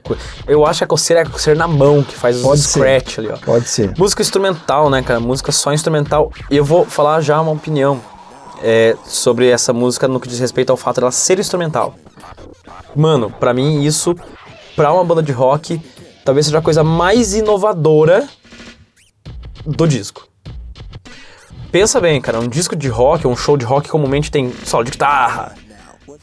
[0.48, 2.78] eu acho que a coceira é a coceira na mão que faz os Pode ser.
[2.78, 3.36] scratch ali, ó.
[3.36, 3.92] Pode ser.
[3.98, 5.20] Música instrumental, né, cara?
[5.20, 6.32] Música só instrumental.
[6.50, 8.00] E eu vou falar já uma opinião
[8.62, 11.94] é, sobre essa música no que diz respeito ao fato dela ser instrumental.
[12.94, 14.14] Mano, pra mim isso,
[14.76, 15.80] pra uma banda de rock,
[16.24, 18.28] talvez seja a coisa mais inovadora
[19.64, 20.28] do disco.
[21.70, 24.90] Pensa bem, cara, um disco de rock, um show de rock comumente tem solo de
[24.90, 25.54] guitarra,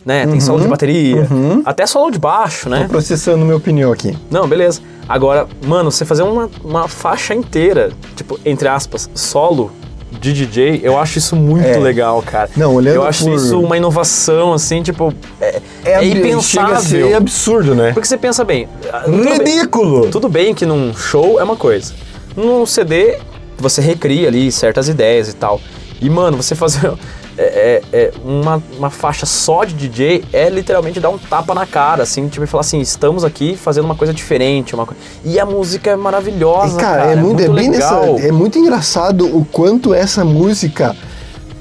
[0.05, 0.27] né?
[0.27, 1.27] Tem solo de bateria,
[1.65, 2.87] até solo de baixo, né?
[2.87, 4.15] Processando minha opinião aqui.
[4.29, 4.81] Não, beleza.
[5.07, 9.71] Agora, mano, você fazer uma, uma faixa inteira, tipo, entre aspas, solo
[10.11, 11.77] de DJ, eu acho isso muito É.
[11.77, 12.49] legal, cara.
[12.57, 17.15] Não, olhando Eu acho por- isso uma inovação, assim, tipo, é, é, ser impensável.
[17.17, 17.91] absurdo, né?
[17.93, 18.67] Porque você pensa bem.
[18.91, 20.09] ah, tudo bem- Ridículo!
[20.09, 21.93] Tudo bem que num show é uma coisa.
[22.35, 23.17] Num CD,
[23.57, 25.61] você recria ali certas ideias e tal.
[26.01, 26.91] E, mano, você fazer
[27.41, 31.65] é, é, é, uma, uma faixa só de DJ é literalmente dar um tapa na
[31.65, 34.75] cara, assim, tipo, e falar assim, estamos aqui fazendo uma coisa diferente.
[34.75, 35.01] Uma coisa...
[35.23, 37.11] E a música é maravilhosa, E, cara, cara.
[37.13, 38.13] é, muito, é bem legal.
[38.15, 38.27] nessa.
[38.27, 40.93] É muito engraçado o quanto essa música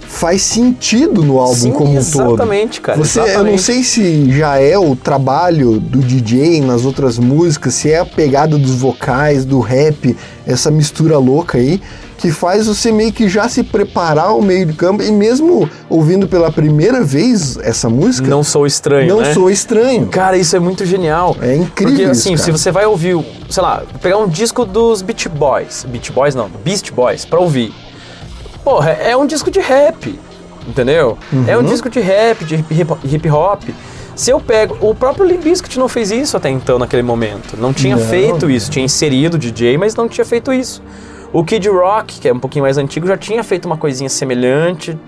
[0.08, 2.28] faz sentido no álbum Sim, como um todo.
[2.30, 3.62] exatamente, cara, Você, eu não exatamente.
[3.62, 8.58] sei se já é o trabalho do DJ nas outras músicas, se é a pegada
[8.58, 11.80] dos vocais, do rap, essa mistura louca aí,
[12.18, 16.26] que faz você meio que já se preparar ao meio de campo e mesmo ouvindo
[16.28, 19.32] pela primeira vez essa música, Não sou estranho, não né?
[19.32, 20.06] sou estranho.
[20.08, 21.36] Cara, isso é muito genial.
[21.40, 23.16] É incrível Porque, assim, se você vai ouvir,
[23.48, 27.72] sei lá, pegar um disco dos Beach Boys, Beach Boys não, Beast Boys, pra ouvir.
[28.64, 30.18] Porra, é um disco de rap,
[30.66, 31.16] entendeu?
[31.46, 31.62] É Uhum.
[31.62, 33.62] um disco de rap, de hip- hop.
[34.14, 37.56] Se eu pego, o próprio Limp Bizkit não fez isso até então, naquele momento.
[37.56, 38.04] Não tinha Não.
[38.04, 40.82] feito isso, tinha inserido o DJ, mas não tinha feito isso.
[41.32, 44.98] O Kid Rock, que é um pouquinho mais antigo, já tinha feito uma coisinha semelhante,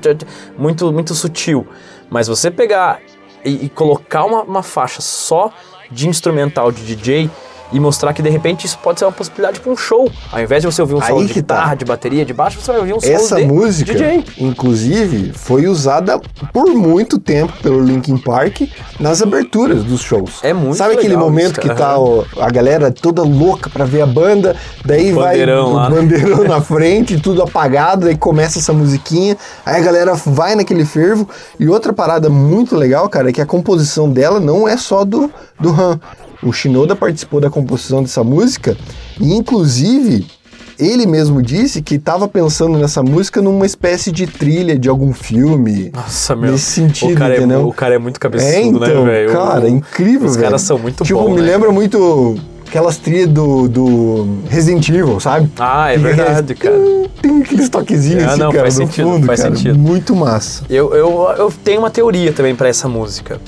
[0.58, 1.66] muito, muito sutil.
[2.10, 3.00] Mas você pegar
[3.44, 5.50] e, e colocar uma, uma faixa só
[5.90, 7.30] de instrumental de DJ
[7.72, 10.10] e mostrar que de repente isso pode ser uma possibilidade para um show.
[10.32, 11.34] Ao invés de você ouvir um solo de tá.
[11.34, 14.24] guitarra, de bateria, de baixo, você vai ouvir um solo Essa de música, DJ.
[14.38, 16.20] inclusive, foi usada
[16.52, 18.62] por muito tempo pelo Linkin Park
[18.98, 20.40] nas aberturas dos shows.
[20.42, 21.96] É muito Sabe aquele momento que tá
[22.40, 25.90] a galera toda louca pra ver a banda, daí vai Bandeirão o né?
[25.90, 31.28] bandeirão na frente, tudo apagado, aí começa essa musiquinha, aí a galera vai naquele fervo.
[31.58, 35.30] E outra parada muito legal, cara, é que a composição dela não é só do,
[35.58, 36.00] do Han.
[36.42, 38.76] O Shinoda participou da composição dessa música
[39.20, 40.26] e, inclusive,
[40.78, 45.90] ele mesmo disse que estava pensando nessa música numa espécie de trilha de algum filme.
[45.94, 46.52] Nossa, meu.
[46.52, 47.60] Nesse sentido, o cara entendeu?
[47.60, 49.32] É, o cara é muito cabeçudo, é, então, né, velho?
[49.32, 50.46] cara, O- incrível, Os velho.
[50.46, 51.46] caras são muito Tipo, bons, me né?
[51.52, 52.36] lembra muito
[52.66, 55.50] aquelas trilhas do, do Resident Evil, sabe?
[55.58, 56.78] Ah, é Que verdade, cara.
[57.20, 59.54] Tem aqueles toquezinhos Ah, assim, não, cara, faz sentido, fundo, faz cara.
[59.56, 59.78] sentido.
[59.78, 60.64] Muito massa.
[60.70, 63.38] Eu, eu, eu tenho uma teoria também pra essa música.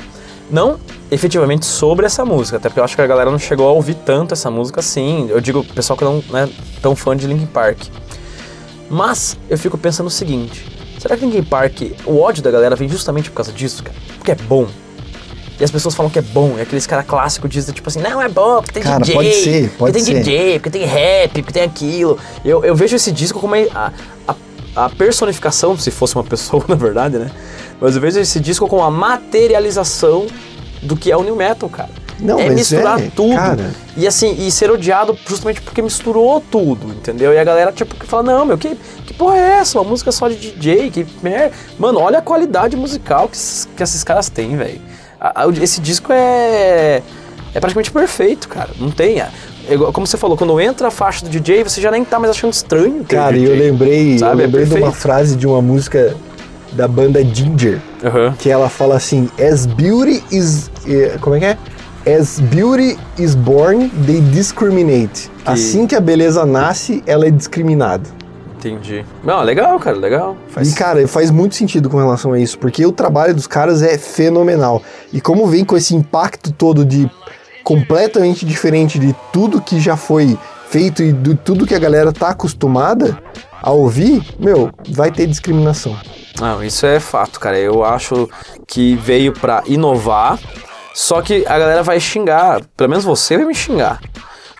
[0.52, 0.78] Não
[1.10, 3.94] efetivamente sobre essa música, até porque eu acho que a galera não chegou a ouvir
[3.94, 5.26] tanto essa música assim.
[5.30, 6.48] Eu digo pessoal que não é
[6.80, 7.78] tão fã de Linkin Park.
[8.88, 10.64] Mas eu fico pensando o seguinte:
[10.98, 13.96] será que Linkin Park, o ódio da galera vem justamente por causa disso, cara?
[14.18, 14.66] Porque é bom.
[15.58, 18.20] E as pessoas falam que é bom, e aqueles caras clássicos dizem, tipo assim, não,
[18.20, 20.14] é bom, porque tem Cara, DJ, pode ser, pode porque tem ser.
[20.14, 22.18] DJ, porque tem rap, porque tem aquilo.
[22.44, 23.92] Eu, eu vejo esse disco como a,
[24.26, 24.34] a,
[24.74, 27.30] a personificação, se fosse uma pessoa, na verdade, né?
[27.82, 30.26] Mas eu vejo esse disco como a materialização
[30.80, 31.90] do que é o New Metal, cara.
[32.20, 33.34] Não, é misturar é, tudo.
[33.34, 33.70] cara.
[33.96, 37.32] E assim, e ser odiado justamente porque misturou tudo, entendeu?
[37.32, 39.80] E a galera, tipo, que fala, não, meu, que, que porra é essa?
[39.80, 41.50] Uma música só de DJ, que merda.
[41.78, 44.80] Mano, olha a qualidade musical que esses, que esses caras têm, velho.
[45.20, 47.02] A- a- Esse disco é.
[47.54, 48.70] É praticamente perfeito, cara.
[48.78, 49.20] Não tem.
[49.20, 49.28] é
[49.68, 52.30] igual- Como você falou, quando entra a faixa do DJ, você já nem tá mais
[52.30, 53.04] achando estranho.
[53.04, 54.40] Cara, e eu lembrei, sabe?
[54.42, 56.16] eu É lembrei de uma frase de uma música
[56.72, 58.34] da banda Ginger, Aham.
[58.38, 60.70] que ela fala assim: As beauty is.
[60.86, 61.58] eh, Como é que é?
[62.18, 65.30] As beauty is born, they discriminate.
[65.46, 68.08] Assim que a beleza nasce, ela é discriminada.
[68.58, 69.04] Entendi.
[69.24, 70.36] Não, legal, cara, legal.
[70.48, 73.82] Faz- E, cara, faz muito sentido com relação a isso, porque o trabalho dos caras
[73.82, 74.80] é fenomenal.
[75.12, 77.10] E como vem com esse impacto todo de
[77.64, 80.36] completamente diferente de tudo que já foi
[80.72, 83.18] feito e de tudo que a galera tá acostumada
[83.62, 85.94] a ouvir, meu, vai ter discriminação.
[86.40, 87.58] Não, isso é fato, cara.
[87.58, 88.26] Eu acho
[88.66, 90.38] que veio pra inovar,
[90.94, 94.00] só que a galera vai xingar, pelo menos você vai me xingar.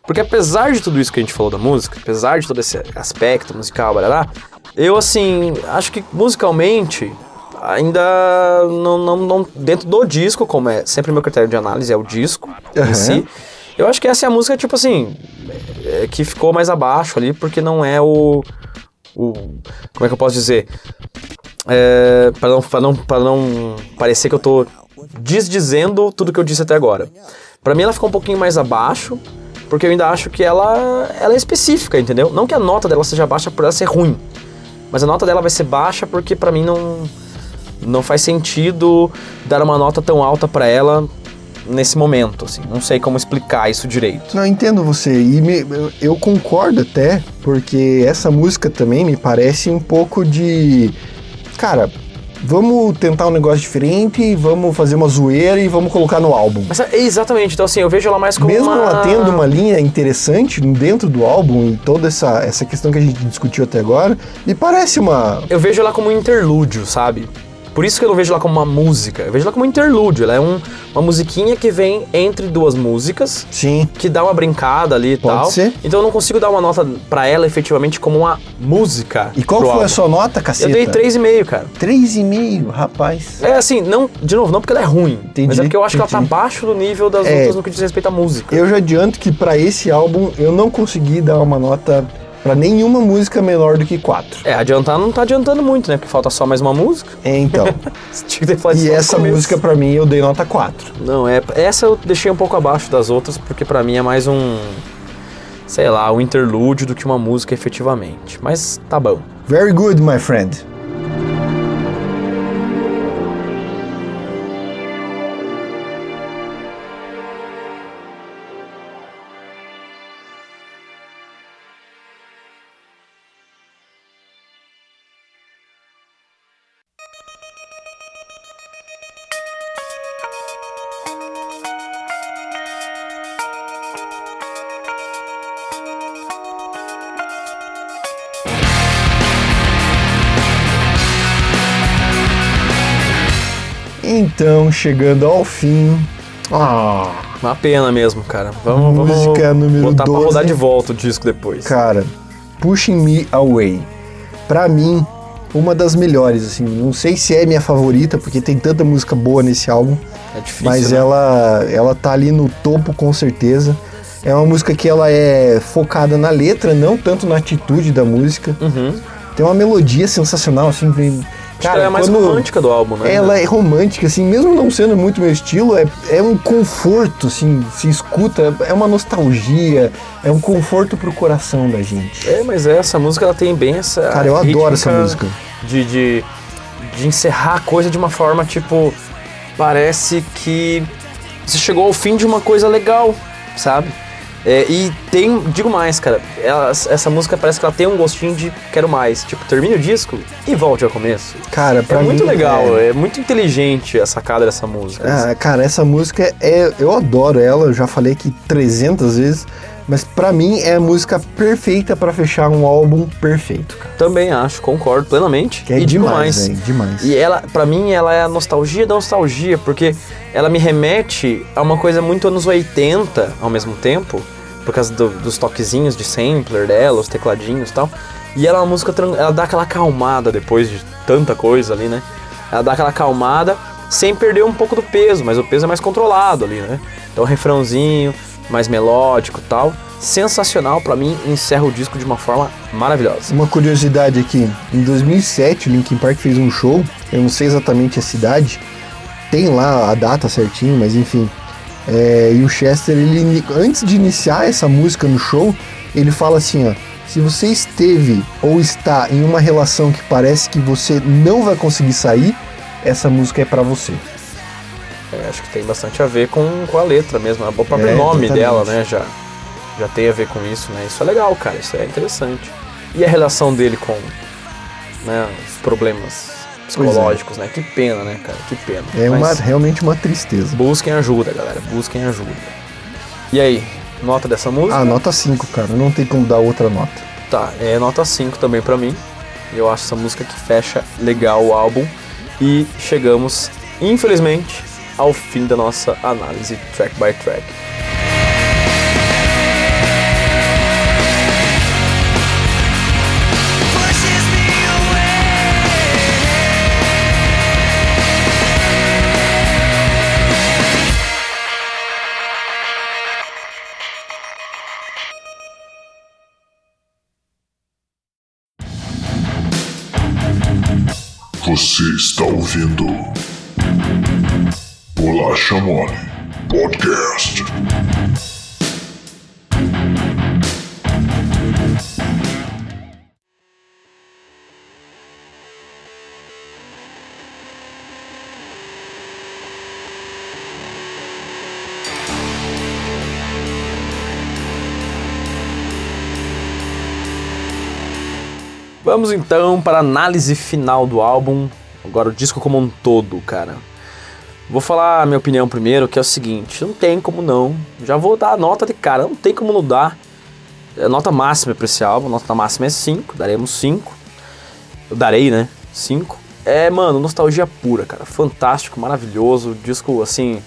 [0.07, 2.79] Porque apesar de tudo isso que a gente falou da música, apesar de todo esse
[2.95, 4.27] aspecto musical, blá,
[4.77, 7.11] eu assim, acho que musicalmente
[7.61, 8.01] ainda
[8.69, 12.03] não, não, não- dentro do disco, como é sempre meu critério de análise é o
[12.03, 12.91] disco Aham.
[12.91, 13.29] em si.
[13.77, 15.17] Eu acho que essa é a música tipo assim,
[15.85, 18.43] é, que ficou mais abaixo ali porque não é o
[19.15, 19.33] o
[19.95, 20.69] como é que eu posso dizer?
[21.67, 24.67] É, para não, pra não, não parecer que eu tô
[25.21, 27.09] desdizendo tudo que eu disse até agora.
[27.63, 29.19] Pra mim ela ficou um pouquinho mais abaixo,
[29.69, 32.31] porque eu ainda acho que ela, ela é específica, entendeu?
[32.31, 34.19] Não que a nota dela seja baixa por ela ser ruim,
[34.91, 37.09] mas a nota dela vai ser baixa porque pra mim não,
[37.81, 39.11] não faz sentido
[39.47, 41.09] dar uma nota tão alta pra ela
[41.67, 42.61] nesse momento, assim.
[42.69, 44.37] Não sei como explicar isso direito.
[44.37, 45.13] Não, entendo você.
[45.13, 45.65] E me-
[46.01, 50.91] eu, concordo até, porque essa música também me parece um pouco de.
[51.57, 51.91] Cara,
[52.45, 56.65] vamos tentar um negócio diferente, vamos fazer uma zoeira e vamos colocar no álbum.
[56.69, 58.77] Mas exatamente, então assim, eu vejo ela mais como Mesmo uma...
[58.77, 63.01] ela tendo uma linha interessante dentro do álbum e toda essa, essa questão que a
[63.01, 65.43] gente discutiu até agora, me parece uma.
[65.49, 67.29] Eu vejo ela como um interlúdio, sabe?
[67.75, 69.23] Por isso que eu não vejo ela como uma música.
[69.23, 70.25] Eu vejo ela como um interlúdio.
[70.25, 70.61] Ela é um-
[70.93, 73.89] uma musiquinha que vem entre duas músicas, Sim.
[73.99, 75.51] que dá uma brincada ali e Pode tal.
[75.51, 75.73] ser.
[75.83, 79.33] Então eu não consigo dar uma nota pra ela efetivamente como uma música.
[79.35, 79.83] E qual foi álbum.
[79.85, 80.69] a sua nota, caceta?
[80.71, 81.67] Eu dei 3,5, cara.
[81.79, 83.43] 3,5, rapaz.
[83.43, 85.83] É assim, não, de novo, não porque ela é ruim, Entendi, mas é porque eu
[85.85, 86.29] acho que ela entendi.
[86.29, 87.37] tá abaixo do nível das É.
[87.39, 88.55] outras no que diz respeito à música.
[88.55, 92.05] Eu já adianto que pra esse álbum eu não consegui dar uma nota
[92.43, 94.41] pra nenhuma música menor do que 4.
[94.45, 95.97] É, adiantar não tá adiantando muito, né?
[95.97, 97.11] Porque falta só mais uma música.
[97.25, 97.67] É, então.
[98.11, 100.93] Você tinha que ter falado e essa música pra mim eu dei nota 4.
[101.01, 101.43] Não, é.
[101.55, 104.59] Essa eu deixei um pouco abaixo das outras, porque pra mim é mais um.
[105.67, 108.39] Sei lá, um interlúdio do que uma música efetivamente.
[108.43, 109.21] Mas tá bom.
[109.47, 110.72] Very good, my friend.
[144.43, 145.97] Então, chegando ao fim.
[146.51, 148.51] Ah, Uma pena mesmo, cara.
[148.65, 150.19] Vamos, Música vamos número botar 12.
[150.19, 151.65] pra rodar de volta o disco depois.
[151.65, 152.05] cara,
[152.59, 153.81] Pushing Me Away.
[154.49, 155.07] Pra mim,
[155.55, 156.65] uma das melhores, assim.
[156.65, 159.97] Não sei se é minha favorita, porque tem tanta música boa nesse álbum.
[160.37, 160.65] É difícil.
[160.67, 160.99] mas né?
[160.99, 163.77] ela, ela tá ali no topo com certeza.
[164.25, 168.57] É uma música que ela é focada na letra, não tanto na atitude da música.
[168.61, 169.01] Uhum.
[169.37, 170.91] Tem uma melodia sensacional, assim.
[170.91, 171.25] Vem,
[171.63, 173.15] Que ela é a mais romântica do álbum, né?
[173.15, 177.65] Ela é romântica, assim, mesmo não sendo muito meu estilo, é, é um conforto, assim,
[177.75, 179.93] se escuta, é uma nostalgia,
[180.25, 182.29] é um conforto pro coração da gente.
[182.29, 184.03] É, mas essa música ela tem bem essa.
[184.09, 185.27] Cara, eu adoro essa música.
[185.63, 186.25] De, de,
[186.97, 188.93] de encerrar a coisa de uma forma tipo.
[189.57, 190.83] Parece que
[191.47, 193.15] você chegou ao fim de uma coisa legal,
[193.57, 193.93] sabe?
[194.45, 198.35] É, e tem, digo mais, cara, ela- essa música parece que ela tem um gostinho
[198.35, 199.23] de quero mais.
[199.25, 201.37] Tipo, termine o disco e volte ao começo.
[201.51, 202.93] Cara, pra é muito mim, legal, é- é...
[202.93, 205.05] muito inteligente a sacada dessa música.
[205.31, 206.73] Ah, cara, essa música é.
[206.79, 209.47] Eu adoro ela, eu já falei aqui 300 vezes,
[209.89, 213.95] mas pra mim é a música perfeita pra fechar um álbum perfeito, cara.
[213.99, 215.63] Também acho, concordo plenamente.
[215.65, 216.49] Que é e demais, mais.
[216.49, 217.05] velho, demais.
[217.05, 219.95] E ela, pra mim, ela é a nostalgia da nostalgia, porque
[220.33, 224.21] ela me remete a uma coisa muito anos 80 ao mesmo tempo,
[224.65, 227.91] por causa do- dos toquezinhos de sampler dela, os tecladinhos e tal.
[228.37, 232.01] E ela é uma música, ela dá aquela acalmada depois de tanta coisa ali, né?
[232.51, 233.57] Ela dá aquela acalmada
[233.91, 236.81] sem perder um pouco do peso, mas o peso é mais controlado ali, né?
[237.13, 238.15] Então, refrãozinho,
[238.51, 239.73] mais melódico tal.
[240.01, 243.33] Sensacional pra mim, encerra o disco de uma forma maravilhosa.
[243.33, 248.01] Uma curiosidade aqui, em 2007 o Linkin Park fez um show, eu não sei exatamente
[248.01, 248.59] a cidade,
[249.31, 251.31] tem lá a data certinho, mas enfim.
[251.87, 255.55] É, e o Chester, ele, antes de iniciar essa música no show,
[255.95, 256.75] ele fala assim, ó,
[257.07, 261.93] se você esteve ou está em uma relação que parece que você não vai conseguir
[261.93, 262.35] sair,
[262.85, 263.93] essa música é pra você.
[265.13, 267.47] É, acho que tem bastante a ver com, com a letra mesmo.
[267.47, 268.33] O próprio É, nome exatamente.
[268.33, 268.85] dela, né?
[268.85, 269.03] Já,
[269.79, 270.85] já tem a ver com isso, né?
[270.87, 271.57] Isso é legal, cara.
[271.57, 272.51] Isso é interessante.
[272.95, 273.97] E a relação dele com
[275.05, 276.31] né, os problemas
[276.67, 277.49] psicológicos, né?
[277.53, 278.39] Que pena, né, cara?
[278.49, 278.85] Que pena.
[278.97, 280.57] É uma, Mas realmente uma tristeza.
[280.57, 281.61] busquem ajuda, galera.
[281.71, 282.31] Busquem ajuda.
[283.33, 283.63] E aí,
[284.03, 284.77] nota dessa música?
[284.77, 286.93] Ah, nota 5, cara, não tem como dar outra nota.
[287.31, 288.95] Tá, é nota 5 também pra mim.
[289.55, 291.87] Eu acho essa música que fecha legal o álbum.
[292.41, 294.63] E chegamos, infelizmente,
[294.99, 297.43] ao fim da nossa análise track by track.
[321.45, 322.87] Você está ouvindo
[325.03, 325.91] Bolacha Mole
[326.49, 327.43] Podcast.
[348.85, 351.49] Vamos então para a análise final do álbum,
[351.85, 353.72] agora o disco como um todo, cara.
[354.53, 357.97] Vou falar a minha opinião primeiro, que é o seguinte, não tem como não, já
[357.97, 359.97] vou dar a nota de cara, não tem como não dar.
[360.79, 363.91] A nota máxima para esse álbum, a nota máxima é 5, daremos 5.
[364.91, 365.49] Eu darei, né?
[365.73, 366.19] 5.
[366.45, 368.05] É, mano, nostalgia pura, cara.
[368.05, 369.53] Fantástico, maravilhoso.
[369.53, 370.43] O disco, assim,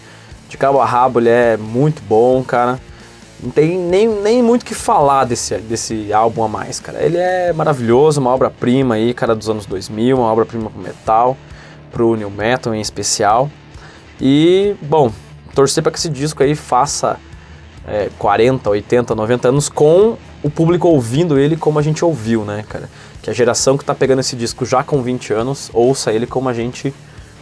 [0.48, 2.80] de cabo a rabo, ele é muito bom, cara.
[3.42, 7.02] Não tem nem, nem muito o que falar desse, desse álbum a mais, cara.
[7.02, 11.36] Ele é maravilhoso, uma obra-prima aí, cara, dos anos 2000, uma obra-prima pro metal,
[11.92, 13.50] pro new metal em especial.
[14.20, 15.12] E, bom,
[15.54, 17.18] torcer para que esse disco aí faça
[17.88, 22.64] é, 40, 80, 90 anos com o público ouvindo ele como a gente ouviu, né,
[22.68, 22.90] cara?
[23.22, 26.50] Que a geração que tá pegando esse disco já com 20 anos ouça ele como
[26.50, 26.94] a gente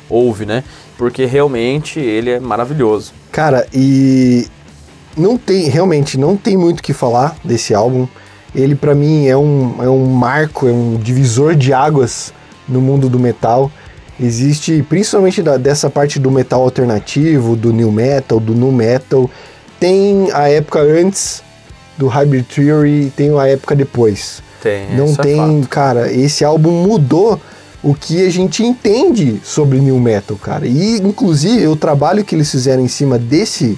[0.10, 0.64] ouve, né?
[0.98, 3.14] Porque realmente ele é maravilhoso.
[3.32, 4.48] Cara, e
[5.18, 8.08] não tem, realmente, não tem muito o que falar desse álbum.
[8.56, 12.34] Ele, pra mim, é um, é um marco, é um divisor de águas
[12.68, 13.72] no mundo do metal.
[14.20, 19.30] Existe, principalmente da- dessa parte do metal alternativo, do new metal, do nu metal.
[19.80, 21.42] Tem a época antes
[21.98, 24.42] do Hybrid Theory, tem a época depois.
[24.62, 25.68] Tem, Não é tem, fato.
[25.70, 27.40] cara, esse álbum mudou
[27.84, 30.66] o que a gente entende sobre new metal, cara.
[30.66, 33.78] E inclusive o trabalho que eles fizeram em cima desse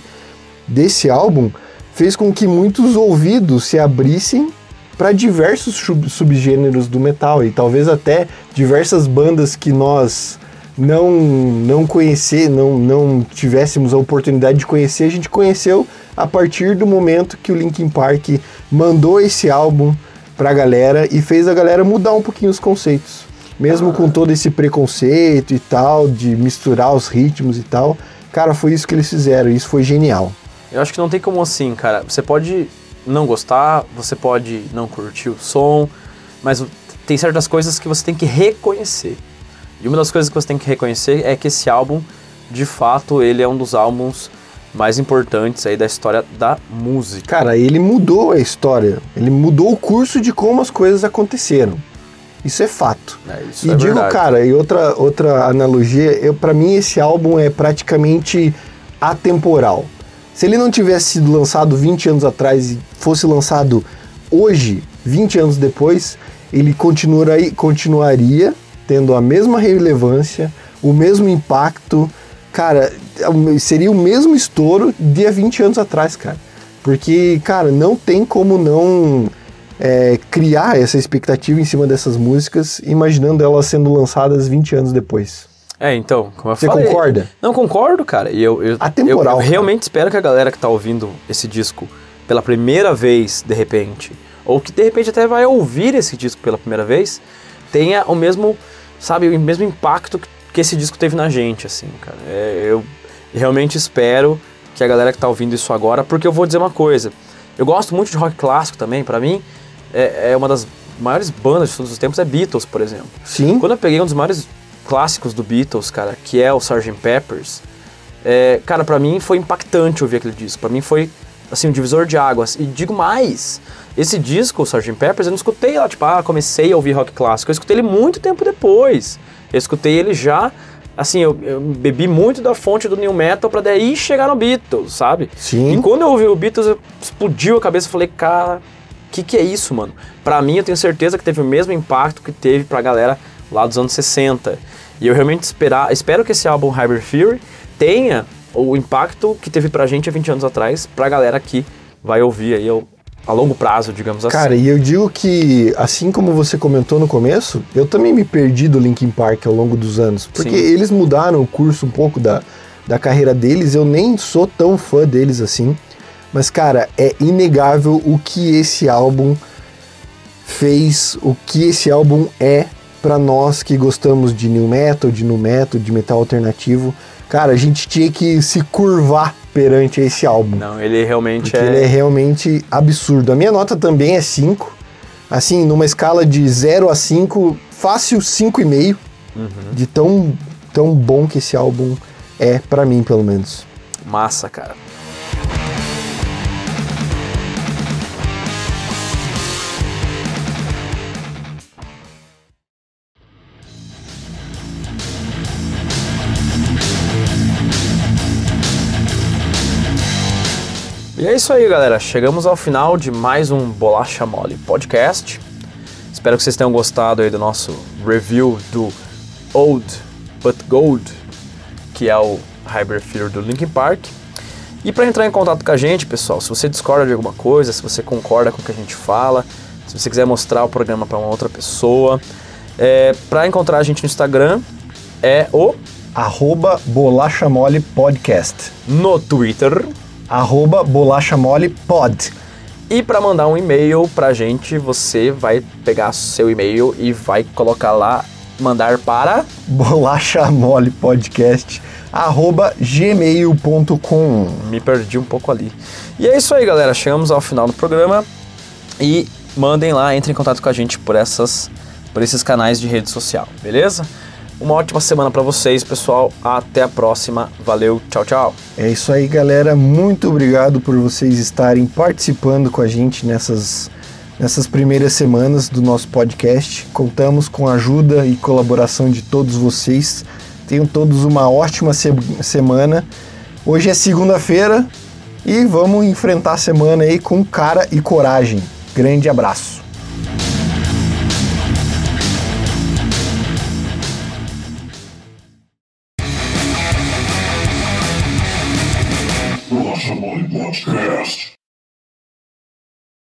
[0.68, 1.50] desse álbum
[1.94, 4.50] fez com que muitos ouvidos se abrissem
[4.98, 10.40] para diversos sub- subgêneros do metal e talvez até diversas bandas que nós
[10.78, 16.76] não não conhecer, não não tivéssemos a oportunidade de conhecer, a gente conheceu a partir
[16.76, 18.40] do momento que o Linkin Park
[18.72, 19.94] mandou esse álbum
[20.38, 23.24] pra galera e fez a galera mudar um pouquinho os conceitos.
[23.58, 27.98] Mesmo com todo esse preconceito e tal, de misturar os ritmos e tal,
[28.34, 30.30] cara, foi isso que eles fizeram, isso foi genial.
[30.74, 32.04] Eu acho que não tem como assim, cara.
[32.06, 32.68] Você pode
[33.06, 35.88] não gostar, você pode não curtir o som,
[36.42, 36.64] mas
[37.06, 39.18] tem certas coisas que você tem que reconhecer.
[39.82, 42.02] E uma das coisas que você tem que reconhecer é que esse álbum,
[42.50, 44.30] de fato, ele é um dos álbuns
[44.74, 47.28] mais importantes aí da história da música.
[47.28, 51.78] Cara, ele mudou a história, ele mudou o curso de como as coisas aconteceram.
[52.44, 53.20] Isso é fato.
[53.28, 54.14] É, isso e é digo, verdade.
[54.14, 58.54] cara, e outra, outra analogia, eu, para mim esse álbum é praticamente
[59.02, 59.86] atemporal.
[60.36, 63.84] Se ele não tivesse sido lançado 20 anos atrás e fosse lançado
[64.30, 66.18] hoje, 20 anos depois,
[66.52, 68.54] ele continuaria, continuaria
[68.86, 70.52] tendo a mesma relevância,
[70.84, 72.12] o mesmo impacto.
[72.52, 72.92] Cara,
[73.62, 76.38] seria o mesmo estouro de há 20 anos atrás, cara.
[76.84, 79.28] Porque, cara, não tem como não
[79.80, 85.55] é, criar essa expectativa em cima dessas músicas, imaginando elas sendo lançadas 20 anos depois.
[85.80, 86.86] É, então, como eu Você falei...
[86.86, 87.30] concorda?
[87.42, 88.32] Não, concordo, cara.
[88.32, 91.48] E eu, eu, Atemporal, eu, eu realmente espero que a galera que tá ouvindo esse
[91.48, 91.88] disco
[92.28, 94.14] pela primeira vez, de repente,
[94.46, 97.22] ou que de repente até vai ouvir esse disco pela primeira vez,
[97.72, 98.58] tenha o mesmo,
[99.00, 100.20] sabe, o mesmo impacto
[100.54, 102.18] que, esse disco teve na gente, assim, cara.
[102.30, 102.84] É, eu
[103.34, 104.40] realmente espero
[104.74, 107.12] que a galera que tá ouvindo isso agora, porque eu vou dizer uma coisa.
[107.58, 109.42] Eu gosto muito de rock clássico também, pra mim,
[109.94, 110.66] é, é uma das
[111.00, 113.08] maiores bandas de todos os tempos, é Beatles, por exemplo.
[113.26, 113.60] Sim.
[113.60, 114.48] Quando eu peguei um dos maiores
[114.88, 116.94] clássicos do Beatles, cara, que é o Sgt.
[117.02, 117.62] Peppers,
[118.24, 120.60] é, cara, pra mim foi impactante ouvir aquele disco.
[120.60, 121.10] Pra mim foi,
[121.52, 122.56] assim, um divisor de águas.
[122.56, 123.62] E digo mais,
[123.96, 124.94] esse disco, o Sgt.
[124.94, 127.52] Peppers, eu não escutei lá, tipo, ah, comecei a ouvir rock clássico.
[127.52, 129.20] Eu escutei ele muito tempo depois.
[129.54, 130.52] Eu escutei ele já,
[130.98, 134.94] assim, eu, eu bebi muito da fonte do New Metal pra daí chegar no Beatles,
[134.94, 135.30] sabe?
[135.36, 135.78] Sim.
[135.78, 139.38] E quando eu ouvi o Beatles, explodiu a cabeça e falei, cara, o que, que
[139.38, 139.94] é isso, mano?
[140.24, 143.20] Pra mim, eu tenho certeza que teve o mesmo impacto que teve pra galera
[143.52, 144.58] lá dos anos 60.
[145.02, 147.42] E eu realmente esperar, espero que esse álbum Hybrid Theory
[147.78, 151.66] tenha o impacto que teve pra gente há 20 anos atrás, pra galera que
[152.04, 152.88] vai ouvir aí ao-
[153.28, 154.32] a longo prazo, digamos assim.
[154.32, 158.68] Cara, e eu digo que, assim como você comentou no começo, eu também me perdi
[158.68, 160.28] do Linkin Park ao longo dos anos.
[160.28, 160.56] Porque Sim.
[160.56, 162.42] eles mudaram o curso um pouco da,
[162.88, 165.76] da carreira deles, eu nem sou tão fã deles assim.
[166.32, 169.36] Mas, cara, é inegável o que esse álbum
[170.46, 172.66] fez, o que esse álbum é
[173.06, 176.92] pra nós que gostamos de new metal, de nu metal, de metal alternativo.
[177.30, 180.56] Cara, a gente tinha que se curvar perante esse álbum.
[180.56, 181.68] Não, ele realmente é...
[181.68, 183.32] ele é realmente absurdo.
[183.32, 184.76] A minha nota também é 5.
[185.30, 188.98] Assim, numa escala de 0 a 5, fácil 5,5.
[189.36, 189.48] Uhum.
[189.72, 190.34] De tão,
[190.74, 191.96] tão bom que esse álbum
[192.40, 193.68] é, pra mim, pelo menos.
[194.04, 194.74] massa, cara.
[211.26, 211.98] E é isso aí, galera.
[212.00, 215.42] Chegamos ao final de mais um Bolacha Mole podcast.
[216.14, 217.76] Espero que vocês tenham gostado aí do nosso
[218.06, 218.94] review do
[219.52, 219.84] Old
[220.44, 221.04] But Gold,
[221.96, 224.02] que é o Hybrid Theory do Linkin Park.
[224.84, 227.74] E para entrar em contato com a gente, pessoal, se você discorda de alguma coisa,
[227.74, 229.44] se você concorda com o que a gente fala,
[229.88, 232.22] se você quiser mostrar o programa para uma outra pessoa,
[232.78, 234.62] é, para encontrar a gente no Instagram
[235.24, 235.74] é o
[236.14, 238.72] Arroba Bolacha Mole Podcast.
[238.88, 239.88] no Twitter
[240.30, 242.32] Arroba Bolacha Mole Pod.
[242.90, 247.92] e para mandar um e-mail pra gente, você vai pegar seu e-mail e vai colocar
[247.92, 248.26] lá
[248.60, 251.82] mandar para Bolacha Mole Podcast.
[252.12, 254.48] Arroba gmail.com.
[254.70, 255.72] me perdi um pouco ali.
[256.20, 256.94] E é isso aí, galera.
[256.94, 258.24] Chegamos ao final do programa
[259.00, 259.28] e
[259.58, 261.70] mandem lá, entrem em contato com a gente por essas
[262.14, 264.08] por esses canais de rede social, beleza?
[264.60, 266.32] Uma ótima semana pra vocês, pessoal.
[266.44, 267.52] Até a próxima.
[267.64, 268.56] Valeu, tchau, tchau.
[268.78, 269.76] É isso aí, galera.
[269.76, 273.92] Muito obrigado por vocês estarem participando com a gente nessas,
[274.40, 276.88] nessas primeiras semanas do nosso podcast.
[276.94, 280.24] Contamos com a ajuda e colaboração de todos vocês.
[280.68, 283.04] Tenham todos uma ótima se- semana.
[283.66, 284.86] Hoje é segunda-feira
[285.46, 288.64] e vamos enfrentar a semana aí com cara e coragem.
[288.96, 289.84] Grande abraço.